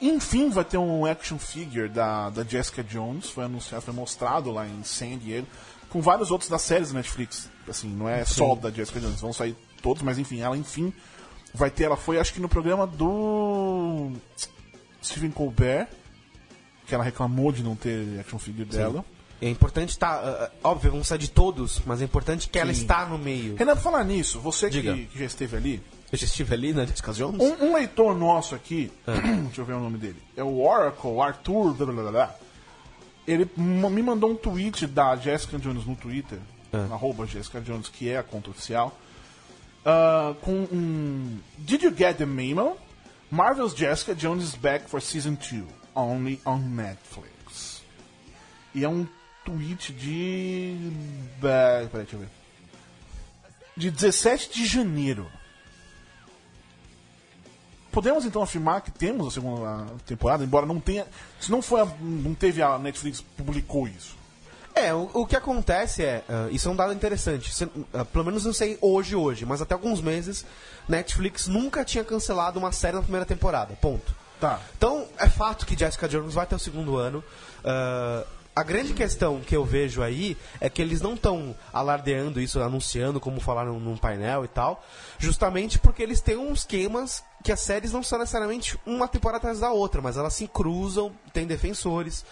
Enfim, 0.00 0.48
vai 0.48 0.64
ter 0.64 0.78
um 0.78 1.04
action 1.04 1.38
figure 1.38 1.88
da, 1.88 2.30
da 2.30 2.44
Jessica 2.44 2.84
Jones, 2.84 3.30
foi 3.30 3.44
anunciado, 3.44 3.82
foi 3.82 3.92
mostrado 3.92 4.52
lá 4.52 4.64
em 4.64 4.84
San 4.84 5.18
Diego, 5.18 5.48
com 5.90 6.00
vários 6.00 6.30
outros 6.30 6.48
das 6.48 6.62
séries 6.62 6.92
da 6.92 6.94
Netflix. 6.94 7.50
Assim, 7.68 7.88
não 7.88 8.08
é 8.08 8.24
só 8.24 8.54
da 8.54 8.70
Jessica 8.70 9.00
Jones, 9.00 9.20
vão 9.20 9.32
sair 9.32 9.56
todos, 9.82 10.02
mas 10.02 10.16
enfim, 10.16 10.40
ela 10.40 10.56
enfim 10.56 10.92
vai 11.52 11.68
ter, 11.68 11.84
ela 11.84 11.96
foi 11.96 12.20
acho 12.20 12.32
que 12.32 12.40
no 12.40 12.48
programa 12.48 12.86
do 12.86 14.12
Stephen 15.02 15.32
Colbert, 15.32 15.88
que 16.86 16.94
ela 16.94 17.02
reclamou 17.02 17.50
de 17.50 17.64
não 17.64 17.74
ter 17.74 18.20
action 18.20 18.38
figure 18.38 18.64
dela. 18.64 19.04
É 19.40 19.48
importante 19.48 19.90
estar. 19.90 20.50
óbvio, 20.64 20.90
vamos 20.90 21.06
sair 21.06 21.18
de 21.18 21.30
todos, 21.30 21.80
mas 21.86 22.00
é 22.00 22.04
importante 22.04 22.48
que 22.48 22.58
ela 22.58 22.74
Sim. 22.74 22.80
está 22.82 23.06
no 23.06 23.18
meio. 23.18 23.54
Renan, 23.56 23.76
falar 23.76 24.04
nisso, 24.04 24.40
você 24.40 24.68
que, 24.68 24.80
Diga. 24.80 24.94
que 24.94 25.18
já 25.18 25.24
esteve 25.24 25.56
ali, 25.56 25.82
Eu 26.10 26.18
já 26.18 26.24
estive 26.24 26.54
ali 26.54 26.72
na 26.72 26.84
Jessica 26.84 27.12
Jones? 27.12 27.40
Um, 27.40 27.66
um 27.66 27.74
leitor 27.74 28.16
nosso 28.16 28.54
aqui, 28.54 28.90
deixa 29.06 29.60
eu 29.60 29.64
ver 29.64 29.74
o 29.74 29.80
nome 29.80 29.98
dele, 29.98 30.20
é 30.36 30.42
o 30.42 30.60
Oracle, 30.60 31.20
Arthur, 31.20 31.74
blá, 31.74 31.92
blá, 31.92 32.10
blá, 32.10 32.34
ele 33.26 33.48
me 33.56 34.02
mandou 34.02 34.30
um 34.30 34.34
tweet 34.34 34.86
da 34.86 35.14
Jessica 35.16 35.58
Jones 35.58 35.84
no 35.84 35.94
Twitter, 35.94 36.38
arroba 36.90 37.26
Jessica 37.26 37.60
Jones, 37.60 37.88
que 37.88 38.08
é 38.08 38.18
a 38.18 38.22
conta 38.22 38.50
oficial, 38.50 38.96
ah, 39.84 40.34
com 40.42 40.66
um... 40.72 41.38
Did 41.58 41.82
you 41.82 41.94
get 41.96 42.16
the 42.16 42.26
memo? 42.26 42.76
Marvel's 43.30 43.74
Jessica 43.74 44.14
Jones 44.14 44.42
is 44.42 44.54
back 44.54 44.88
for 44.88 45.00
season 45.00 45.36
2, 45.36 45.66
only 45.94 46.40
on 46.44 46.58
Netflix. 46.58 47.82
E 48.74 48.84
é 48.84 48.88
um 48.88 49.06
tweet 49.48 49.92
de... 49.92 50.90
Peraí, 51.40 51.86
deixa 51.92 52.16
eu 52.16 52.20
ver. 52.20 52.28
De 53.76 53.90
17 53.90 54.52
de 54.52 54.66
janeiro. 54.66 55.26
Podemos 57.90 58.24
então 58.24 58.42
afirmar 58.42 58.82
que 58.82 58.90
temos 58.90 59.26
a 59.28 59.30
segunda 59.30 59.86
temporada, 60.06 60.44
embora 60.44 60.66
não 60.66 60.78
tenha. 60.78 61.06
Se 61.40 61.50
não 61.50 61.62
foi 61.62 61.80
a- 61.80 61.88
não 62.00 62.34
teve 62.34 62.62
a 62.62 62.78
Netflix 62.78 63.22
publicou 63.36 63.88
isso. 63.88 64.16
É, 64.74 64.92
o, 64.94 65.10
o 65.14 65.26
que 65.26 65.34
acontece 65.34 66.04
é, 66.04 66.22
ah, 66.28 66.48
isso 66.52 66.68
é 66.68 66.70
um 66.70 66.76
dado 66.76 66.92
interessante. 66.92 67.52
Cê- 67.52 67.68
ah, 67.94 68.04
pelo 68.04 68.24
menos 68.26 68.44
não 68.44 68.52
sei 68.52 68.78
hoje, 68.80 69.16
hoje, 69.16 69.44
mas 69.46 69.62
até 69.62 69.74
alguns 69.74 70.00
meses, 70.00 70.44
Netflix 70.88 71.48
nunca 71.48 71.84
tinha 71.84 72.04
cancelado 72.04 72.58
uma 72.58 72.70
série 72.72 72.94
na 72.96 73.02
primeira 73.02 73.24
temporada. 73.26 73.74
Ponto. 73.80 74.14
Tá. 74.38 74.60
Então, 74.76 75.08
é 75.18 75.28
fato 75.28 75.66
que 75.66 75.76
Jessica 75.76 76.08
Jones 76.08 76.34
vai 76.34 76.46
ter 76.46 76.54
o 76.54 76.58
segundo 76.60 76.96
ano. 76.96 77.24
Ah, 77.64 78.24
a 78.58 78.62
grande 78.64 78.92
questão 78.92 79.40
que 79.40 79.54
eu 79.54 79.64
vejo 79.64 80.02
aí 80.02 80.36
é 80.60 80.68
que 80.68 80.82
eles 80.82 81.00
não 81.00 81.14
estão 81.14 81.54
alardeando 81.72 82.40
isso, 82.40 82.60
anunciando, 82.60 83.20
como 83.20 83.38
falaram 83.40 83.78
num 83.78 83.96
painel 83.96 84.44
e 84.44 84.48
tal, 84.48 84.84
justamente 85.16 85.78
porque 85.78 86.02
eles 86.02 86.20
têm 86.20 86.36
uns 86.36 86.60
esquemas 86.60 87.22
que 87.44 87.52
as 87.52 87.60
séries 87.60 87.92
não 87.92 88.02
são 88.02 88.18
necessariamente 88.18 88.76
uma 88.84 89.06
temporada 89.06 89.38
atrás 89.38 89.60
da 89.60 89.70
outra, 89.70 90.02
mas 90.02 90.16
elas 90.16 90.34
se 90.34 90.48
cruzam, 90.48 91.12
tem 91.32 91.46
defensores. 91.46 92.24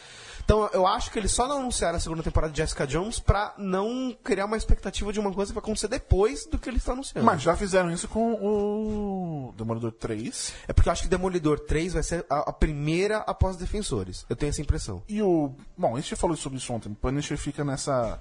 Então, 0.47 0.70
eu 0.72 0.86
acho 0.86 1.11
que 1.11 1.18
eles 1.18 1.32
só 1.32 1.49
não 1.49 1.59
anunciaram 1.59 1.97
a 1.97 2.01
segunda 2.01 2.22
temporada 2.22 2.53
de 2.53 2.59
Jessica 2.59 2.86
Jones 2.86 3.18
pra 3.18 3.53
não 3.59 4.16
criar 4.22 4.44
uma 4.44 4.57
expectativa 4.57 5.12
de 5.12 5.18
uma 5.18 5.32
coisa 5.32 5.51
que 5.51 5.55
vai 5.57 5.61
acontecer 5.62 5.88
depois 5.88 6.47
do 6.47 6.57
que 6.57 6.70
eles 6.70 6.82
estão 6.82 6.94
anunciando. 6.94 7.26
Mas 7.26 7.42
já 7.42 7.57
fizeram 7.57 7.90
isso 7.90 8.07
com 8.07 8.34
o 8.34 9.53
Demolidor 9.57 9.90
3 9.90 10.55
É 10.68 10.72
porque 10.72 10.88
eu 10.88 10.92
acho 10.92 11.03
que 11.03 11.09
Demolidor 11.09 11.59
3 11.59 11.94
vai 11.94 12.03
ser 12.05 12.24
a, 12.30 12.49
a 12.51 12.53
primeira 12.53 13.18
após 13.18 13.57
Defensores. 13.57 14.24
Eu 14.30 14.36
tenho 14.36 14.51
essa 14.51 14.62
impressão. 14.62 15.03
e 15.09 15.20
o. 15.20 15.53
Bom, 15.76 15.97
a 15.97 16.01
gente 16.01 16.11
já 16.11 16.16
falou 16.16 16.36
sobre 16.36 16.59
isso 16.59 16.72
ontem. 16.72 16.92
O 16.92 16.94
Punisher 16.94 17.36
fica 17.36 17.64
nessa. 17.64 18.20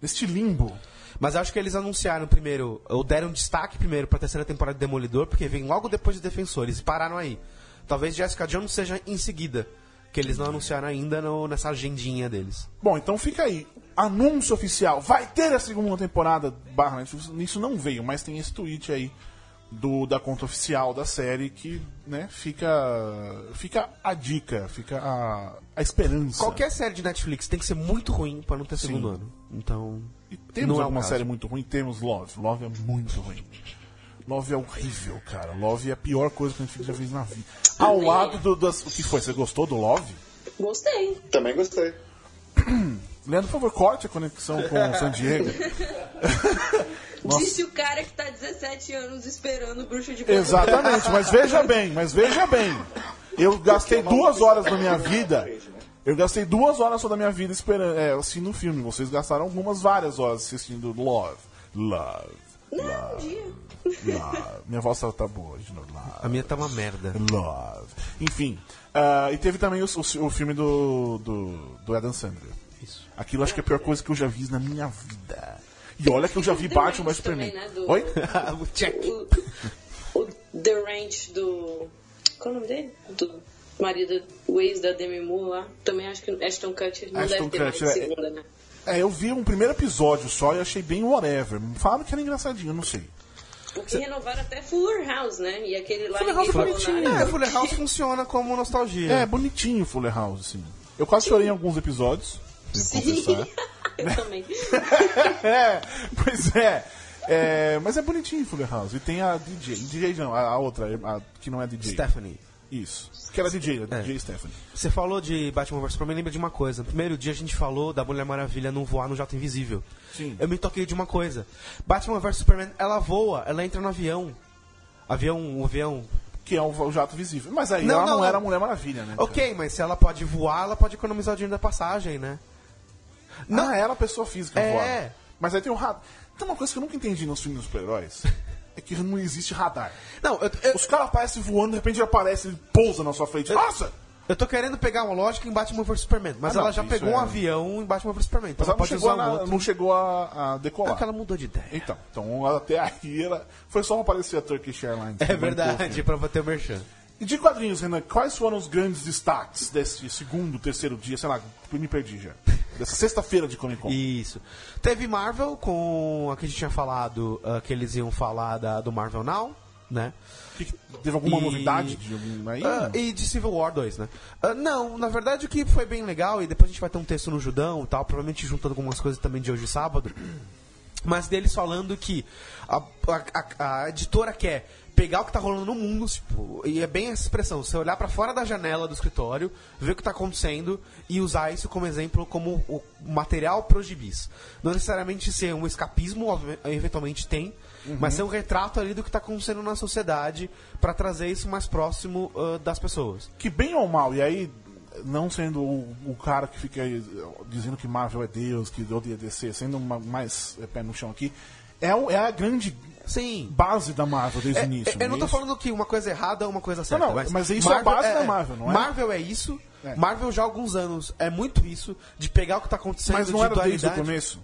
neste 0.00 0.24
limbo. 0.24 0.74
Mas 1.20 1.34
eu 1.34 1.42
acho 1.42 1.52
que 1.52 1.58
eles 1.58 1.74
anunciaram 1.74 2.26
primeiro, 2.26 2.80
ou 2.88 3.04
deram 3.04 3.30
destaque 3.30 3.76
primeiro 3.76 4.06
pra 4.06 4.18
terceira 4.18 4.42
temporada 4.44 4.74
de 4.74 4.80
Demolidor, 4.80 5.26
porque 5.26 5.46
vem 5.48 5.64
logo 5.64 5.86
depois 5.86 6.16
de 6.16 6.22
Defensores 6.22 6.78
e 6.78 6.82
pararam 6.82 7.18
aí. 7.18 7.38
Talvez 7.86 8.14
Jessica 8.14 8.46
Jones 8.46 8.72
seja 8.72 8.98
em 9.06 9.18
seguida, 9.18 9.68
que 10.12 10.20
eles 10.20 10.38
não 10.38 10.46
anunciaram 10.46 10.88
ainda 10.88 11.20
no- 11.22 11.46
nessa 11.48 11.70
agendinha 11.70 12.28
deles. 12.28 12.68
Bom, 12.82 12.96
então 12.96 13.16
fica 13.18 13.42
aí. 13.44 13.66
Anúncio 13.96 14.54
oficial. 14.54 15.00
Vai 15.00 15.26
ter 15.26 15.52
a 15.52 15.58
segunda 15.58 15.96
temporada 15.96 16.54
barra 16.74 16.98
Netflix. 16.98 17.30
Isso 17.38 17.58
não 17.60 17.76
veio, 17.76 18.02
mas 18.04 18.22
tem 18.22 18.38
esse 18.38 18.52
tweet 18.52 18.92
aí 18.92 19.10
do, 19.70 20.06
da 20.06 20.18
conta 20.18 20.44
oficial 20.46 20.94
da 20.94 21.04
série 21.04 21.50
que, 21.50 21.82
né, 22.06 22.26
fica. 22.30 22.66
Fica 23.54 23.88
a 24.02 24.14
dica, 24.14 24.66
fica 24.68 24.98
a, 24.98 25.58
a 25.76 25.82
esperança. 25.82 26.42
Qualquer 26.42 26.70
série 26.70 26.94
de 26.94 27.02
Netflix 27.02 27.48
tem 27.48 27.58
que 27.58 27.66
ser 27.66 27.74
muito 27.74 28.12
ruim 28.12 28.40
pra 28.46 28.56
não 28.56 28.64
ter 28.64 28.76
segundo 28.78 29.08
ano. 29.08 29.32
Então. 29.50 30.00
E 30.30 30.36
temos 30.36 30.68
não 30.68 30.76
é 30.76 30.78
o 30.78 30.82
alguma 30.84 31.00
caso. 31.00 31.10
série 31.10 31.24
muito 31.24 31.46
ruim? 31.46 31.62
Temos 31.62 32.00
Love. 32.00 32.32
Love 32.40 32.64
é 32.66 32.68
muito 32.68 33.20
ruim. 33.20 33.44
Love 34.28 34.52
é 34.52 34.56
horrível, 34.58 35.22
cara. 35.24 35.54
Love 35.54 35.88
é 35.88 35.92
a 35.94 35.96
pior 35.96 36.28
coisa 36.28 36.54
que 36.54 36.62
a 36.62 36.66
gente 36.66 36.82
já 36.82 36.92
fez 36.92 37.10
na 37.10 37.22
vida. 37.22 37.46
Ao 37.78 37.98
lado 37.98 38.36
do, 38.38 38.54
das. 38.54 38.82
O 38.82 38.90
que 38.90 39.02
foi? 39.02 39.22
Você 39.22 39.32
gostou 39.32 39.66
do 39.66 39.74
Love? 39.74 40.14
Gostei. 40.60 41.14
Também 41.30 41.56
gostei. 41.56 41.94
Leandro, 43.26 43.50
por 43.50 43.60
favor, 43.60 43.72
corte 43.72 44.06
a 44.06 44.08
conexão 44.08 44.62
com 44.68 44.76
o 44.76 44.94
San 44.98 45.10
Diego. 45.12 45.48
Disse 47.38 47.62
o 47.62 47.70
cara 47.70 48.04
que 48.04 48.12
tá 48.12 48.24
17 48.24 48.92
anos 48.94 49.26
esperando 49.26 49.82
o 49.82 49.86
bruxo 49.86 50.14
de 50.14 50.24
Blair. 50.24 50.40
Exatamente, 50.40 51.10
mas 51.10 51.30
veja 51.30 51.62
bem, 51.62 51.90
mas 51.90 52.12
veja 52.12 52.46
bem. 52.46 52.70
Eu 53.36 53.58
gastei 53.58 54.02
duas 54.02 54.40
horas 54.42 54.64
da 54.64 54.76
minha 54.76 54.98
vida. 54.98 55.48
Eu 56.04 56.14
gastei 56.16 56.44
duas 56.44 56.80
horas 56.80 57.00
só 57.00 57.08
da 57.08 57.16
minha 57.16 57.30
vida 57.30 57.52
esperando, 57.52 57.98
é, 57.98 58.12
assistindo 58.12 58.50
o 58.50 58.52
filme. 58.52 58.82
Vocês 58.82 59.10
gastaram 59.10 59.44
algumas 59.44 59.80
várias 59.80 60.18
horas 60.18 60.44
assistindo 60.44 60.92
Love. 60.92 61.36
Love. 61.74 62.36
Não, 62.72 63.14
um 63.14 63.16
dia. 63.18 63.67
Love. 63.84 64.38
Minha 64.66 64.80
voz 64.80 64.98
tá, 65.00 65.10
tá 65.12 65.26
boa 65.26 65.54
hoje, 65.56 65.72
Love. 65.74 65.88
A 66.22 66.28
minha 66.28 66.42
tá 66.42 66.54
uma 66.54 66.68
merda. 66.68 67.14
Love. 67.30 67.86
Enfim. 68.20 68.58
ah, 68.94 69.30
e 69.32 69.38
teve 69.38 69.58
também 69.58 69.82
o, 69.82 69.86
o- 69.86 70.26
o 70.26 70.30
filme 70.30 70.54
do, 70.54 71.18
do, 71.18 71.76
do 71.86 71.94
Adam 71.94 72.12
Sandler. 72.12 72.52
Isso. 72.82 73.06
Aquilo 73.16 73.42
acho 73.42 73.54
que 73.54 73.60
é 73.60 73.62
a 73.62 73.64
pior 73.64 73.78
coisa 73.80 74.02
que 74.02 74.10
eu 74.10 74.14
já 74.14 74.26
vi 74.26 74.50
na 74.50 74.58
minha 74.60 74.86
vida. 74.88 75.58
E 75.98 76.08
olha 76.10 76.28
que 76.28 76.36
eu 76.36 76.42
já 76.42 76.54
vi 76.54 76.68
The 76.70 76.74
Batman 76.74 77.04
vs 77.06 77.16
Superman. 77.16 77.50
também, 77.50 77.68
né, 77.68 77.74
do- 77.74 77.90
Oi? 77.90 78.04
Check. 78.74 78.96
O, 80.14 80.18
o 80.20 80.26
The 80.62 80.74
Ranch 80.82 81.30
do. 81.32 81.88
Qual 82.38 82.54
é 82.54 82.56
o 82.58 82.60
nome 82.60 82.66
dele? 82.68 82.92
Do 83.16 83.42
marido, 83.80 84.22
o 84.46 84.60
ex 84.60 84.80
da 84.80 84.92
Demi 84.92 85.20
Moore 85.20 85.50
lá. 85.50 85.66
Também 85.84 86.06
acho 86.08 86.22
que 86.22 86.30
Ashton 86.44 86.72
Kutcher 86.72 87.12
não 87.12 87.20
Ashton 87.20 87.48
deve 87.48 87.50
ter 87.58 87.64
Kutcher, 87.72 87.86
mais 87.86 87.96
é- 87.98 88.00
segunda, 88.06 88.30
né? 88.30 88.42
É, 88.86 88.98
eu 89.02 89.10
vi 89.10 89.32
um 89.32 89.44
primeiro 89.44 89.72
episódio 89.74 90.28
só 90.30 90.54
e 90.54 90.60
achei 90.60 90.80
bem 90.82 91.02
whatever. 91.04 91.60
Falaram 91.76 92.04
que 92.04 92.14
era 92.14 92.22
engraçadinho, 92.22 92.70
eu 92.70 92.74
não 92.74 92.82
sei. 92.82 93.02
Porque 93.78 93.98
renovaram 93.98 94.40
até 94.40 94.62
Fuller 94.62 95.06
House, 95.06 95.38
né? 95.38 95.66
E 95.66 95.76
aquele 95.76 96.08
lá 96.08 96.18
Fuller 96.18 96.34
House 96.34 96.48
é 96.48 96.52
bonitinho. 96.52 97.08
É, 97.08 97.26
Fuller 97.26 97.52
House 97.52 97.72
funciona 97.72 98.24
como 98.24 98.56
nostalgia. 98.56 99.12
É, 99.12 99.26
bonitinho 99.26 99.84
Fuller 99.84 100.14
House, 100.14 100.40
assim. 100.40 100.64
Eu 100.98 101.06
quase 101.06 101.28
chorei 101.28 101.46
em 101.46 101.50
alguns 101.50 101.76
episódios. 101.76 102.40
Sim, 102.74 103.24
eu 103.98 104.14
também. 104.14 104.44
é, 105.42 105.80
pois 106.22 106.54
é. 106.56 106.84
É, 107.30 107.78
Mas 107.80 107.96
é 107.96 108.02
bonitinho 108.02 108.46
Fuller 108.46 108.70
House. 108.70 108.94
E 108.94 109.00
tem 109.00 109.20
a 109.20 109.36
DJ. 109.36 109.76
DJ 109.76 110.14
não, 110.14 110.34
a, 110.34 110.40
a 110.40 110.58
outra, 110.58 110.86
a, 111.04 111.20
que 111.40 111.50
não 111.50 111.60
é 111.60 111.66
DJ. 111.66 111.92
Stephanie. 111.92 112.38
Isso. 112.70 113.10
Que 113.32 113.40
era 113.40 113.48
DJ, 113.50 113.84
É. 113.90 114.00
DJ 114.02 114.18
Stephanie. 114.20 114.54
Você 114.74 114.90
falou 114.90 115.20
de 115.20 115.50
Batman 115.52 115.80
vs 115.80 115.92
Superman, 115.92 116.16
lembra 116.16 116.30
de 116.30 116.36
uma 116.38 116.50
coisa. 116.50 116.82
No 116.82 116.86
primeiro 116.88 117.16
dia 117.16 117.32
a 117.32 117.34
gente 117.34 117.56
falou 117.56 117.92
da 117.92 118.04
Mulher 118.04 118.24
Maravilha 118.24 118.70
não 118.70 118.84
voar 118.84 119.08
no 119.08 119.16
jato 119.16 119.34
invisível. 119.36 119.82
Sim. 120.14 120.36
Eu 120.38 120.46
me 120.48 120.58
toquei 120.58 120.84
de 120.84 120.92
uma 120.92 121.06
coisa. 121.06 121.46
Batman 121.86 122.20
vs 122.20 122.36
Superman, 122.38 122.70
ela 122.78 122.98
voa, 122.98 123.42
ela 123.46 123.64
entra 123.64 123.80
no 123.80 123.88
avião. 123.88 124.34
Avião, 125.08 125.40
um 125.40 125.64
avião. 125.64 126.04
Que 126.44 126.56
é 126.56 126.62
o, 126.62 126.68
o 126.70 126.92
jato 126.92 127.14
visível. 127.16 127.52
Mas 127.52 127.70
aí 127.72 127.84
Não, 127.84 127.96
ela 127.96 128.06
não, 128.06 128.16
não, 128.18 128.24
era 128.24 128.38
a. 128.38 128.40
Mulher 128.40 128.58
Maravilha, 128.58 129.04
né? 129.04 129.14
Ok, 129.18 129.54
mas 129.54 129.72
se 129.72 129.82
ela 129.82 129.96
pode 129.96 130.24
voar, 130.24 130.64
ela 130.64 130.76
pode 130.76 130.94
economizar 130.94 131.34
o 131.34 131.36
dinheiro 131.36 131.50
da 131.50 131.58
passagem, 131.58 132.18
né? 132.18 132.38
Não, 133.48 133.68
ah, 133.68 133.76
ela 133.76 133.90
é 133.90 133.92
a 133.92 133.96
pessoa 133.96 134.26
física 134.26 134.58
É. 134.60 134.72
voando. 134.72 135.12
Mas 135.40 135.54
aí 135.54 135.60
tem 135.60 135.70
o 135.70 135.74
radar. 135.74 136.02
Tem 136.38 136.46
uma 136.46 136.56
coisa 136.56 136.72
que 136.72 136.78
eu 136.78 136.82
nunca 136.82 136.96
entendi 136.96 137.24
nos 137.26 137.40
filmes 137.40 137.58
dos 137.60 137.66
super-heróis. 137.66 138.22
é 138.78 138.82
que 138.82 138.94
não 138.96 139.18
existe 139.18 139.52
radar. 139.54 139.92
Não, 140.22 140.38
eu, 140.40 140.50
eu, 140.62 140.74
Os 140.74 140.86
caras 140.86 141.06
aparecem 141.08 141.42
voando, 141.42 141.70
de 141.70 141.76
repente 141.76 142.00
aparece, 142.02 142.48
ele 142.48 142.58
pousa 142.72 143.02
na 143.04 143.12
sua 143.12 143.26
frente. 143.26 143.52
Nossa! 143.52 143.90
eu 144.28 144.36
tô 144.36 144.46
querendo 144.46 144.76
pegar 144.76 145.04
uma 145.04 145.14
lógica 145.14 145.48
em 145.48 145.50
Batman 145.52 145.82
vs 145.82 146.00
Superman, 146.02 146.34
mas 146.38 146.52
Ah, 146.52 146.56
não, 146.56 146.62
ela 146.64 146.72
já 146.72 146.82
isso 146.82 146.90
pegou 146.90 147.08
é- 147.08 147.12
um 147.14 147.18
avião 147.18 147.80
em 147.80 147.84
Batman 147.86 148.12
vs 148.12 148.24
Superman, 148.26 148.50
então 148.50 148.66
Mas 148.66 148.68
ela 148.68 148.78
não 148.78 148.86
chegou, 148.86 149.16
na- 149.16 149.32
um 149.42 149.46
não 149.46 149.58
chegou 149.60 149.92
a, 149.94 150.54
a 150.54 150.58
decolar. 150.58 150.92
É 150.92 150.96
que 150.96 151.02
ela 151.02 151.12
mudou 151.12 151.34
de 151.34 151.46
ideia. 151.46 151.64
Então, 151.72 151.96
então 152.10 152.44
até 152.46 152.78
aí 152.78 153.22
ela 153.22 153.46
foi 153.70 153.82
só 153.82 153.98
aparecer 153.98 154.36
a 154.36 154.42
Turkish 154.42 154.84
Airlines. 154.84 155.16
É 155.20 155.34
verdade, 155.34 156.02
pra 156.02 156.16
bater 156.18 156.42
o 156.42 156.44
merchan. 156.44 156.78
E 157.20 157.24
de 157.24 157.36
quadrinhos, 157.36 157.80
Renan, 157.80 158.00
quais 158.00 158.36
foram 158.38 158.56
os 158.56 158.68
grandes 158.68 159.02
destaques 159.02 159.70
desse 159.70 160.08
segundo, 160.08 160.58
terceiro 160.58 160.96
dia, 160.96 161.16
sei 161.16 161.28
lá, 161.28 161.40
me 161.72 161.88
perdi 161.88 162.16
já. 162.18 162.30
Dessa 162.78 162.94
sexta-feira 162.94 163.48
de 163.48 163.56
Comic 163.56 163.82
Con. 163.82 163.88
Isso. 163.90 164.40
Teve 164.80 165.08
Marvel 165.08 165.56
com 165.56 166.30
a 166.32 166.36
que 166.36 166.44
a 166.44 166.48
gente 166.48 166.56
tinha 166.56 166.70
falado, 166.70 167.40
ah, 167.44 167.60
que 167.60 167.72
eles 167.72 167.96
iam 167.96 168.12
falar 168.12 168.58
da, 168.58 168.80
do 168.80 168.92
Marvel 168.92 169.24
Now, 169.24 169.56
né? 169.90 170.12
Que- 170.56 170.64
que- 170.66 170.74
Teve 171.02 171.16
alguma 171.16 171.38
E- 171.38 171.40
novidade 171.40 171.96
de 171.96 172.12
algum 172.12 172.48
aí? 172.48 172.62
Ah, 172.64 172.88
e 172.94 173.12
de 173.12 173.26
Civil 173.26 173.50
War 173.52 173.72
2, 173.72 173.98
né? 173.98 174.08
Ah, 174.40 174.54
não, 174.54 174.96
na 174.96 175.08
verdade 175.08 175.44
o 175.44 175.48
que 175.48 175.64
foi 175.64 175.84
bem 175.86 176.04
legal, 176.04 176.40
e 176.40 176.46
depois 176.46 176.70
a 176.70 176.72
gente 176.72 176.80
vai 176.80 176.88
ter 176.90 176.98
um 176.98 177.04
texto 177.04 177.32
no 177.32 177.40
Judão 177.40 177.82
e 177.82 177.86
tal, 177.88 178.04
provavelmente 178.04 178.46
juntando 178.46 178.74
algumas 178.74 179.00
coisas 179.00 179.20
também 179.20 179.42
de 179.42 179.50
hoje 179.50 179.66
sábado, 179.66 180.12
mas 181.04 181.26
deles 181.26 181.52
falando 181.54 181.96
que 181.96 182.24
a, 182.68 182.76
a- 182.76 183.44
a- 183.58 183.82
a 183.84 183.88
editora 183.88 184.32
quer 184.32 184.68
pegar 184.98 185.20
o 185.20 185.24
que 185.24 185.32
tá 185.32 185.38
rolando 185.38 185.64
no 185.64 185.76
mundo, 185.76 186.06
tipo, 186.06 186.60
e 186.66 186.80
é 186.82 186.86
bem 186.86 187.10
essa 187.10 187.22
expressão, 187.22 187.62
você 187.62 187.76
olhar 187.76 187.96
pra 187.96 188.08
fora 188.08 188.34
da 188.34 188.44
janela 188.44 188.88
do 188.88 188.94
escritório, 188.94 189.48
ver 189.80 189.92
o 189.92 189.94
que 189.94 190.02
tá 190.02 190.10
acontecendo 190.10 190.80
e 191.08 191.20
usar 191.20 191.52
isso 191.52 191.68
como 191.68 191.86
exemplo, 191.86 192.26
como 192.26 192.56
o 192.68 192.82
material 193.00 193.62
pros 193.62 193.86
gibis. 193.86 194.28
Não 194.60 194.72
necessariamente 194.72 195.32
ser 195.32 195.54
um 195.54 195.66
escapismo, 195.68 196.26
eventualmente 196.64 197.28
tem, 197.28 197.54
mas 198.00 198.14
ser 198.14 198.24
um 198.24 198.28
retrato 198.28 198.80
ali 198.80 198.92
do 198.92 199.04
que 199.04 199.10
tá 199.10 199.18
acontecendo 199.18 199.62
na 199.62 199.76
sociedade 199.76 200.50
pra 200.80 200.92
trazer 200.92 201.28
isso 201.28 201.48
mais 201.48 201.66
próximo 201.68 202.32
ah, 202.34 202.58
das 202.58 202.80
pessoas. 202.80 203.30
Que 203.38 203.48
bem 203.48 203.76
ou 203.76 203.86
mal, 203.86 204.12
e 204.12 204.20
aí, 204.20 204.50
não 205.04 205.30
sendo 205.30 205.62
o, 205.62 205.96
o 206.06 206.16
cara 206.16 206.48
que 206.48 206.58
fica 206.58 206.80
eh, 206.84 207.00
dizendo 207.48 207.76
que 207.76 207.86
Marvel 207.86 208.24
é 208.24 208.26
Deus, 208.26 208.68
que 208.68 208.82
odeia 208.92 209.16
DC, 209.16 209.52
sendo 209.52 209.76
uma- 209.76 210.00
mais 210.00 210.58
eh, 210.60 210.66
pé 210.66 210.82
no 210.82 210.92
chão 210.92 211.08
aqui, 211.08 211.32
é, 211.80 211.94
o- 211.94 212.10
é 212.10 212.16
a 212.16 212.32
grande 212.32 212.76
Sim. 213.08 213.48
base 213.50 213.92
da 213.92 214.06
Marvel 214.06 214.40
desde 214.42 214.60
É, 214.60 214.62
o 214.62 214.66
início. 214.66 214.96
é, 215.00 215.04
eu 215.04 215.08
não 215.08 215.16
é 215.16 215.20
tô 215.20 215.26
falando 215.28 215.56
que 215.56 215.72
uma 215.72 215.84
coisa 215.84 216.10
é 216.10 216.12
errada 216.12 216.44
ou 216.44 216.50
uma 216.50 216.60
coisa 216.60 216.84
certa. 216.84 217.04
não, 217.06 217.14
mas 217.30 217.50
isso 217.50 217.72
é 217.72 217.76
a 217.78 217.82
base 217.82 218.12
da 218.14 218.22
Marvel, 218.24 218.56
não 218.56 218.70
é? 218.70 218.74
Marvel 218.74 219.10
é 219.12 219.18
isso. 219.18 219.58
É. 219.84 219.94
Marvel 219.96 220.30
já 220.32 220.42
há 220.42 220.44
alguns 220.44 220.74
anos 220.76 221.14
é 221.18 221.30
muito 221.30 221.64
isso, 221.64 221.96
de 222.18 222.28
pegar 222.28 222.58
o 222.58 222.60
que 222.60 222.68
tá 222.68 222.76
acontecendo 222.76 223.14
Mas 223.16 223.30
não 223.30 223.38
de 223.40 223.44
era 223.46 223.54
desde 223.54 223.76
o 223.76 223.80
dualidade. 223.88 224.00
começo? 224.06 224.40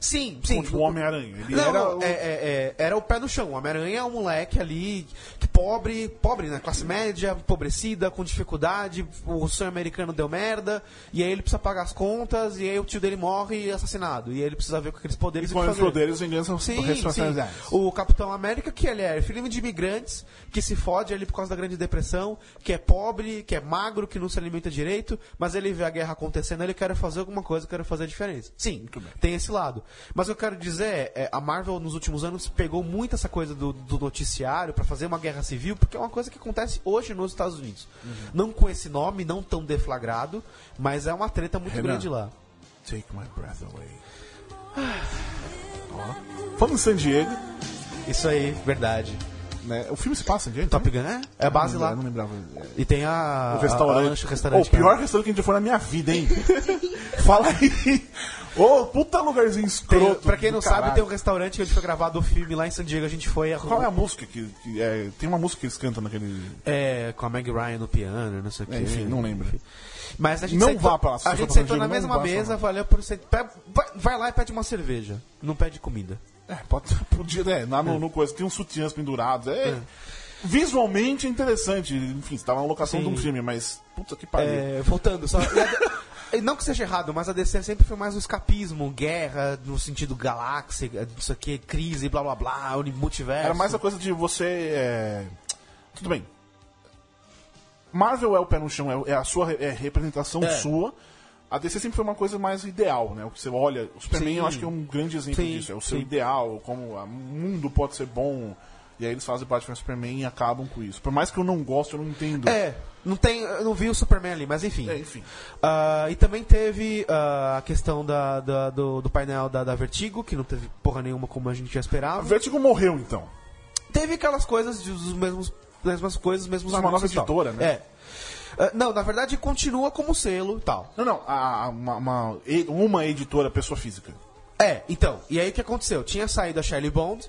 Sim, 0.00 0.40
sim. 0.42 0.56
Com 0.56 0.62
tipo, 0.62 0.76
o 0.78 0.80
Homem-Aranha. 0.80 1.36
Ele 1.46 1.54
Não, 1.56 1.62
era 1.68 1.96
o- 1.96 2.02
é, 2.02 2.06
é, 2.10 2.10
é, 2.10 2.74
era 2.78 2.96
o 2.96 3.02
pé 3.02 3.18
no 3.18 3.28
chão. 3.28 3.50
O 3.50 3.52
Homem-Aranha 3.52 3.98
é 3.98 4.02
um 4.04 4.10
moleque 4.10 4.58
ali, 4.58 5.06
que 5.38 5.46
pobre, 5.46 6.08
pobre, 6.08 6.48
né? 6.48 6.58
Classe 6.58 6.84
média, 6.84 7.36
empobrecida, 7.38 8.10
com 8.10 8.24
dificuldade, 8.24 9.06
o 9.26 9.46
sonho 9.48 9.68
americano 9.68 10.12
deu 10.12 10.28
merda, 10.28 10.82
e 11.12 11.22
aí 11.22 11.30
ele 11.30 11.42
precisa 11.42 11.58
pagar 11.58 11.82
as 11.82 11.92
contas, 11.92 12.58
e 12.58 12.68
aí 12.68 12.78
o 12.80 12.84
tio 12.84 13.00
dele 13.00 13.16
morre 13.16 13.70
assassinado. 13.70 14.32
E 14.32 14.36
aí 14.36 14.42
ele 14.42 14.56
precisa 14.56 14.80
ver 14.80 14.90
com 14.92 14.98
aqueles 14.98 15.16
poderes 15.16 15.50
E 15.50 15.52
com 15.54 15.60
os 15.60 15.76
poderes 15.78 16.20
vingança 16.20 16.56
Sim, 16.58 16.80
responsabilidades. 16.80 17.54
sim. 17.56 17.62
O 17.70 17.92
Capitão 17.92 18.32
América, 18.32 18.72
que 18.72 18.86
ele 18.86 19.02
é 19.02 19.20
filho 19.20 19.46
de 19.48 19.58
imigrantes, 19.58 20.24
que 20.50 20.62
se 20.62 20.74
fode 20.74 21.12
ali 21.12 21.26
por 21.26 21.34
causa 21.34 21.50
da 21.50 21.56
Grande 21.56 21.76
Depressão, 21.76 22.38
que 22.64 22.72
é 22.72 22.78
pobre, 22.78 23.42
que 23.42 23.54
é 23.54 23.60
magro, 23.60 24.06
que 24.08 24.18
não 24.18 24.28
se 24.28 24.38
alimenta 24.38 24.70
direito, 24.70 25.18
mas 25.38 25.54
ele 25.54 25.72
vê 25.72 25.84
a 25.84 25.90
guerra 25.90 26.12
acontecendo, 26.12 26.62
ele 26.62 26.72
quer 26.74 26.94
fazer 26.94 27.20
alguma 27.20 27.42
coisa, 27.42 27.66
quer 27.66 27.84
fazer 27.84 28.04
a 28.04 28.06
diferença. 28.06 28.50
Sim, 28.56 28.86
tem 29.20 29.34
esse 29.34 29.50
lado. 29.50 29.82
Mas 30.14 30.26
o 30.28 30.34
que 30.34 30.44
eu 30.44 30.50
quero 30.50 30.56
dizer 30.60 30.84
é, 30.84 31.12
é, 31.14 31.28
a 31.32 31.40
Marvel 31.40 31.78
nos 31.80 31.94
últimos 31.94 32.24
anos 32.24 32.48
pegou 32.48 32.82
muito 32.82 33.14
essa 33.14 33.28
coisa 33.28 33.54
do, 33.54 33.72
do 33.72 33.98
noticiário 33.98 34.72
pra 34.74 34.84
fazer 34.84 35.06
uma 35.06 35.18
guerra 35.18 35.42
civil, 35.42 35.76
porque 35.76 35.96
é 35.96 36.00
uma 36.00 36.08
coisa 36.08 36.30
que 36.30 36.38
acontece 36.38 36.80
hoje 36.84 37.14
nos 37.14 37.32
Estados 37.32 37.58
Unidos. 37.58 37.86
Uhum. 38.04 38.12
Não 38.34 38.52
com 38.52 38.68
esse 38.68 38.88
nome, 38.88 39.24
não 39.24 39.42
tão 39.42 39.64
deflagrado, 39.64 40.42
mas 40.78 41.06
é 41.06 41.14
uma 41.14 41.28
treta 41.28 41.58
muito 41.58 41.74
Renan. 41.74 41.88
grande 41.88 42.08
lá. 42.08 42.28
Take 42.86 43.04
my 43.12 43.24
breath 43.36 43.62
away. 43.62 43.88
Ó. 45.92 46.56
Falando 46.58 46.74
em 46.74 46.78
San 46.78 46.96
Diego, 46.96 47.30
Isso 48.08 48.28
aí, 48.28 48.52
verdade. 48.64 49.16
né? 49.64 49.86
O 49.90 49.96
filme 49.96 50.14
se 50.16 50.24
passa 50.24 50.48
em 50.48 50.52
San 50.52 50.54
Diego? 50.54 50.70
Top 50.70 50.90
né? 50.90 51.02
Gun 51.02 51.08
é? 51.08 51.20
É 51.38 51.46
a 51.46 51.50
base 51.50 51.74
Eu 51.74 51.80
lá. 51.80 51.94
não 51.94 52.02
lembrava. 52.02 52.30
É. 52.56 52.62
E 52.76 52.84
tem 52.84 53.04
a. 53.04 53.54
O 53.58 53.60
restaurante. 53.62 53.96
A, 53.96 54.00
a 54.00 54.08
lanche- 54.10 54.26
restaurante 54.26 54.66
o 54.66 54.70
que 54.70 54.76
é- 54.76 54.78
pior 54.78 54.98
restaurante 54.98 55.24
que 55.24 55.30
a 55.30 55.32
gente 55.32 55.36
já 55.38 55.42
foi 55.44 55.54
na 55.54 55.60
minha 55.60 55.78
vida, 55.78 56.12
hein? 56.14 56.28
Fala 57.24 57.48
aí. 57.48 58.08
Ô, 58.56 58.84
puta 58.86 59.20
lugarzinho 59.20 59.64
Tem, 59.66 59.74
escroto. 59.74 60.22
pra 60.22 60.36
quem 60.36 60.50
não 60.50 60.58
do 60.58 60.62
sabe, 60.62 60.76
caralho. 60.76 60.94
tem 60.94 61.04
um 61.04 61.06
restaurante 61.06 61.62
onde 61.62 61.72
foi 61.72 61.82
gravado 61.82 62.18
o 62.18 62.22
filme 62.22 62.54
lá 62.54 62.66
em 62.66 62.70
San 62.70 62.84
Diego. 62.84 63.06
A 63.06 63.08
gente 63.08 63.28
foi. 63.28 63.52
A, 63.52 63.58
Qual 63.58 63.82
é 63.82 63.86
a 63.86 63.90
música 63.90 64.26
que. 64.26 64.44
que 64.62 64.82
é, 64.82 65.08
tem 65.18 65.28
uma 65.28 65.38
música 65.38 65.60
que 65.60 65.66
eles 65.66 65.76
cantam 65.78 66.02
naquele. 66.02 66.42
é, 66.66 67.12
com 67.16 67.26
a 67.26 67.30
Meg 67.30 67.50
Ryan 67.50 67.78
no 67.78 67.86
piano, 67.88 68.42
não 68.42 68.50
sei 68.50 68.64
o 68.64 68.68
que. 68.68 68.74
É, 68.74 68.80
enfim, 68.82 69.04
não 69.04 69.20
lembro. 69.20 69.46
Mas 70.18 70.42
a 70.42 70.46
gente 70.48 70.58
Não 70.58 70.66
sentou, 70.68 70.90
vá 70.90 70.98
pra 70.98 71.10
lá, 71.10 71.16
A 71.16 71.18
você 71.20 71.36
gente 71.36 71.52
sentou 71.52 71.76
na 71.76 71.86
mesma 71.86 72.18
mesa, 72.20 72.56
valeu 72.56 72.84
por. 72.84 73.00
Pe- 73.02 73.48
Vai, 73.94 74.18
lá 74.18 74.28
e 74.28 74.32
pede 74.32 74.50
uma 74.52 74.64
cerveja. 74.64 75.22
Não 75.40 75.54
pede 75.54 75.78
comida. 75.78 76.18
É, 76.48 76.56
pode, 76.68 76.92
podia, 77.16 77.44
né? 77.44 77.64
Lá 77.70 77.82
no, 77.82 77.98
no 78.00 78.10
coisa, 78.10 78.34
tem 78.34 78.44
uns 78.44 78.52
sutiãs 78.54 78.92
pendurados. 78.92 79.46
É, 79.46 79.78
Visualmente 80.42 81.26
é 81.26 81.30
interessante. 81.30 81.94
Enfim, 81.94 82.36
você 82.36 82.44
tava 82.44 82.60
na 82.60 82.66
locação 82.66 82.98
Sim. 83.00 83.06
de 83.06 83.12
um 83.12 83.16
filme, 83.16 83.40
mas. 83.42 83.80
Puta 83.94 84.16
que 84.16 84.26
pariu. 84.26 84.48
É, 84.50 84.82
voltando, 84.82 85.28
só. 85.28 85.38
a 86.32 86.40
não 86.40 86.56
que 86.56 86.64
seja 86.64 86.84
errado, 86.84 87.12
mas 87.12 87.28
a 87.28 87.32
DC 87.32 87.62
sempre 87.62 87.86
foi 87.86 87.96
mais 87.96 88.14
o 88.14 88.18
escapismo, 88.18 88.90
guerra, 88.90 89.58
no 89.64 89.78
sentido 89.78 90.14
galáxia, 90.14 90.90
isso 91.18 91.32
aqui, 91.32 91.58
crise, 91.58 92.08
blá 92.08 92.22
blá 92.22 92.34
blá, 92.34 92.76
multiverso. 92.94 93.46
Era 93.46 93.54
mais 93.54 93.74
a 93.74 93.78
coisa 93.78 93.98
de 93.98 94.12
você. 94.12 94.44
é, 94.44 95.26
Tudo 95.94 96.08
bem. 96.10 96.24
Marvel 97.92 98.36
é 98.36 98.40
o 98.40 98.46
pé 98.46 98.58
no 98.58 98.70
chão, 98.70 99.04
é, 99.06 99.10
é 99.10 99.14
a 99.14 99.24
sua 99.24 99.52
é 99.52 99.70
representação 99.70 100.42
É. 100.44 100.50
sua. 100.50 100.94
A 101.50 101.58
DC 101.58 101.80
sempre 101.80 101.96
foi 101.96 102.04
uma 102.04 102.14
coisa 102.14 102.38
mais 102.38 102.62
ideal, 102.62 103.12
né? 103.14 103.24
O 103.24 103.30
que 103.30 103.40
você 103.40 103.48
olha. 103.48 103.90
O 103.96 104.00
Superman 104.00 104.34
Sim. 104.34 104.38
eu 104.38 104.46
acho 104.46 104.58
que 104.58 104.64
é 104.64 104.68
um 104.68 104.84
grande 104.84 105.16
exemplo 105.16 105.42
Sim, 105.44 105.56
disso. 105.56 105.72
É 105.72 105.74
o 105.74 105.80
seu 105.80 105.98
sim. 105.98 106.02
ideal, 106.04 106.60
como 106.64 106.94
o 106.94 107.06
mundo 107.08 107.68
pode 107.68 107.96
ser 107.96 108.06
bom. 108.06 108.56
E 109.00 109.06
aí 109.06 109.12
eles 109.12 109.24
fazem 109.24 109.46
Batman 109.48 109.72
e 109.72 109.76
Superman 109.76 110.20
e 110.20 110.24
acabam 110.26 110.66
com 110.68 110.82
isso. 110.82 111.00
Por 111.00 111.10
mais 111.10 111.30
que 111.30 111.38
eu 111.38 111.44
não 111.44 111.62
goste, 111.64 111.94
eu 111.94 112.00
não 112.00 112.08
entendo. 112.08 112.48
É, 112.48 112.74
não 113.04 113.16
tem, 113.16 113.40
eu 113.40 113.64
não 113.64 113.72
vi 113.74 113.88
o 113.88 113.94
Superman 113.94 114.32
ali, 114.32 114.46
mas 114.46 114.62
enfim. 114.62 114.88
É, 114.90 114.98
enfim. 114.98 115.24
Ah, 115.62 116.06
e 116.10 116.14
também 116.14 116.44
teve 116.44 117.06
ah, 117.08 117.56
a 117.58 117.62
questão 117.62 118.04
da, 118.04 118.40
da- 118.40 118.70
do, 118.70 119.00
do 119.00 119.08
painel 119.08 119.48
da, 119.48 119.64
da 119.64 119.74
Vertigo, 119.74 120.22
que 120.22 120.36
não 120.36 120.44
teve 120.44 120.70
porra 120.82 121.00
nenhuma 121.00 121.26
como 121.26 121.48
a 121.48 121.54
gente 121.54 121.72
já 121.72 121.80
A 121.80 121.82
esperava. 121.82 122.22
Vertigo 122.22 122.58
morreu, 122.60 122.94
então. 122.96 123.24
Teve 123.92 124.14
aquelas 124.14 124.44
coisas, 124.44 124.82
dos 124.82 125.12
mesmos, 125.14 125.52
mesmas 125.82 126.16
coisas, 126.16 126.44
os 126.44 126.50
mesmos 126.50 126.72
uma 126.72 126.82
nova 126.90 127.06
editora, 127.06 127.52
né? 127.52 127.64
É. 127.64 127.82
Ah, 128.58 128.70
não, 128.74 128.92
na 128.92 129.00
verdade 129.02 129.36
continua 129.38 129.90
como 129.90 130.14
selo 130.14 130.58
e 130.58 130.60
tal. 130.60 130.92
Não, 130.96 131.04
não. 131.06 131.22
A, 131.26 131.64
a- 131.64 131.68
uma, 131.70 131.96
uma, 131.96 132.36
uma 132.68 133.06
editora, 133.06 133.50
pessoa 133.50 133.78
física. 133.78 134.12
É, 134.58 134.82
então, 134.90 135.20
e 135.30 135.40
aí 135.40 135.48
o 135.48 135.52
que 135.52 135.60
aconteceu? 135.62 136.04
Tinha 136.04 136.28
saído 136.28 136.60
a 136.60 136.62
Shelley 136.62 136.90
Bond, 136.90 137.26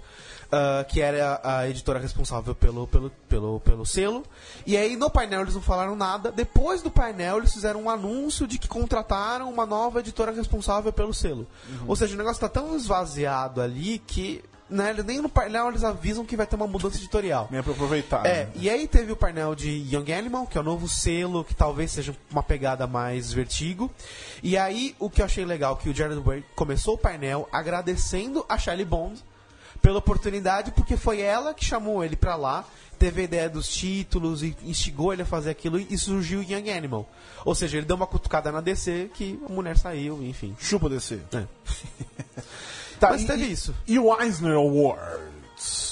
ah, 0.52 0.84
que 0.84 1.00
era 1.00 1.40
a 1.44 1.70
editora 1.70 1.98
responsável 1.98 2.54
pelo, 2.54 2.86
pelo, 2.86 3.10
pelo, 3.30 3.60
pelo 3.62 3.86
selo, 3.86 4.24
e 4.66 4.76
aí 4.76 4.98
no 4.98 5.10
painel 5.10 5.42
eles 5.42 5.56
não 5.56 5.62
falaram 5.62 5.96
nada. 5.96 6.32
Depois 6.32 6.82
do 6.82 6.92
painel 6.92 7.38
eles 7.38 7.54
fizeram 7.54 7.84
um 7.84 7.90
anúncio 7.90 8.46
de 8.46 8.58
que 8.58 8.68
contrataram 8.68 9.50
uma 9.50 9.66
nova 9.66 10.00
editora 10.02 10.32
responsável 10.32 10.92
pelo 10.92 11.14
selo. 11.14 11.48
Ou 11.88 11.96
seja, 11.96 12.16
o 12.16 12.18
negócio 12.18 12.42
tá 12.42 12.50
tão 12.50 12.76
esvaziado 12.76 13.62
ali 13.62 14.00
que 14.00 14.44
né, 14.70 14.94
nem 15.06 15.22
no 15.22 15.30
painel 15.30 15.68
eles 15.68 15.84
avisam 15.84 16.26
que 16.26 16.38
vai 16.38 16.48
ter 16.48 16.56
uma 16.56 16.68
mudança 16.68 16.98
editorial. 16.98 17.48
Nem 17.52 17.60
é 17.60 17.64
pra 17.64 17.74
aproveitar. 17.74 18.26
É, 18.26 18.46
né? 18.46 18.52
e 18.56 18.70
aí 18.70 18.88
teve 18.88 19.12
o 19.12 19.16
painel 19.16 19.54
de 19.54 19.70
Young 19.70 20.12
Animal, 20.14 20.48
que 20.48 20.58
é 20.58 20.62
o 20.62 20.64
novo 20.64 20.88
selo, 20.88 21.44
que 21.44 21.54
talvez 21.54 21.92
seja 21.92 22.16
uma 22.32 22.42
pegada 22.42 22.88
mais 22.88 23.34
vertigo. 23.34 23.92
E 24.42 24.58
aí, 24.58 24.96
o 24.98 25.10
que 25.10 25.22
eu 25.22 25.26
achei 25.26 25.46
legal, 25.46 25.76
que 25.76 25.90
o 25.90 25.96
Jared 25.96 26.22
Way 26.22 26.46
começou 26.56 26.96
o 26.96 26.98
painel 26.98 27.48
agradecendo 27.52 28.46
a 28.48 28.58
Shelley 28.58 28.86
Bond 28.86 29.22
pela 29.82 29.98
oportunidade, 29.98 30.72
porque 30.72 30.96
foi 30.96 31.22
ela 31.22 31.54
que 31.54 31.66
chamou 31.66 32.04
ele 32.04 32.16
pra 32.16 32.36
lá, 32.36 32.66
teve 33.00 33.22
a 33.22 33.24
ideia 33.24 33.50
dos 33.50 33.68
títulos 33.68 34.44
e 34.44 34.56
instigou 34.64 35.12
ele 35.12 35.24
a 35.24 35.26
fazer 35.26 35.50
aquilo 35.50 35.80
e 35.80 35.98
surgiu 35.98 36.40
o 36.40 36.44
Young 36.44 36.70
Animal. 36.72 37.10
Ou 37.44 37.56
seja, 37.56 37.78
ele 37.78 37.86
deu 37.88 37.96
uma 37.96 38.06
cutucada 38.06 38.52
na 38.52 38.62
DC 38.62 39.10
que 39.14 39.40
a 39.48 39.52
mulher 39.52 39.78
saiu, 39.78 40.22
enfim. 40.24 40.56
Chupa 40.60 40.88
DC. 40.90 41.20
É. 41.34 41.46
Tá, 43.02 43.10
Mas 43.10 43.24
teve 43.24 43.46
e- 43.46 43.52
isso. 43.52 43.74
E 43.88 43.98
o 43.98 44.16
Eisner 44.22 44.54
Award? 44.54 45.02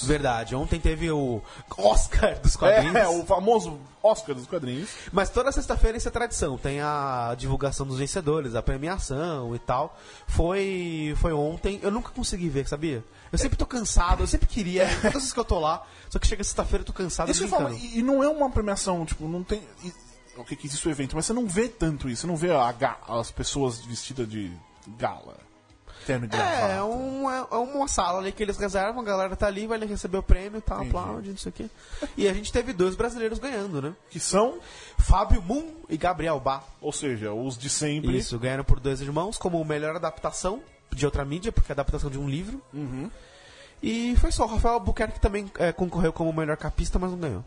Verdade, 0.02 0.54
ontem 0.54 0.80
teve 0.80 1.10
o 1.10 1.42
Oscar 1.76 2.40
dos 2.40 2.56
quadrinhos. 2.56 2.96
É, 2.96 3.08
o 3.08 3.24
famoso 3.24 3.78
Oscar 4.02 4.34
dos 4.34 4.46
quadrinhos. 4.46 4.88
Mas 5.12 5.30
toda 5.30 5.52
sexta-feira 5.52 5.98
isso 5.98 6.08
é 6.08 6.10
tradição. 6.10 6.56
Tem 6.56 6.80
a 6.80 7.34
divulgação 7.36 7.86
dos 7.86 7.98
vencedores, 7.98 8.54
a 8.54 8.62
premiação 8.62 9.54
e 9.54 9.58
tal. 9.58 9.98
Foi, 10.26 11.14
foi 11.16 11.32
ontem. 11.32 11.78
Eu 11.82 11.90
nunca 11.90 12.10
consegui 12.10 12.48
ver, 12.48 12.66
sabia? 12.66 13.04
Eu 13.30 13.38
sempre 13.38 13.56
tô 13.56 13.66
cansado, 13.66 14.22
eu 14.22 14.26
sempre 14.26 14.46
queria. 14.46 14.86
Todas 15.00 15.06
as 15.06 15.12
vezes 15.12 15.32
que 15.32 15.40
eu 15.40 15.44
tô 15.44 15.58
lá, 15.58 15.86
só 16.08 16.18
que 16.18 16.26
chega 16.26 16.42
sexta-feira 16.42 16.82
eu 16.82 16.86
tô 16.86 16.92
cansado 16.92 17.30
Isso 17.30 17.44
eu 17.44 17.48
falo, 17.48 17.74
e, 17.74 18.02
não 18.02 18.22
é 18.24 18.28
uma 18.28 18.50
premiação, 18.50 19.04
tipo, 19.04 19.28
não 19.28 19.44
tem. 19.44 19.62
o 20.36 20.44
que 20.44 20.56
que 20.56 20.66
existe 20.66 20.88
o 20.88 20.90
evento, 20.90 21.14
mas 21.14 21.26
você 21.26 21.32
não 21.32 21.46
vê 21.46 21.68
tanto 21.68 22.08
isso. 22.08 22.22
Você 22.22 22.26
não 22.26 22.36
vê 22.36 22.50
a 22.50 22.74
as 23.08 23.30
pessoas 23.30 23.80
vestidas 23.80 24.28
de 24.28 24.50
gala. 24.96 25.36
Terno 26.10 26.26
de. 26.26 26.36
É, 26.36 26.76
é, 26.78 26.82
um, 26.82 27.30
é, 27.30 27.46
é 27.52 27.56
uma 27.56 27.86
sala 27.86 28.18
ali 28.18 28.32
que 28.32 28.42
eles 28.42 28.56
reservam, 28.58 29.00
a 29.00 29.04
galera 29.04 29.36
tá 29.36 29.46
ali, 29.46 29.68
vai 29.68 29.78
receber 29.78 30.18
o 30.18 30.22
prêmio 30.24 30.58
e 30.58 30.60
tal, 30.60 30.78
Entendi. 30.78 30.96
aplaude, 30.96 31.30
não 31.30 31.36
sei 31.36 31.50
o 31.50 31.52
quê. 31.52 31.66
E 32.16 32.28
a 32.28 32.34
gente 32.34 32.52
teve 32.52 32.72
dois 32.72 32.96
brasileiros 32.96 33.38
ganhando, 33.38 33.80
né? 33.80 33.94
Que 34.10 34.18
são, 34.18 34.58
Fábio 34.98 35.40
Moon 35.40 35.72
e 35.88 35.96
Gabriel 35.96 36.40
Bá. 36.40 36.64
ou 36.80 36.92
seja, 36.92 37.32
os 37.32 37.56
de 37.56 37.70
sempre. 37.70 38.16
Isso, 38.16 38.36
ganharam 38.40 38.64
por 38.64 38.80
dois 38.80 39.00
irmãos 39.00 39.38
como 39.38 39.64
melhor 39.64 39.94
adaptação 39.94 40.60
de 40.90 41.06
outra 41.06 41.24
mídia, 41.24 41.52
porque 41.52 41.70
é 41.70 41.74
adaptação 41.74 42.10
de 42.10 42.18
um 42.18 42.28
livro. 42.28 42.60
Uhum. 42.74 43.08
E 43.80 44.16
foi 44.16 44.32
só, 44.32 44.46
o 44.46 44.48
Rafael 44.48 44.74
Albuquerque 44.74 45.20
também 45.20 45.48
é, 45.60 45.70
concorreu 45.70 46.12
como 46.12 46.32
melhor 46.32 46.56
capista, 46.56 46.98
mas 46.98 47.12
não 47.12 47.18
ganhou. 47.18 47.44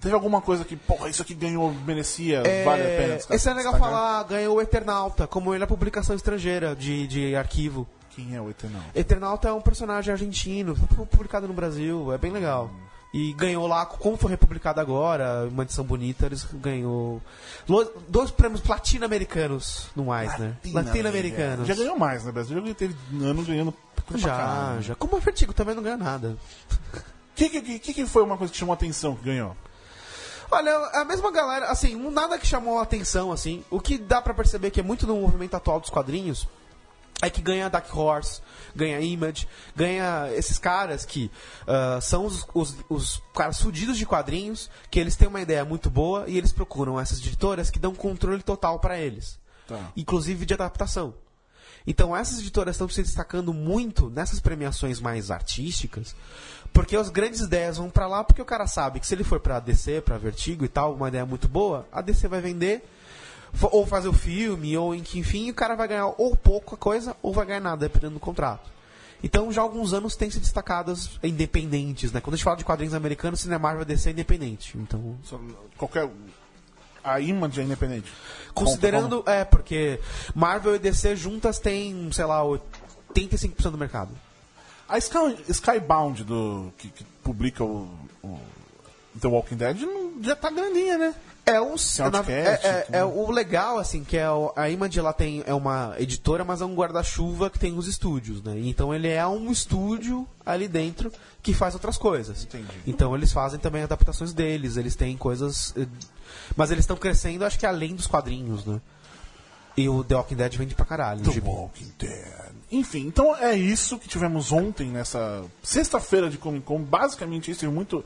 Teve 0.00 0.14
alguma 0.14 0.40
coisa 0.40 0.64
que, 0.64 0.74
porra, 0.74 1.10
isso 1.10 1.20
aqui 1.20 1.34
ganhou, 1.34 1.70
merecia, 1.84 2.42
vale 2.64 2.82
a 2.82 2.86
pena. 2.86 3.14
esse 3.14 3.48
é 3.48 3.52
legal 3.52 3.72
destacar? 3.74 3.80
falar, 3.80 4.22
ganhou 4.24 4.56
o 4.56 4.62
Eternauta, 4.62 5.26
como 5.26 5.50
melhor 5.50 5.66
publicação 5.66 6.16
estrangeira 6.16 6.74
de, 6.74 7.06
de 7.06 7.36
arquivo. 7.36 7.86
Quem 8.16 8.34
é 8.34 8.40
o 8.40 8.48
Eternal? 8.48 8.82
Eternauta 8.94 9.48
é 9.48 9.52
um 9.52 9.60
personagem 9.60 10.10
argentino, 10.10 10.74
publicado 11.10 11.46
no 11.46 11.52
Brasil, 11.52 12.10
é 12.14 12.16
bem 12.16 12.32
legal. 12.32 12.70
E 13.12 13.34
ganhou 13.34 13.66
lá, 13.66 13.84
como 13.84 14.16
foi 14.16 14.30
republicado 14.30 14.80
agora, 14.80 15.46
uma 15.50 15.64
edição 15.64 15.84
bonita, 15.84 16.24
eles 16.24 16.46
ganhou 16.54 17.20
dois 18.08 18.30
prêmios 18.30 18.66
latino-americanos, 18.66 19.88
no 19.94 20.06
mais, 20.06 20.38
né? 20.38 20.56
Latino-americanos. 20.72 21.68
Já 21.68 21.74
ganhou 21.74 21.98
mais, 21.98 22.24
né, 22.24 22.32
Brasil? 22.32 22.66
Já 22.66 22.74
teve 22.74 22.96
ano 23.22 23.44
ganhando. 23.44 23.74
Já, 24.14 24.78
já. 24.80 24.94
Como 24.94 25.18
é 25.18 25.20
Vertigo 25.20 25.52
também 25.52 25.74
não 25.74 25.82
ganha 25.82 25.98
nada. 25.98 26.38
O 26.92 27.36
que, 27.36 27.50
que, 27.50 27.78
que, 27.78 27.92
que 27.92 28.06
foi 28.06 28.22
uma 28.22 28.38
coisa 28.38 28.50
que 28.50 28.58
chamou 28.58 28.72
a 28.72 28.76
atenção 28.76 29.14
que 29.14 29.24
ganhou? 29.24 29.54
Olha, 30.50 30.74
a 30.94 31.04
mesma 31.04 31.30
galera, 31.30 31.66
assim, 31.66 31.94
nada 32.10 32.38
que 32.38 32.46
chamou 32.46 32.78
a 32.78 32.82
atenção, 32.82 33.30
assim. 33.30 33.62
O 33.70 33.78
que 33.78 33.98
dá 33.98 34.22
pra 34.22 34.32
perceber 34.32 34.70
que 34.70 34.80
é 34.80 34.82
muito 34.82 35.06
no 35.06 35.20
movimento 35.20 35.54
atual 35.54 35.80
dos 35.80 35.90
quadrinhos 35.90 36.48
é 37.22 37.30
que 37.30 37.40
ganha 37.40 37.70
Dark 37.70 37.94
Horse, 37.94 38.40
ganha 38.74 39.00
Image, 39.00 39.48
ganha 39.74 40.28
esses 40.34 40.58
caras 40.58 41.04
que 41.04 41.30
ah, 41.66 41.98
são 42.00 42.26
os, 42.26 42.46
os, 42.52 42.76
os 42.88 43.22
caras 43.34 43.60
fudidos 43.60 43.96
de 43.96 44.04
quadrinhos, 44.04 44.70
que 44.90 45.00
eles 45.00 45.16
têm 45.16 45.28
uma 45.28 45.40
ideia 45.40 45.64
muito 45.64 45.88
boa 45.88 46.24
e 46.28 46.36
eles 46.36 46.52
procuram 46.52 47.00
essas 47.00 47.18
editoras 47.18 47.70
que 47.70 47.78
dão 47.78 47.94
controle 47.94 48.42
total 48.42 48.78
pra 48.78 48.98
eles. 48.98 49.38
Tá. 49.66 49.92
Inclusive 49.96 50.44
de 50.44 50.54
adaptação. 50.54 51.14
Então 51.86 52.16
essas 52.16 52.40
editoras 52.40 52.74
estão 52.74 52.88
se 52.88 53.02
destacando 53.02 53.54
muito 53.54 54.10
nessas 54.10 54.40
premiações 54.40 55.00
mais 55.00 55.30
artísticas, 55.30 56.16
porque 56.72 56.96
as 56.96 57.08
grandes 57.08 57.40
ideias 57.40 57.76
vão 57.76 57.88
pra 57.88 58.08
lá, 58.08 58.24
porque 58.24 58.42
o 58.42 58.46
cara 58.46 58.66
sabe 58.66 58.98
que 58.98 59.06
se 59.06 59.14
ele 59.14 59.22
for 59.22 59.38
pra 59.38 59.60
DC, 59.60 60.00
pra 60.00 60.18
Vertigo 60.18 60.64
e 60.64 60.68
tal, 60.68 60.94
uma 60.94 61.08
ideia 61.08 61.24
muito 61.24 61.48
boa, 61.48 61.86
a 61.92 62.02
DC 62.02 62.26
vai 62.26 62.40
vender 62.40 62.84
ou 63.62 63.86
fazer 63.86 64.08
o 64.08 64.12
filme, 64.12 64.76
ou 64.76 64.94
em 64.94 65.02
que 65.02 65.18
enfim, 65.18 65.50
o 65.50 65.54
cara 65.54 65.74
vai 65.74 65.88
ganhar 65.88 66.06
ou 66.18 66.36
pouca 66.36 66.76
coisa 66.76 67.16
ou 67.22 67.32
vai 67.32 67.46
ganhar 67.46 67.60
nada, 67.60 67.88
dependendo 67.88 68.14
do 68.14 68.20
contrato. 68.20 68.70
Então 69.22 69.50
já 69.50 69.60
há 69.60 69.64
alguns 69.64 69.92
anos 69.92 70.14
tem 70.14 70.30
se 70.30 70.38
destacadas 70.38 71.18
independentes, 71.22 72.12
né? 72.12 72.20
Quando 72.20 72.34
a 72.34 72.36
gente 72.36 72.44
fala 72.44 72.56
de 72.56 72.64
quadrinhos 72.64 72.94
americanos, 72.94 73.40
Cinema 73.40 73.68
Marvel 73.68 73.84
DC 73.84 74.10
é 74.10 74.12
independente. 74.12 74.76
Então, 74.76 75.16
Qualquer. 75.76 76.08
A 77.02 77.20
Image 77.20 77.60
é 77.60 77.64
independente. 77.64 78.12
considerando, 78.52 79.22
é, 79.26 79.44
porque 79.44 80.00
Marvel 80.34 80.74
e 80.74 80.78
DC 80.78 81.14
juntas 81.14 81.60
têm, 81.60 82.10
sei 82.12 82.24
lá, 82.24 82.42
85% 82.42 83.70
do 83.70 83.78
mercado. 83.78 84.10
A 84.88 84.98
Sky, 84.98 85.36
Skybound, 85.48 86.24
do, 86.24 86.72
que, 86.76 86.88
que 86.88 87.04
publica 87.22 87.62
o 87.62 87.88
The 89.20 89.28
Walking 89.28 89.56
Dead, 89.56 89.80
não- 89.80 90.22
já 90.22 90.34
tá 90.36 90.50
grandinha, 90.50 90.98
né? 90.98 91.14
É 91.44 91.60
um 91.60 91.70
Outcast, 91.76 92.66
é, 92.66 92.68
é- 92.68 92.86
é 92.98 93.04
o 93.04 93.30
legal 93.30 93.78
assim 93.78 94.02
que 94.02 94.16
é 94.16 94.28
o- 94.28 94.52
a 94.56 94.68
Image 94.68 94.98
ela 94.98 95.12
tem 95.12 95.44
é 95.46 95.54
uma 95.54 95.94
editora, 95.96 96.44
mas 96.44 96.60
é 96.60 96.64
um 96.64 96.74
guarda-chuva 96.74 97.48
que 97.48 97.56
tem 97.58 97.78
os 97.78 97.86
estúdios, 97.86 98.42
né? 98.42 98.58
Então 98.64 98.92
ele 98.92 99.06
é 99.08 99.24
um 99.26 99.52
estúdio 99.52 100.26
ali 100.44 100.66
dentro 100.66 101.12
que 101.44 101.54
faz 101.54 101.74
outras 101.74 101.96
coisas. 101.96 102.42
Entendi. 102.42 102.66
Então 102.84 103.14
eles 103.14 103.32
fazem 103.32 103.60
também 103.60 103.84
adaptações 103.84 104.32
deles, 104.32 104.76
eles 104.76 104.96
têm 104.96 105.16
coisas, 105.16 105.72
eh, 105.76 105.86
mas 106.56 106.72
eles 106.72 106.82
estão 106.82 106.96
crescendo, 106.96 107.44
acho 107.44 107.58
que 107.60 107.66
além 107.66 107.94
dos 107.94 108.08
quadrinhos, 108.08 108.64
né? 108.66 108.80
E 109.76 109.88
o 109.88 110.02
The 110.02 110.16
Walking 110.16 110.36
Dead 110.36 110.56
vende 110.56 110.74
pra 110.74 110.84
caralho. 110.84 111.22
The 111.22 111.30
gibi. 111.30 111.46
Walking 111.48 111.92
Dead. 111.96 112.50
Enfim, 112.72 113.06
então 113.06 113.36
é 113.36 113.54
isso 113.54 113.98
que 114.00 114.08
tivemos 114.08 114.50
ontem, 114.50 114.88
nessa 114.88 115.44
sexta-feira 115.62 116.28
de 116.28 116.38
Comic 116.38 116.64
Con. 116.64 116.80
Basicamente 116.82 117.52
isso, 117.52 117.60
teve 117.60 117.72
muito. 117.72 118.04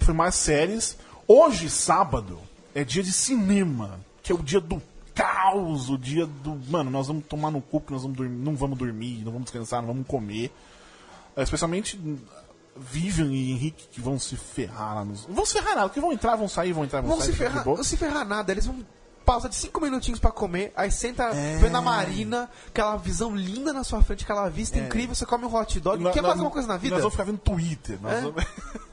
Foi 0.00 0.14
mais 0.14 0.34
séries. 0.34 0.96
Hoje, 1.26 1.68
sábado, 1.68 2.38
é 2.74 2.84
dia 2.84 3.02
de 3.02 3.12
cinema, 3.12 4.00
que 4.22 4.32
é 4.32 4.34
o 4.34 4.38
dia 4.42 4.60
do 4.60 4.80
caos, 5.14 5.90
o 5.90 5.98
dia 5.98 6.26
do. 6.26 6.58
Mano, 6.70 6.90
nós 6.90 7.06
vamos 7.08 7.24
tomar 7.26 7.50
no 7.50 7.60
cu, 7.60 7.80
que 7.80 7.92
nós 7.92 8.02
vamos 8.02 8.16
dormir, 8.16 8.36
não 8.38 8.54
vamos 8.56 8.78
dormir, 8.78 9.22
não 9.24 9.32
vamos 9.32 9.44
descansar, 9.44 9.80
não 9.82 9.88
vamos 9.88 10.06
comer. 10.06 10.52
Ah, 11.36 11.42
especialmente 11.42 12.00
Vivian 12.76 13.26
e 13.32 13.52
Henrique, 13.52 13.88
que 13.90 14.00
vão 14.00 14.18
se 14.18 14.36
ferrar 14.36 14.96
lá 14.96 15.04
nos. 15.04 15.24
Vão 15.26 15.44
se 15.44 15.54
ferrar 15.54 15.76
nada, 15.76 15.90
que 15.90 16.00
vão 16.00 16.12
entrar, 16.12 16.36
vão 16.36 16.48
sair, 16.48 16.72
vão 16.72 16.84
entrar, 16.84 17.00
vão, 17.00 17.10
Vão 17.10 17.18
sair. 17.20 17.26
se 17.26 17.32
fica 17.32 17.48
de 17.48 17.52
ferrar, 17.54 17.66
não 17.76 17.84
se 17.84 17.96
ferrar 17.96 18.26
nada, 18.26 18.52
eles 18.52 18.66
vão 18.66 18.76
pausa 19.28 19.48
de 19.48 19.54
5 19.56 19.78
minutinhos 19.80 20.18
pra 20.18 20.30
comer, 20.30 20.72
aí 20.74 20.90
senta 20.90 21.24
É. 21.24 21.58
vendo 21.58 21.76
a 21.76 21.82
Marina, 21.82 22.48
aquela 22.66 22.96
visão 22.96 23.36
linda 23.36 23.72
na 23.74 23.84
sua 23.84 24.02
frente, 24.02 24.24
aquela 24.24 24.48
vista 24.48 24.78
incrível, 24.78 25.14
você 25.14 25.26
come 25.26 25.44
um 25.44 25.54
hot 25.54 25.78
dog, 25.80 26.02
Nós- 26.02 26.14
quer 26.14 26.22
mais 26.22 26.32
alguma 26.32 26.50
coisa 26.50 26.66
na 26.66 26.78
vida? 26.78 26.94
Nós 26.94 27.02
vamos 27.02 27.12
ficar 27.12 27.24
vendo 27.24 27.38
Twitter. 27.38 27.98
É? 28.06 28.20
vamos- 28.22 28.42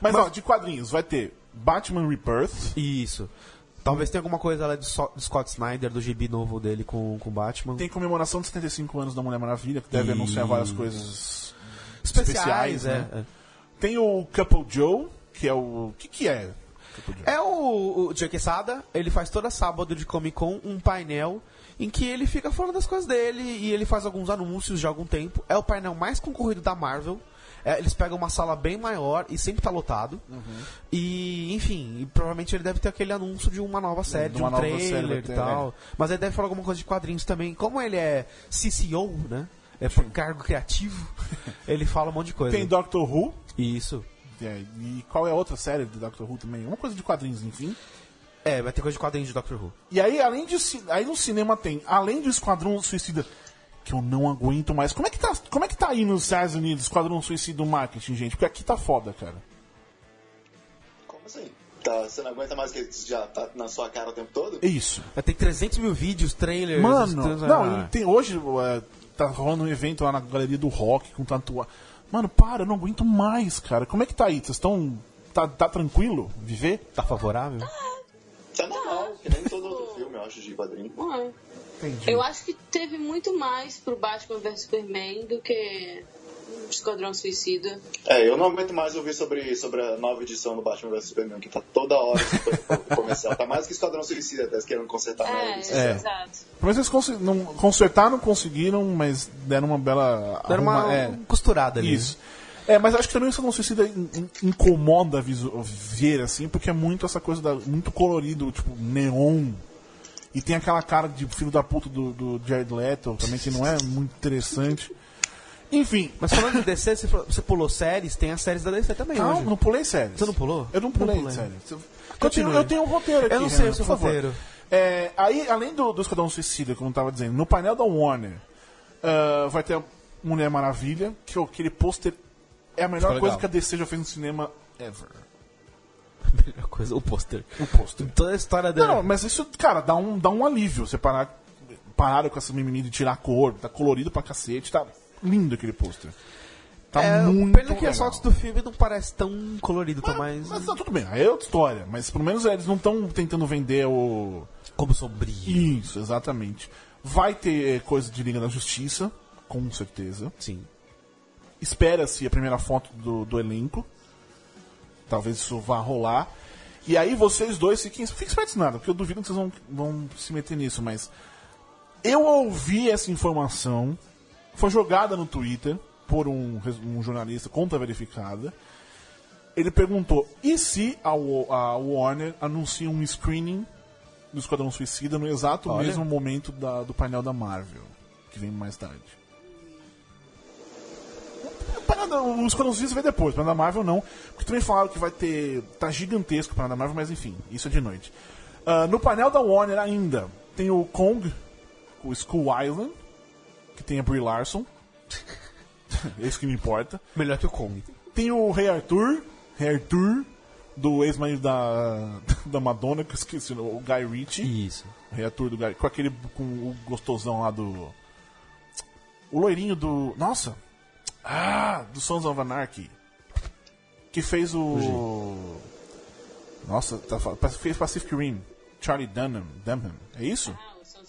Mas, 0.00 0.14
ó, 0.14 0.28
de 0.28 0.40
quadrinhos, 0.42 0.90
vai 0.90 1.02
ter 1.02 1.36
Batman 1.52 2.08
Rebirth. 2.08 2.72
Isso. 2.76 3.28
Talvez 3.82 4.08
tenha 4.10 4.20
alguma 4.20 4.38
coisa 4.38 4.66
lá 4.66 4.76
de, 4.76 4.86
So- 4.86 5.10
de 5.16 5.24
Scott 5.24 5.50
Snyder, 5.50 5.90
do 5.90 6.00
gibi 6.00 6.28
novo 6.28 6.60
dele 6.60 6.84
com 6.84 7.18
o 7.22 7.30
Batman. 7.30 7.74
Tem 7.76 7.88
comemoração 7.88 8.40
de 8.40 8.46
75 8.46 9.00
anos 9.00 9.14
da 9.14 9.22
Mulher 9.22 9.38
Maravilha, 9.38 9.80
que 9.80 9.90
deve 9.90 10.10
E- 10.10 10.12
anunciar 10.12 10.46
várias 10.46 10.70
coisas 10.70 11.52
especiais, 12.04 12.84
especiais, 12.84 12.86
é, 12.86 12.98
né? 13.16 13.26
Tem 13.80 13.98
o 13.98 14.26
Couple 14.34 14.64
Joe, 14.68 15.08
que 15.32 15.48
é 15.48 15.52
o. 15.52 15.88
O 15.88 15.94
que, 15.98 16.06
que 16.08 16.28
é? 16.28 16.50
É. 17.24 17.40
O, 17.40 18.08
o 18.08 18.16
Joe 18.16 18.28
Quesada, 18.28 18.84
ele 18.92 19.10
faz 19.10 19.30
toda 19.30 19.50
sábado 19.50 19.94
de 19.94 20.04
Comic 20.04 20.36
Con 20.36 20.60
um 20.64 20.78
painel 20.78 21.42
em 21.78 21.88
que 21.88 22.04
ele 22.04 22.26
fica 22.26 22.52
falando 22.52 22.74
das 22.74 22.86
coisas 22.86 23.06
dele 23.06 23.42
e 23.42 23.72
ele 23.72 23.86
faz 23.86 24.04
alguns 24.04 24.28
anúncios 24.28 24.80
de 24.80 24.86
algum 24.86 25.06
tempo. 25.06 25.42
É 25.48 25.56
o 25.56 25.62
painel 25.62 25.94
mais 25.94 26.20
concorrido 26.20 26.60
da 26.60 26.74
Marvel. 26.74 27.18
É, 27.64 27.78
eles 27.78 27.92
pegam 27.92 28.16
uma 28.16 28.30
sala 28.30 28.56
bem 28.56 28.76
maior 28.76 29.26
e 29.28 29.36
sempre 29.36 29.62
tá 29.62 29.70
lotado. 29.70 30.20
E, 30.90 31.54
enfim, 31.54 32.00
e 32.00 32.06
provavelmente 32.06 32.54
ele 32.54 32.64
deve 32.64 32.78
ter 32.78 32.88
aquele 32.88 33.12
anúncio 33.12 33.50
de 33.50 33.60
uma 33.60 33.80
nova 33.80 34.02
série, 34.02 34.30
De 34.30 34.36
de, 34.36 34.42
um 34.42 34.50
trailer 34.50 35.18
e 35.18 35.22
ter, 35.22 35.34
tal. 35.34 35.74
Mas 35.96 36.10
ele 36.10 36.18
deve 36.18 36.34
falar 36.34 36.46
alguma 36.46 36.64
coisa 36.64 36.78
de 36.78 36.84
quadrinhos 36.84 37.24
também. 37.24 37.54
Como 37.54 37.80
ele 37.80 37.96
é 37.96 38.26
CCO, 38.50 39.08
né? 39.28 39.48
É 39.80 39.88
por 39.88 40.04
cargo 40.10 40.44
criativo, 40.44 41.06
ele 41.66 41.86
fala 41.86 42.10
um 42.10 42.12
monte 42.12 42.28
de 42.28 42.34
coisa. 42.34 42.54
Tem 42.54 42.66
Doctor 42.66 43.10
Who. 43.10 43.32
Isso. 43.56 44.04
É, 44.42 44.64
e 44.78 45.04
qual 45.08 45.26
é 45.26 45.30
a 45.30 45.34
outra 45.34 45.56
série 45.56 45.84
de 45.84 45.98
Doctor 45.98 46.30
Who 46.30 46.38
também? 46.38 46.66
Uma 46.66 46.76
coisa 46.76 46.94
de 46.94 47.02
quadrinhos, 47.02 47.42
enfim. 47.42 47.74
É, 48.44 48.62
vai 48.62 48.72
ter 48.72 48.80
coisa 48.80 48.94
de 48.94 48.98
quadrinhos 48.98 49.28
de 49.28 49.34
Doctor 49.34 49.62
Who. 49.62 49.72
E 49.90 50.00
aí, 50.00 50.20
além 50.20 50.46
de. 50.46 50.56
Aí 50.88 51.04
no 51.04 51.16
cinema 51.16 51.56
tem, 51.56 51.82
além 51.86 52.22
do 52.22 52.28
Esquadrão 52.28 52.80
Suicida, 52.82 53.26
que 53.84 53.92
eu 53.92 54.00
não 54.00 54.30
aguento 54.30 54.74
mais. 54.74 54.92
Como 54.92 55.06
é 55.06 55.10
que 55.10 55.18
tá, 55.18 55.32
como 55.50 55.64
é 55.64 55.68
que 55.68 55.76
tá 55.76 55.88
aí 55.88 56.04
nos 56.04 56.22
Estados 56.22 56.54
Unidos, 56.54 56.84
Esquadrão 56.84 57.20
Suicida 57.20 57.64
Marketing, 57.64 58.14
gente? 58.14 58.32
Porque 58.32 58.44
aqui 58.44 58.64
tá 58.64 58.76
foda, 58.76 59.12
cara. 59.12 59.36
Como 61.06 61.22
assim? 61.26 61.50
Tá, 61.82 62.02
você 62.02 62.22
não 62.22 62.30
aguenta 62.30 62.54
mais 62.54 62.72
que 62.72 62.88
já 63.06 63.26
tá 63.26 63.48
na 63.54 63.66
sua 63.66 63.88
cara 63.88 64.10
o 64.10 64.12
tempo 64.12 64.30
todo? 64.32 64.58
Isso. 64.62 65.02
Vai 65.14 65.22
ter 65.22 65.34
300 65.34 65.78
mil 65.78 65.94
vídeos, 65.94 66.34
trailers... 66.34 66.80
Mano, 66.80 67.36
não, 67.38 67.62
ah. 67.62 67.84
e 67.86 67.88
tem, 67.88 68.04
hoje 68.04 68.38
é, 68.38 68.82
tá 69.16 69.26
rolando 69.26 69.64
um 69.64 69.68
evento 69.68 70.04
lá 70.04 70.12
na 70.12 70.20
Galeria 70.20 70.58
do 70.58 70.68
Rock 70.68 71.10
com 71.12 71.24
tatuagem. 71.24 71.72
Mano, 72.10 72.28
para, 72.28 72.62
eu 72.62 72.66
não 72.66 72.74
aguento 72.74 73.04
mais, 73.04 73.60
cara. 73.60 73.86
Como 73.86 74.02
é 74.02 74.06
que 74.06 74.14
tá 74.14 74.26
aí? 74.26 74.36
Vocês 74.36 74.50
estão. 74.50 74.98
Tá, 75.32 75.46
tá 75.46 75.68
tranquilo 75.68 76.30
viver? 76.38 76.78
Tá 76.94 77.02
favorável? 77.04 77.60
Tá 78.56 78.66
normal, 78.66 79.12
que 79.22 79.30
nem 79.30 79.44
todo 79.44 79.64
outro 79.64 79.94
filme, 79.94 80.16
eu 80.16 80.22
acho, 80.22 80.40
de 80.40 80.54
quadrinho. 80.54 80.92
Entendi. 81.78 82.10
Eu 82.10 82.20
acho 82.20 82.44
que 82.44 82.52
teve 82.52 82.98
muito 82.98 83.38
mais 83.38 83.78
pro 83.78 83.96
Batman 83.96 84.38
vs 84.38 84.62
Superman 84.62 85.24
do 85.26 85.40
que 85.40 86.04
Esquadrão 86.70 87.12
Suicida. 87.12 87.80
É, 88.06 88.28
eu 88.28 88.36
não 88.36 88.46
aguento 88.46 88.72
mais 88.72 88.94
ouvir 88.94 89.12
sobre, 89.14 89.54
sobre 89.56 89.82
a 89.82 89.96
nova 89.96 90.22
edição 90.22 90.54
do 90.56 90.62
Batman 90.62 90.90
vs 90.92 91.04
Superman, 91.08 91.40
que 91.40 91.48
tá 91.48 91.62
toda 91.72 91.96
hora 91.96 92.20
comercial. 92.94 93.34
Tá 93.36 93.46
mais 93.46 93.66
que 93.66 93.72
Esquadrão 93.72 94.02
Suicida, 94.02 94.44
até 94.44 94.60
querendo 94.62 94.86
consertar 94.86 95.28
É, 95.28 95.32
merda. 95.56 95.66
É. 95.72 95.90
exato. 95.92 96.30
Mas 96.60 96.76
eles 96.76 96.88
consi- 96.88 97.16
não, 97.20 97.44
consertaram, 97.44 98.18
conseguiram, 98.18 98.84
mas 98.84 99.28
deram 99.46 99.68
uma 99.68 99.78
bela. 99.78 100.42
Era 100.48 100.60
uma 100.60 100.92
é, 100.94 101.12
costurada 101.26 101.80
ali. 101.80 101.94
Isso. 101.94 102.18
É, 102.68 102.78
mas 102.78 102.94
acho 102.94 103.08
que 103.08 103.14
também 103.14 103.28
o 103.28 103.30
Esquadrão 103.30 103.50
Suicida 103.52 103.84
in- 103.88 104.08
in- 104.14 104.30
incomoda 104.48 105.20
ver, 105.20 106.20
assim, 106.20 106.46
porque 106.48 106.70
é 106.70 106.72
muito 106.72 107.04
essa 107.04 107.18
coisa 107.20 107.42
da, 107.42 107.54
muito 107.54 107.90
colorido, 107.90 108.52
tipo, 108.52 108.70
neon. 108.78 109.48
E 110.32 110.40
tem 110.40 110.54
aquela 110.54 110.80
cara 110.80 111.08
de 111.08 111.26
filho 111.26 111.50
da 111.50 111.60
puta 111.60 111.88
do, 111.88 112.12
do 112.12 112.40
Jared 112.46 112.72
Leto 112.72 113.16
também, 113.18 113.36
que 113.36 113.50
não 113.50 113.66
é 113.66 113.76
muito 113.82 114.14
interessante. 114.14 114.94
Enfim, 115.72 116.10
Mas 116.20 116.32
falando 116.32 116.54
de 116.56 116.62
DC, 116.62 116.96
você, 116.96 117.08
falou- 117.08 117.26
você 117.28 117.40
pulou 117.42 117.68
séries, 117.68 118.16
tem 118.16 118.32
as 118.32 118.42
séries 118.42 118.62
da 118.64 118.70
DC 118.70 118.94
também 118.94 119.18
não, 119.18 119.34
hoje. 119.34 119.42
não 119.44 119.56
pulei 119.56 119.84
séries. 119.84 120.18
Você 120.18 120.24
não 120.26 120.34
pulou? 120.34 120.66
Eu 120.72 120.80
não 120.80 120.90
pulei, 120.90 121.16
Não 121.16 121.22
pulei. 121.22 121.36
séries. 121.36 121.70
Eu, 122.20 122.30
tenho, 122.30 122.50
eu 122.52 122.64
tenho 122.64 122.82
um 122.82 122.86
roteiro 122.86 123.26
aqui. 123.26 123.34
Eu 123.34 123.40
não 123.40 123.48
sei 123.48 123.58
Renan, 123.58 123.70
o 123.70 123.74
seu 123.74 123.84
por 123.84 123.88
favor. 123.92 124.06
roteiro. 124.06 124.34
É, 124.70 125.10
aí, 125.16 125.48
além 125.48 125.74
do, 125.74 125.92
do 125.92 126.02
Esquadrão 126.02 126.28
Suicida, 126.28 126.74
como 126.74 126.90
eu 126.90 126.94
tava 126.94 127.10
dizendo, 127.12 127.32
no 127.34 127.46
painel 127.46 127.74
da 127.76 127.84
Warner 127.84 128.32
ah, 129.02 129.48
vai 129.48 129.62
ter 129.62 129.74
a 129.74 129.82
Mulher 130.22 130.50
Maravilha, 130.50 131.14
que 131.24 131.38
é 131.38 131.42
aquele 131.42 131.70
pôster 131.70 132.12
é 132.76 132.84
a 132.84 132.88
melhor 132.88 133.18
coisa 133.18 133.36
que 133.36 133.44
a 133.46 133.48
DC 133.48 133.76
já 133.76 133.86
fez 133.86 133.98
no 133.98 134.04
cinema 134.06 134.50
ever. 134.78 135.08
Melhor 136.46 136.68
coisa, 136.68 136.94
o 136.94 137.00
pôster. 137.00 137.44
O 137.58 137.66
pôster. 137.66 138.06
Toda 138.14 138.32
a 138.32 138.36
história 138.36 138.72
dela. 138.72 138.96
Não, 138.96 139.02
mas 139.02 139.24
isso, 139.24 139.46
cara, 139.58 139.80
dá 139.80 139.94
um, 139.94 140.18
dá 140.18 140.28
um 140.30 140.44
alívio. 140.44 140.86
Você 140.86 140.96
parar, 140.96 141.34
pararam 141.96 142.28
com 142.28 142.38
essa 142.38 142.52
mimimi 142.52 142.82
de 142.82 142.90
tirar 142.90 143.12
a 143.12 143.16
cor, 143.16 143.54
tá 143.54 143.68
colorido 143.68 144.10
pra 144.10 144.22
cacete, 144.22 144.70
tá 144.70 144.86
lindo 145.22 145.54
aquele 145.54 145.72
pôster. 145.72 146.10
Tá 146.90 147.04
é, 147.04 147.22
muito 147.22 147.54
pena 147.54 147.68
que 147.68 147.74
legal. 147.74 147.90
as 147.90 147.98
fotos 147.98 148.18
do 148.18 148.32
filme 148.32 148.62
não 148.62 148.72
parecem 148.72 149.14
tão 149.16 149.58
colorido, 149.60 150.02
tá 150.02 150.14
mais 150.14 150.48
Mas 150.48 150.66
tá 150.66 150.74
tudo 150.74 150.90
bem, 150.90 151.06
aí 151.08 151.22
é 151.22 151.30
outra 151.30 151.46
história. 151.46 151.86
Mas 151.88 152.10
pelo 152.10 152.24
menos 152.24 152.44
eles 152.44 152.66
não 152.66 152.74
estão 152.74 153.06
tentando 153.08 153.46
vender 153.46 153.86
o. 153.86 154.46
como 154.76 154.92
sombrio. 154.92 155.32
Isso, 155.46 156.00
exatamente. 156.00 156.68
Vai 157.02 157.34
ter 157.34 157.76
eh, 157.76 157.80
coisa 157.80 158.10
de 158.10 158.22
Liga 158.22 158.40
da 158.40 158.48
Justiça, 158.48 159.10
com 159.48 159.70
certeza. 159.70 160.32
Sim. 160.38 160.64
Espera-se 161.60 162.26
a 162.26 162.30
primeira 162.30 162.58
foto 162.58 162.90
do, 162.94 163.24
do 163.24 163.38
elenco. 163.38 163.86
Talvez 165.08 165.36
isso 165.36 165.60
vá 165.60 165.78
rolar. 165.78 166.28
E 166.88 166.96
aí 166.96 167.14
vocês 167.14 167.56
dois 167.56 167.80
fiquem, 167.82 168.04
fiquem 168.06 168.26
espertos 168.26 168.56
nada, 168.56 168.78
porque 168.78 168.90
eu 168.90 168.94
duvido 168.94 169.20
que 169.20 169.28
vocês 169.28 169.36
vão, 169.36 169.52
vão 169.68 170.08
se 170.16 170.32
meter 170.32 170.56
nisso, 170.56 170.82
mas. 170.82 171.08
Eu 172.02 172.24
ouvi 172.24 172.90
essa 172.90 173.10
informação, 173.10 173.96
foi 174.60 174.70
jogada 174.70 175.16
no 175.16 175.24
Twitter 175.26 175.76
por 176.06 176.28
um, 176.28 176.60
um 176.84 177.02
jornalista 177.02 177.48
conta 177.48 177.78
verificada. 177.78 178.52
Ele 179.56 179.70
perguntou: 179.70 180.28
e 180.42 180.56
se 180.58 180.98
a, 181.02 181.08
a 181.10 181.76
Warner 181.76 182.34
anuncia 182.40 182.88
um 182.88 183.04
screening 183.04 183.66
do 184.32 184.38
Esquadrão 184.38 184.70
Suicida 184.70 185.18
no 185.18 185.26
exato 185.26 185.70
Olha. 185.70 185.86
mesmo 185.86 186.04
momento 186.04 186.52
da- 186.52 186.82
do 186.82 186.94
painel 186.94 187.22
da 187.22 187.32
Marvel, 187.32 187.82
que 188.30 188.38
vem 188.38 188.50
mais 188.50 188.76
tarde? 188.76 189.00
O 192.22 192.46
Esquadrão 192.46 192.72
Suicida 192.72 192.94
vem 192.94 193.02
depois, 193.04 193.36
o 193.36 193.42
da 193.44 193.54
Marvel 193.54 193.82
não, 193.82 194.02
porque 194.32 194.44
também 194.44 194.60
falaram 194.60 194.88
que 194.88 194.98
vai 194.98 195.10
ter. 195.10 195.62
tá 195.78 195.90
gigantesco 195.90 196.54
o 196.54 196.68
da 196.68 196.76
Marvel, 196.76 196.94
mas 196.94 197.10
enfim, 197.10 197.34
isso 197.50 197.66
é 197.68 197.70
de 197.70 197.80
noite. 197.80 198.12
Ah, 198.66 198.86
no 198.86 199.00
painel 199.00 199.30
da 199.30 199.40
Warner 199.40 199.78
ainda 199.78 200.28
tem 200.56 200.70
o 200.70 200.84
Kong, 200.84 201.32
o 202.04 202.12
Skull 202.12 202.46
Island, 202.62 202.92
que 203.80 203.84
tem 203.84 203.98
a 203.98 204.02
Brie 204.02 204.20
Larson. 204.20 204.64
é 206.20 206.26
isso 206.26 206.38
que 206.38 206.46
me 206.46 206.52
importa. 206.52 207.00
Melhor 207.16 207.38
que 207.38 207.46
o 207.46 207.50
Kong. 207.50 207.82
Tem 208.14 208.30
o 208.30 208.50
Rei 208.50 208.68
Arthur, 208.68 209.22
Rei 209.56 209.74
Arthur, 209.74 210.24
do 210.76 211.02
ex-marido 211.02 211.40
da, 211.40 212.20
da 212.44 212.60
Madonna, 212.60 213.02
que 213.02 213.12
eu 213.12 213.14
esqueci, 213.14 213.54
o 213.54 213.80
Guy 213.80 214.06
Ritchie. 214.06 214.66
Isso. 214.66 214.84
O 215.10 215.14
Rei 215.14 215.24
Arthur 215.24 215.50
do 215.50 215.56
Guy, 215.56 215.74
com 215.74 215.86
aquele, 215.86 216.10
com 216.34 216.42
o 216.42 216.76
gostosão 216.86 217.40
lá 217.40 217.50
do... 217.50 217.88
O 219.32 219.40
loirinho 219.40 219.74
do... 219.74 220.14
Nossa! 220.18 220.56
Ah, 221.24 221.86
do 221.92 222.00
Sons 222.00 222.24
of 222.24 222.38
Anarchy. 222.40 222.90
Que 224.12 224.20
fez 224.20 224.54
o... 224.54 225.56
Nossa, 226.66 226.98
tá, 226.98 227.18
fez 227.48 227.76
Pacific 227.76 228.14
Rim. 228.14 228.42
Charlie 228.80 229.06
Dunham, 229.06 229.46
Dunham. 229.64 229.92
É 230.18 230.24
isso? 230.24 230.56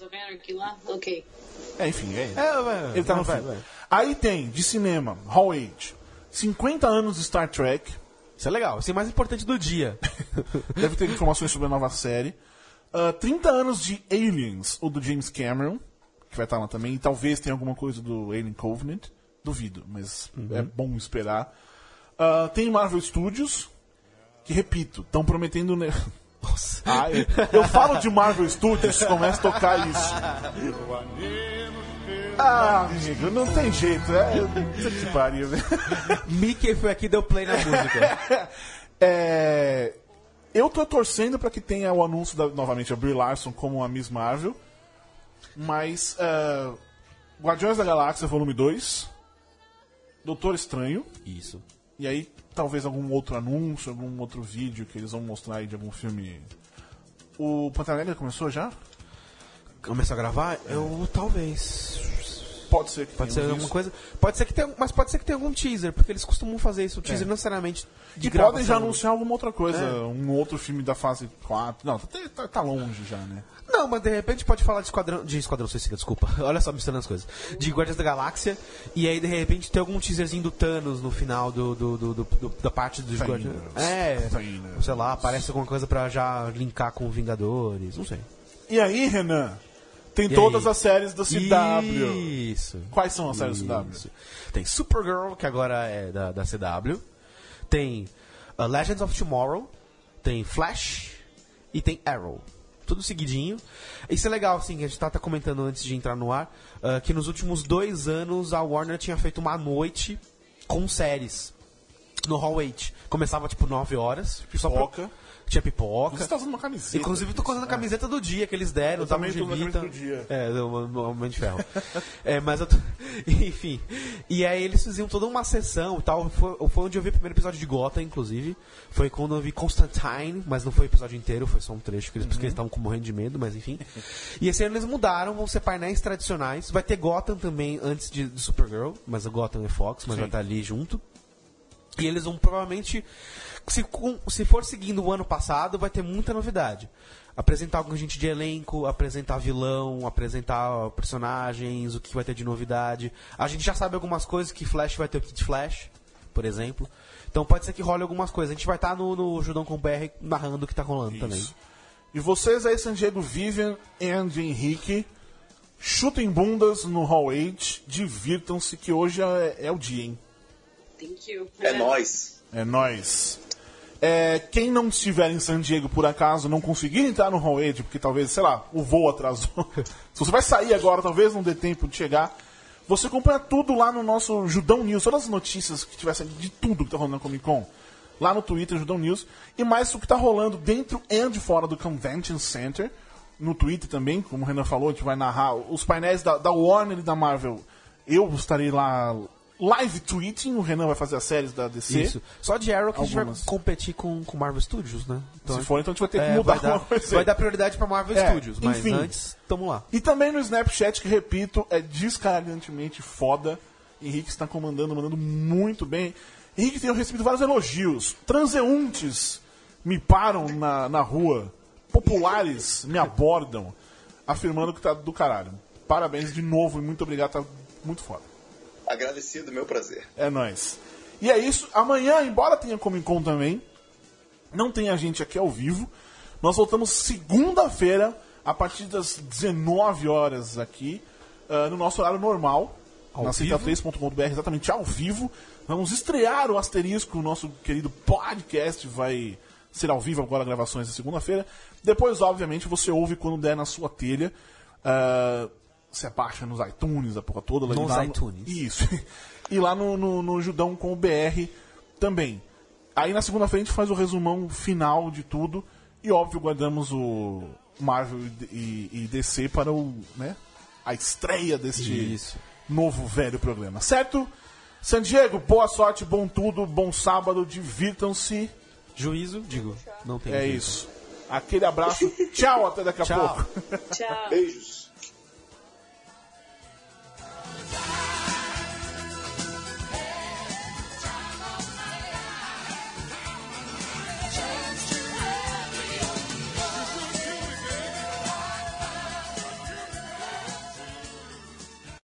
Sons 0.01 0.07
of 0.07 0.15
Anarchy 0.15 0.53
lá? 0.53 0.77
Ok. 0.87 1.25
É, 1.77 1.87
enfim, 1.87 2.13
é 2.15 2.23
ele. 2.23 2.39
É, 2.39 2.61
vai, 2.61 2.91
Ele 2.97 3.03
tá 3.03 3.15
no 3.15 3.23
vai, 3.23 3.37
filme. 3.37 3.53
vai. 3.53 3.63
Aí 3.89 4.15
tem, 4.15 4.49
de 4.49 4.63
cinema, 4.63 5.17
Hall 5.27 5.51
Age. 5.51 5.93
50 6.31 6.87
anos 6.87 7.17
de 7.17 7.23
Star 7.23 7.49
Trek. 7.49 7.93
Isso 8.35 8.47
é 8.47 8.51
legal. 8.51 8.79
Isso 8.79 8.89
é 8.89 8.93
o 8.93 8.95
mais 8.95 9.07
importante 9.07 9.45
do 9.45 9.59
dia. 9.59 9.99
Deve 10.73 10.95
ter 10.95 11.09
informações 11.09 11.51
sobre 11.51 11.67
a 11.67 11.69
nova 11.69 11.89
série. 11.89 12.33
Ah, 12.91 13.13
30 13.13 13.49
anos 13.49 13.83
de 13.83 14.03
Aliens, 14.09 14.77
o 14.81 14.89
do 14.89 15.01
James 15.01 15.29
Cameron, 15.29 15.77
que 16.29 16.37
vai 16.37 16.45
estar 16.45 16.57
lá 16.57 16.67
também. 16.67 16.95
E 16.95 16.99
talvez 16.99 17.39
tenha 17.39 17.53
alguma 17.53 17.75
coisa 17.75 18.01
do 18.01 18.31
Alien 18.31 18.53
Covenant. 18.53 19.07
Duvido, 19.43 19.83
mas 19.87 20.31
é 20.51 20.61
bom 20.61 20.95
esperar. 20.95 21.53
Ah, 22.17 22.49
tem 22.53 22.69
Marvel 22.71 23.01
Studios, 23.01 23.69
que 24.43 24.53
repito, 24.53 25.01
estão 25.01 25.23
prometendo. 25.23 25.75
Ne... 25.75 25.87
Nossa. 26.41 26.81
Ah, 26.85 27.07
eu, 27.53 27.63
falo 27.65 27.99
de 27.99 28.09
Marvel 28.09 28.49
Studios, 28.49 29.03
começa 29.03 29.39
a 29.39 29.51
tocar 29.51 29.87
isso. 29.87 30.13
Ah, 32.37 32.85
amigo, 32.85 33.29
não 33.29 33.45
tem 33.45 33.71
jeito. 33.71 34.11
É, 34.13 34.31
que 34.89 35.05
pariu, 35.11 35.47
né? 35.47 35.59
Mickey 36.27 36.75
foi 36.75 36.91
aqui 36.91 37.05
e 37.05 37.09
deu 37.09 37.21
play 37.21 37.45
na 37.45 37.53
música. 37.53 38.49
É, 39.03 39.95
eu 40.53 40.69
tô 40.69 40.85
torcendo 40.85 41.39
pra 41.39 41.49
que 41.49 41.59
tenha 41.59 41.91
o 41.91 42.03
anúncio 42.03 42.37
da, 42.37 42.47
novamente 42.49 42.93
a 42.93 42.95
Brie 42.95 43.15
Larson 43.15 43.51
como 43.51 43.83
a 43.83 43.87
Miss 43.87 44.11
Marvel. 44.11 44.55
Mas 45.55 46.15
é, 46.19 46.71
Guardiões 47.41 47.77
da 47.77 47.83
Galáxia 47.83 48.27
Volume 48.27 48.53
2, 48.53 49.09
Doutor 50.23 50.53
Estranho, 50.53 51.03
Isso. 51.25 51.59
e 51.97 52.05
aí 52.05 52.31
talvez 52.53 52.85
algum 52.85 53.11
outro 53.11 53.35
anúncio, 53.35 53.89
algum 53.91 54.19
outro 54.19 54.41
vídeo 54.41 54.85
que 54.85 54.97
eles 54.97 55.11
vão 55.11 55.21
mostrar 55.21 55.57
aí 55.57 55.67
de 55.67 55.75
algum 55.75 55.91
filme. 55.91 56.41
O 57.37 57.71
Pantera 57.73 57.97
Negra 57.99 58.15
começou 58.15 58.49
já? 58.49 58.71
Começou 59.81 60.13
a 60.13 60.17
gravar? 60.17 60.59
Eu 60.67 61.07
talvez. 61.11 61.99
Pode 62.69 62.89
ser 62.91 63.05
que 63.05 63.15
Pode 63.17 63.33
ser 63.33 63.49
alguma 63.49 63.67
coisa. 63.67 63.91
Pode 64.19 64.37
ser 64.37 64.45
que 64.45 64.53
tenha, 64.53 64.73
mas 64.77 64.93
pode 64.93 65.11
ser 65.11 65.19
que 65.19 65.25
tenha 65.25 65.35
algum 65.35 65.51
teaser, 65.51 65.91
porque 65.91 66.09
eles 66.11 66.23
costumam 66.23 66.57
fazer 66.57 66.85
isso. 66.85 66.99
O 66.99 67.03
teaser 67.03 67.27
não 67.27 67.33
necessariamente 67.33 67.85
de 68.15 68.27
E 68.29 68.31
podem 68.31 68.63
já 68.63 68.77
anunciar 68.77 69.11
alguma 69.11 69.31
outra 69.33 69.51
coisa, 69.51 69.77
É. 69.79 69.91
um 70.03 70.29
outro 70.31 70.57
filme 70.57 70.81
da 70.81 70.95
fase 70.95 71.29
4. 71.43 71.85
Não, 71.85 71.99
tá, 71.99 72.07
tá- 72.33 72.47
tá 72.47 72.61
longe 72.61 73.03
já, 73.09 73.17
né? 73.17 73.43
Não, 73.81 73.87
mas 73.87 74.01
de 74.01 74.09
repente 74.09 74.45
pode 74.45 74.63
falar 74.63 74.81
de 74.81 74.87
Esquadrão. 74.87 75.25
De 75.25 75.37
Esquadrão 75.37 75.67
Suicida, 75.67 75.95
desculpa. 75.95 76.29
Olha 76.39 76.61
só, 76.61 76.71
misturando 76.71 76.99
as 76.99 77.07
coisas. 77.07 77.27
De 77.57 77.71
Guardiões 77.71 77.97
da 77.97 78.03
Galáxia. 78.03 78.57
E 78.95 79.07
aí, 79.07 79.19
de 79.19 79.27
repente, 79.27 79.71
tem 79.71 79.79
algum 79.79 79.99
teaserzinho 79.99 80.43
do 80.43 80.51
Thanos 80.51 81.01
no 81.01 81.09
final 81.11 81.51
do, 81.51 81.73
do, 81.75 81.97
do- 81.97 82.13
do- 82.13 82.23
do- 82.23 82.53
da 82.61 82.69
parte 82.69 83.01
dos 83.01 83.17
Thanos. 83.17 83.43
Guardiões. 83.45 83.75
É. 83.75 84.15
Thanos. 84.29 84.85
Sei 84.85 84.93
lá, 84.93 85.13
aparece 85.13 85.49
alguma 85.49 85.65
coisa 85.65 85.87
pra 85.87 86.07
já 86.09 86.49
linkar 86.55 86.91
com 86.91 87.09
Vingadores. 87.09 87.97
Não 87.97 88.05
sei. 88.05 88.19
E 88.69 88.79
aí, 88.79 89.07
Renan? 89.07 89.57
Tem 90.13 90.25
E 90.25 90.35
todas 90.35 90.65
aí? 90.65 90.71
as 90.71 90.77
séries 90.77 91.13
da 91.13 91.23
CW. 91.23 92.17
Isso. 92.17 92.77
Quais 92.91 93.13
são 93.13 93.29
as 93.29 93.37
séries 93.37 93.61
da 93.63 93.79
CW? 93.81 93.91
Isso. 93.91 94.09
Tem 94.51 94.65
Supergirl, 94.65 95.33
que 95.35 95.45
agora 95.45 95.85
é 95.87 96.11
da, 96.11 96.31
da 96.31 96.43
CW. 96.43 97.01
Tem 97.69 98.07
uh, 98.59 98.63
Legends 98.67 99.01
of 99.01 99.17
Tomorrow. 99.17 99.69
Tem 100.21 100.43
Flash. 100.43 101.11
E 101.73 101.81
tem 101.81 101.99
Arrow. 102.05 102.41
Tudo 102.91 103.01
seguidinho. 103.01 103.55
Isso 104.09 104.27
é 104.27 104.29
legal, 104.29 104.57
assim, 104.57 104.75
que 104.77 104.83
a 104.83 104.87
gente 104.89 104.99
tá, 104.99 105.09
tá 105.09 105.17
comentando 105.17 105.61
antes 105.61 105.81
de 105.81 105.95
entrar 105.95 106.13
no 106.13 106.29
ar, 106.29 106.53
uh, 106.83 106.99
que 106.99 107.13
nos 107.13 107.27
últimos 107.27 107.63
dois 107.63 108.09
anos 108.09 108.51
a 108.51 108.61
Warner 108.61 108.97
tinha 108.97 109.15
feito 109.15 109.37
uma 109.37 109.57
noite 109.57 110.19
com 110.67 110.85
séries. 110.89 111.53
No 112.27 112.35
Hall 112.35 112.55
8. 112.55 112.91
Começava 113.07 113.47
tipo 113.47 113.65
9 113.65 113.95
horas. 113.95 114.43
só 114.55 114.69
pra- 114.69 114.81
Pipoca. 114.81 115.09
Tinha 115.51 115.61
pipoca. 115.61 116.15
Você 116.15 116.27
tá 116.27 116.37
usando 116.37 116.47
uma 116.47 116.57
camiseta. 116.57 116.97
Inclusive, 116.97 117.33
tô 117.33 117.43
usando 117.43 117.65
a 117.65 117.67
camiseta 117.67 118.07
do 118.07 118.21
dia 118.21 118.47
que 118.47 118.55
eles 118.55 118.71
deram. 118.71 119.03
Eu 119.03 119.07
tava 119.07 119.25
também 119.25 119.37
tô 119.37 119.43
usando 119.43 119.53
a 119.53 119.57
gibita. 119.57 119.79
camiseta 119.79 119.99
do 119.99 120.25
dia. 120.25 120.25
É, 120.29 120.49
do 120.49 121.01
Homem 121.01 121.29
de 121.29 121.37
Ferro. 121.37 121.59
é, 122.23 122.39
mas 122.39 122.61
eu 122.61 122.67
tô... 122.67 122.77
Enfim. 123.27 123.81
E 124.29 124.45
aí 124.45 124.63
eles 124.63 124.81
faziam 124.81 125.09
toda 125.09 125.25
uma 125.25 125.43
sessão 125.43 125.99
e 125.99 126.01
tal. 126.01 126.29
Foi, 126.29 126.55
foi 126.69 126.85
onde 126.85 126.97
eu 126.97 127.01
vi 127.01 127.09
o 127.09 127.11
primeiro 127.11 127.33
episódio 127.33 127.59
de 127.59 127.65
Gotham, 127.65 128.01
inclusive. 128.01 128.55
Foi 128.91 129.09
quando 129.09 129.35
eu 129.35 129.41
vi 129.41 129.51
Constantine, 129.51 130.41
mas 130.47 130.63
não 130.63 130.71
foi 130.71 130.85
o 130.85 130.87
episódio 130.87 131.17
inteiro, 131.17 131.45
foi 131.45 131.59
só 131.59 131.73
um 131.73 131.79
trecho, 131.79 132.13
que 132.13 132.19
eles, 132.19 132.27
porque 132.27 132.45
eles 132.45 132.53
estavam 132.53 132.71
morrendo 132.77 133.03
de 133.03 133.11
medo, 133.11 133.37
mas 133.37 133.53
enfim. 133.53 133.77
E 134.39 134.47
esse 134.47 134.63
ano 134.63 134.75
eles 134.77 134.85
mudaram, 134.85 135.33
vão 135.33 135.47
ser 135.47 135.59
painéis 135.59 135.99
tradicionais. 135.99 136.71
Vai 136.71 136.81
ter 136.81 136.95
Gotham 136.95 137.35
também 137.35 137.77
antes 137.83 138.09
de, 138.09 138.25
de 138.25 138.39
Supergirl, 138.39 138.93
mas 139.05 139.25
o 139.25 139.31
Gotham 139.31 139.65
é 139.65 139.67
Fox, 139.67 140.05
mas 140.05 140.15
vai 140.15 140.27
estar 140.27 140.39
ali 140.39 140.63
junto. 140.63 140.99
E 141.99 142.07
eles 142.07 142.23
vão 142.23 142.37
provavelmente 142.37 143.03
se, 143.67 143.83
com- 143.83 144.19
se 144.27 144.45
for 144.45 144.63
seguindo 144.65 145.03
o 145.03 145.11
ano 145.11 145.25
passado, 145.25 145.77
vai 145.77 145.89
ter 145.89 146.01
muita 146.01 146.33
novidade. 146.33 146.89
Apresentar 147.35 147.77
algum 147.77 147.95
gente 147.95 148.19
de 148.19 148.27
elenco, 148.27 148.85
apresentar 148.85 149.37
vilão, 149.37 150.05
apresentar 150.05 150.89
personagens, 150.91 151.95
o 151.95 152.01
que 152.01 152.13
vai 152.13 152.23
ter 152.23 152.33
de 152.33 152.43
novidade. 152.43 153.11
A 153.37 153.47
gente 153.47 153.63
já 153.63 153.73
sabe 153.73 153.95
algumas 153.95 154.25
coisas, 154.25 154.51
que 154.51 154.65
Flash 154.65 154.97
vai 154.97 155.07
ter 155.07 155.17
o 155.17 155.21
Kid 155.21 155.43
Flash, 155.43 155.89
por 156.33 156.43
exemplo. 156.45 156.89
Então 157.29 157.45
pode 157.45 157.65
ser 157.65 157.71
que 157.73 157.81
role 157.81 158.01
algumas 158.01 158.29
coisas. 158.29 158.51
A 158.51 158.57
gente 158.57 158.67
vai 158.67 158.75
estar 158.75 158.95
no, 158.95 159.15
no 159.15 159.41
Judão 159.41 159.63
com 159.63 159.77
BR 159.77 160.09
narrando 160.19 160.65
o 160.65 160.67
que 160.67 160.75
tá 160.75 160.83
rolando 160.83 161.17
também. 161.19 161.37
Isso. 161.37 161.55
E 162.13 162.19
vocês 162.19 162.65
aí, 162.65 162.77
San 162.77 162.93
Diego, 162.93 163.21
Vivian 163.21 163.77
e 163.99 164.07
Henrique, 164.07 165.05
chutem 165.79 166.29
bundas 166.29 166.83
no 166.83 167.05
Hall 167.05 167.25
8, 167.27 167.83
divirtam-se 167.87 168.75
que 168.75 168.91
hoje 168.91 169.21
é, 169.21 169.55
é 169.59 169.71
o 169.71 169.77
dia, 169.77 170.03
hein? 170.03 170.19
Thank 170.99 171.31
you. 171.31 171.47
É 171.61 171.71
nóis. 171.71 172.43
É 172.51 172.65
nóis. 172.65 173.39
É, 174.03 174.39
quem 174.39 174.71
não 174.71 174.87
estiver 174.87 175.29
em 175.29 175.39
San 175.39 175.61
Diego, 175.61 175.87
por 175.87 176.07
acaso, 176.07 176.49
não 176.49 176.59
conseguir 176.59 177.01
entrar 177.01 177.29
no 177.29 177.39
8, 177.39 177.83
porque 177.83 177.99
talvez, 177.99 178.31
sei 178.31 178.41
lá, 178.41 178.65
o 178.73 178.81
voo 178.81 179.07
atrasou. 179.07 179.71
Se 180.11 180.19
você 180.19 180.31
vai 180.31 180.41
sair 180.41 180.73
agora, 180.73 181.03
talvez 181.03 181.35
não 181.35 181.43
dê 181.43 181.53
tempo 181.53 181.87
de 181.87 181.95
chegar. 181.95 182.35
Você 182.87 183.05
acompanha 183.05 183.37
tudo 183.37 183.75
lá 183.75 183.91
no 183.91 184.01
nosso 184.01 184.47
Judão 184.47 184.83
News, 184.83 185.03
todas 185.03 185.23
as 185.23 185.29
notícias 185.29 185.83
que 185.83 185.95
tiver 185.95 186.13
de 186.13 186.49
tudo 186.49 186.83
que 186.83 186.89
tá 186.89 186.97
rolando 186.97 187.17
na 187.17 187.21
Comic 187.21 187.43
Con. 187.43 187.63
Lá 188.19 188.33
no 188.33 188.41
Twitter, 188.41 188.77
Judão 188.77 188.97
News. 188.97 189.27
E 189.55 189.63
mais 189.63 189.93
o 189.93 189.99
que 189.99 190.07
tá 190.07 190.15
rolando 190.15 190.57
dentro 190.57 190.99
e 191.07 191.29
de 191.29 191.39
fora 191.39 191.67
do 191.67 191.77
Convention 191.77 192.39
Center. 192.39 192.91
No 193.39 193.53
Twitter 193.53 193.89
também, 193.89 194.21
como 194.21 194.43
o 194.43 194.47
Renan 194.47 194.63
falou, 194.63 194.89
a 194.89 194.91
gente 194.91 195.03
vai 195.03 195.15
narrar 195.15 195.53
os 195.55 195.83
painéis 195.83 196.23
da, 196.23 196.37
da 196.37 196.51
Warner 196.51 196.99
e 196.99 197.03
da 197.03 197.15
Marvel. 197.15 197.59
Eu 198.07 198.27
estarei 198.33 198.71
lá 198.71 199.15
live 199.63 199.99
tweeting, 199.99 200.55
o 200.55 200.61
Renan 200.61 200.87
vai 200.87 200.95
fazer 200.95 201.15
as 201.15 201.23
séries 201.23 201.53
da 201.53 201.67
DC. 201.67 202.01
Isso. 202.01 202.21
Só 202.41 202.57
de 202.57 202.73
Arrow 202.73 202.91
que 202.91 202.99
a 202.99 203.03
Algumas. 203.03 203.37
gente 203.37 203.45
vai 203.45 203.45
competir 203.45 203.93
com, 203.93 204.23
com 204.23 204.35
Marvel 204.37 204.59
Studios, 204.59 205.05
né? 205.05 205.21
Então, 205.43 205.59
Se 205.59 205.63
for, 205.65 205.79
então 205.79 205.91
a 205.91 205.93
gente 205.93 205.99
vai 205.99 206.09
ter 206.09 206.17
que 206.19 206.25
é, 206.25 206.35
mudar 206.35 206.55
vai, 206.55 206.71
dar, 206.71 206.79
coisa. 206.79 207.15
vai 207.15 207.25
dar 207.25 207.35
prioridade 207.35 207.77
pra 207.77 207.85
Marvel 207.85 208.17
É, 208.17 208.29
Studios, 208.31 208.59
mas 208.59 208.79
enfim. 208.79 208.93
antes, 208.93 209.37
tamo 209.47 209.67
lá. 209.67 209.83
E 209.93 210.01
também 210.01 210.31
no 210.31 210.39
Snapchat, 210.39 210.99
que 210.99 211.07
repito, 211.07 211.65
é 211.69 211.79
descaradamente 211.79 213.01
foda. 213.01 213.59
Henrique 214.01 214.29
está 214.29 214.47
comandando, 214.47 214.95
mandando 214.95 215.15
muito 215.15 215.85
bem. 215.85 216.15
Henrique 216.57 216.79
tem 216.79 216.91
recebido 216.93 217.23
vários 217.23 217.41
elogios. 217.41 218.15
Transeuntes 218.25 219.39
me 219.85 219.99
param 219.99 220.47
na, 220.49 220.89
na 220.89 221.01
rua. 221.01 221.53
Populares 221.91 222.83
me 222.85 222.97
abordam, 222.97 223.73
afirmando 224.25 224.73
que 224.73 224.81
tá 224.81 224.93
do 224.93 225.13
caralho. 225.13 225.51
Parabéns 225.87 226.33
de 226.33 226.41
novo 226.41 226.79
e 226.79 226.81
muito 226.81 227.03
obrigado, 227.03 227.31
tá 227.31 227.43
muito 227.85 228.01
foda. 228.01 228.30
Agradecido, 228.91 229.51
meu 229.51 229.65
prazer. 229.65 230.05
É 230.17 230.29
nóis. 230.29 230.77
E 231.21 231.29
é 231.31 231.37
isso. 231.37 231.67
Amanhã, 231.73 232.21
embora 232.23 232.57
tenha 232.57 232.77
Comic 232.77 233.05
Con 233.05 233.21
também, 233.21 233.61
não 234.53 234.71
tem 234.71 234.89
a 234.89 234.97
gente 234.97 235.23
aqui 235.23 235.37
ao 235.37 235.49
vivo. 235.49 235.89
Nós 236.41 236.55
voltamos 236.57 236.89
segunda-feira, 236.89 238.17
a 238.43 238.53
partir 238.53 238.85
das 238.85 239.15
19 239.17 240.07
horas 240.07 240.57
aqui, 240.57 241.01
ah, 241.47 241.69
no 241.69 241.77
nosso 241.77 242.01
horário 242.01 242.19
normal, 242.19 242.75
Ao 243.13 243.23
na 243.23 243.31
vivo? 243.31 243.57
central3.com.br, 243.59 244.21
exatamente 244.23 244.71
ao 244.71 244.83
vivo. 244.83 245.31
Vamos 245.67 245.91
estrear 245.91 246.49
o 246.49 246.57
Asterisco, 246.57 247.19
o 247.19 247.21
nosso 247.21 247.49
querido 247.63 247.89
podcast 247.89 248.87
vai 248.87 249.37
ser 249.71 249.89
ao 249.89 250.01
vivo 250.01 250.21
agora, 250.21 250.43
gravações 250.43 250.87
da 250.87 250.93
segunda-feira. 250.93 251.45
Depois, 251.83 252.19
obviamente, 252.21 252.67
você 252.67 252.91
ouve 252.91 253.15
quando 253.15 253.37
der 253.37 253.55
na 253.55 253.63
sua 253.65 253.87
telha. 253.87 254.33
Ah, 254.83 255.47
você 255.91 256.09
baixa 256.09 256.45
nos 256.45 256.59
iTunes, 256.65 257.17
a 257.17 257.21
porra 257.21 257.41
toda. 257.41 257.65
lá- 257.65 257.75
Nos 257.75 257.89
lá 257.89 258.05
iTunes. 258.05 258.47
Isso. 258.47 258.87
E 259.51 259.59
lá 259.59 259.75
no, 259.75 259.97
no, 259.97 260.21
no 260.23 260.41
Judão 260.41 260.77
com 260.77 260.93
o 260.93 260.95
BR 260.95 261.49
também. 261.99 262.41
Aí 262.95 263.11
na 263.11 263.21
segunda-feira 263.21 263.61
a 263.63 263.65
gente 263.65 263.75
faz 263.75 263.91
o 263.91 263.93
resumão 263.93 264.47
final 264.47 265.11
de 265.11 265.23
tudo. 265.23 265.61
E 266.01 266.09
óbvio, 266.09 266.39
guardamos 266.39 266.89
o 266.93 267.43
Marvel 267.77 268.19
e, 268.49 268.89
e 268.93 269.09
DC 269.11 269.49
para 269.49 269.69
o, 269.69 269.93
né, 270.15 270.37
a 270.85 270.93
estreia 270.93 271.57
deste 271.57 272.13
Isso. 272.13 272.37
novo 272.69 273.05
velho 273.07 273.37
programa. 273.39 273.81
Certo? 273.81 274.25
San 274.81 275.01
Diego, 275.01 275.37
boa 275.37 275.67
sorte, 275.67 276.05
bom 276.05 276.29
tudo, 276.29 276.65
bom 276.65 276.89
sábado, 276.93 277.45
divirtam-se. 277.45 278.49
Juízo, 278.95 279.41
digo, 279.41 279.75
não 280.05 280.17
tem 280.17 280.31
É 280.33 280.41
juízo. 280.47 280.55
isso. 280.57 280.89
Aquele 281.29 281.65
abraço. 281.65 282.09
Tchau, 282.33 282.67
até 282.67 282.85
daqui 282.85 283.01
a 283.01 283.05
Tchau. 283.05 283.35
pouco. 283.35 283.87
Tchau. 283.93 284.17
Beijos. 284.29 284.70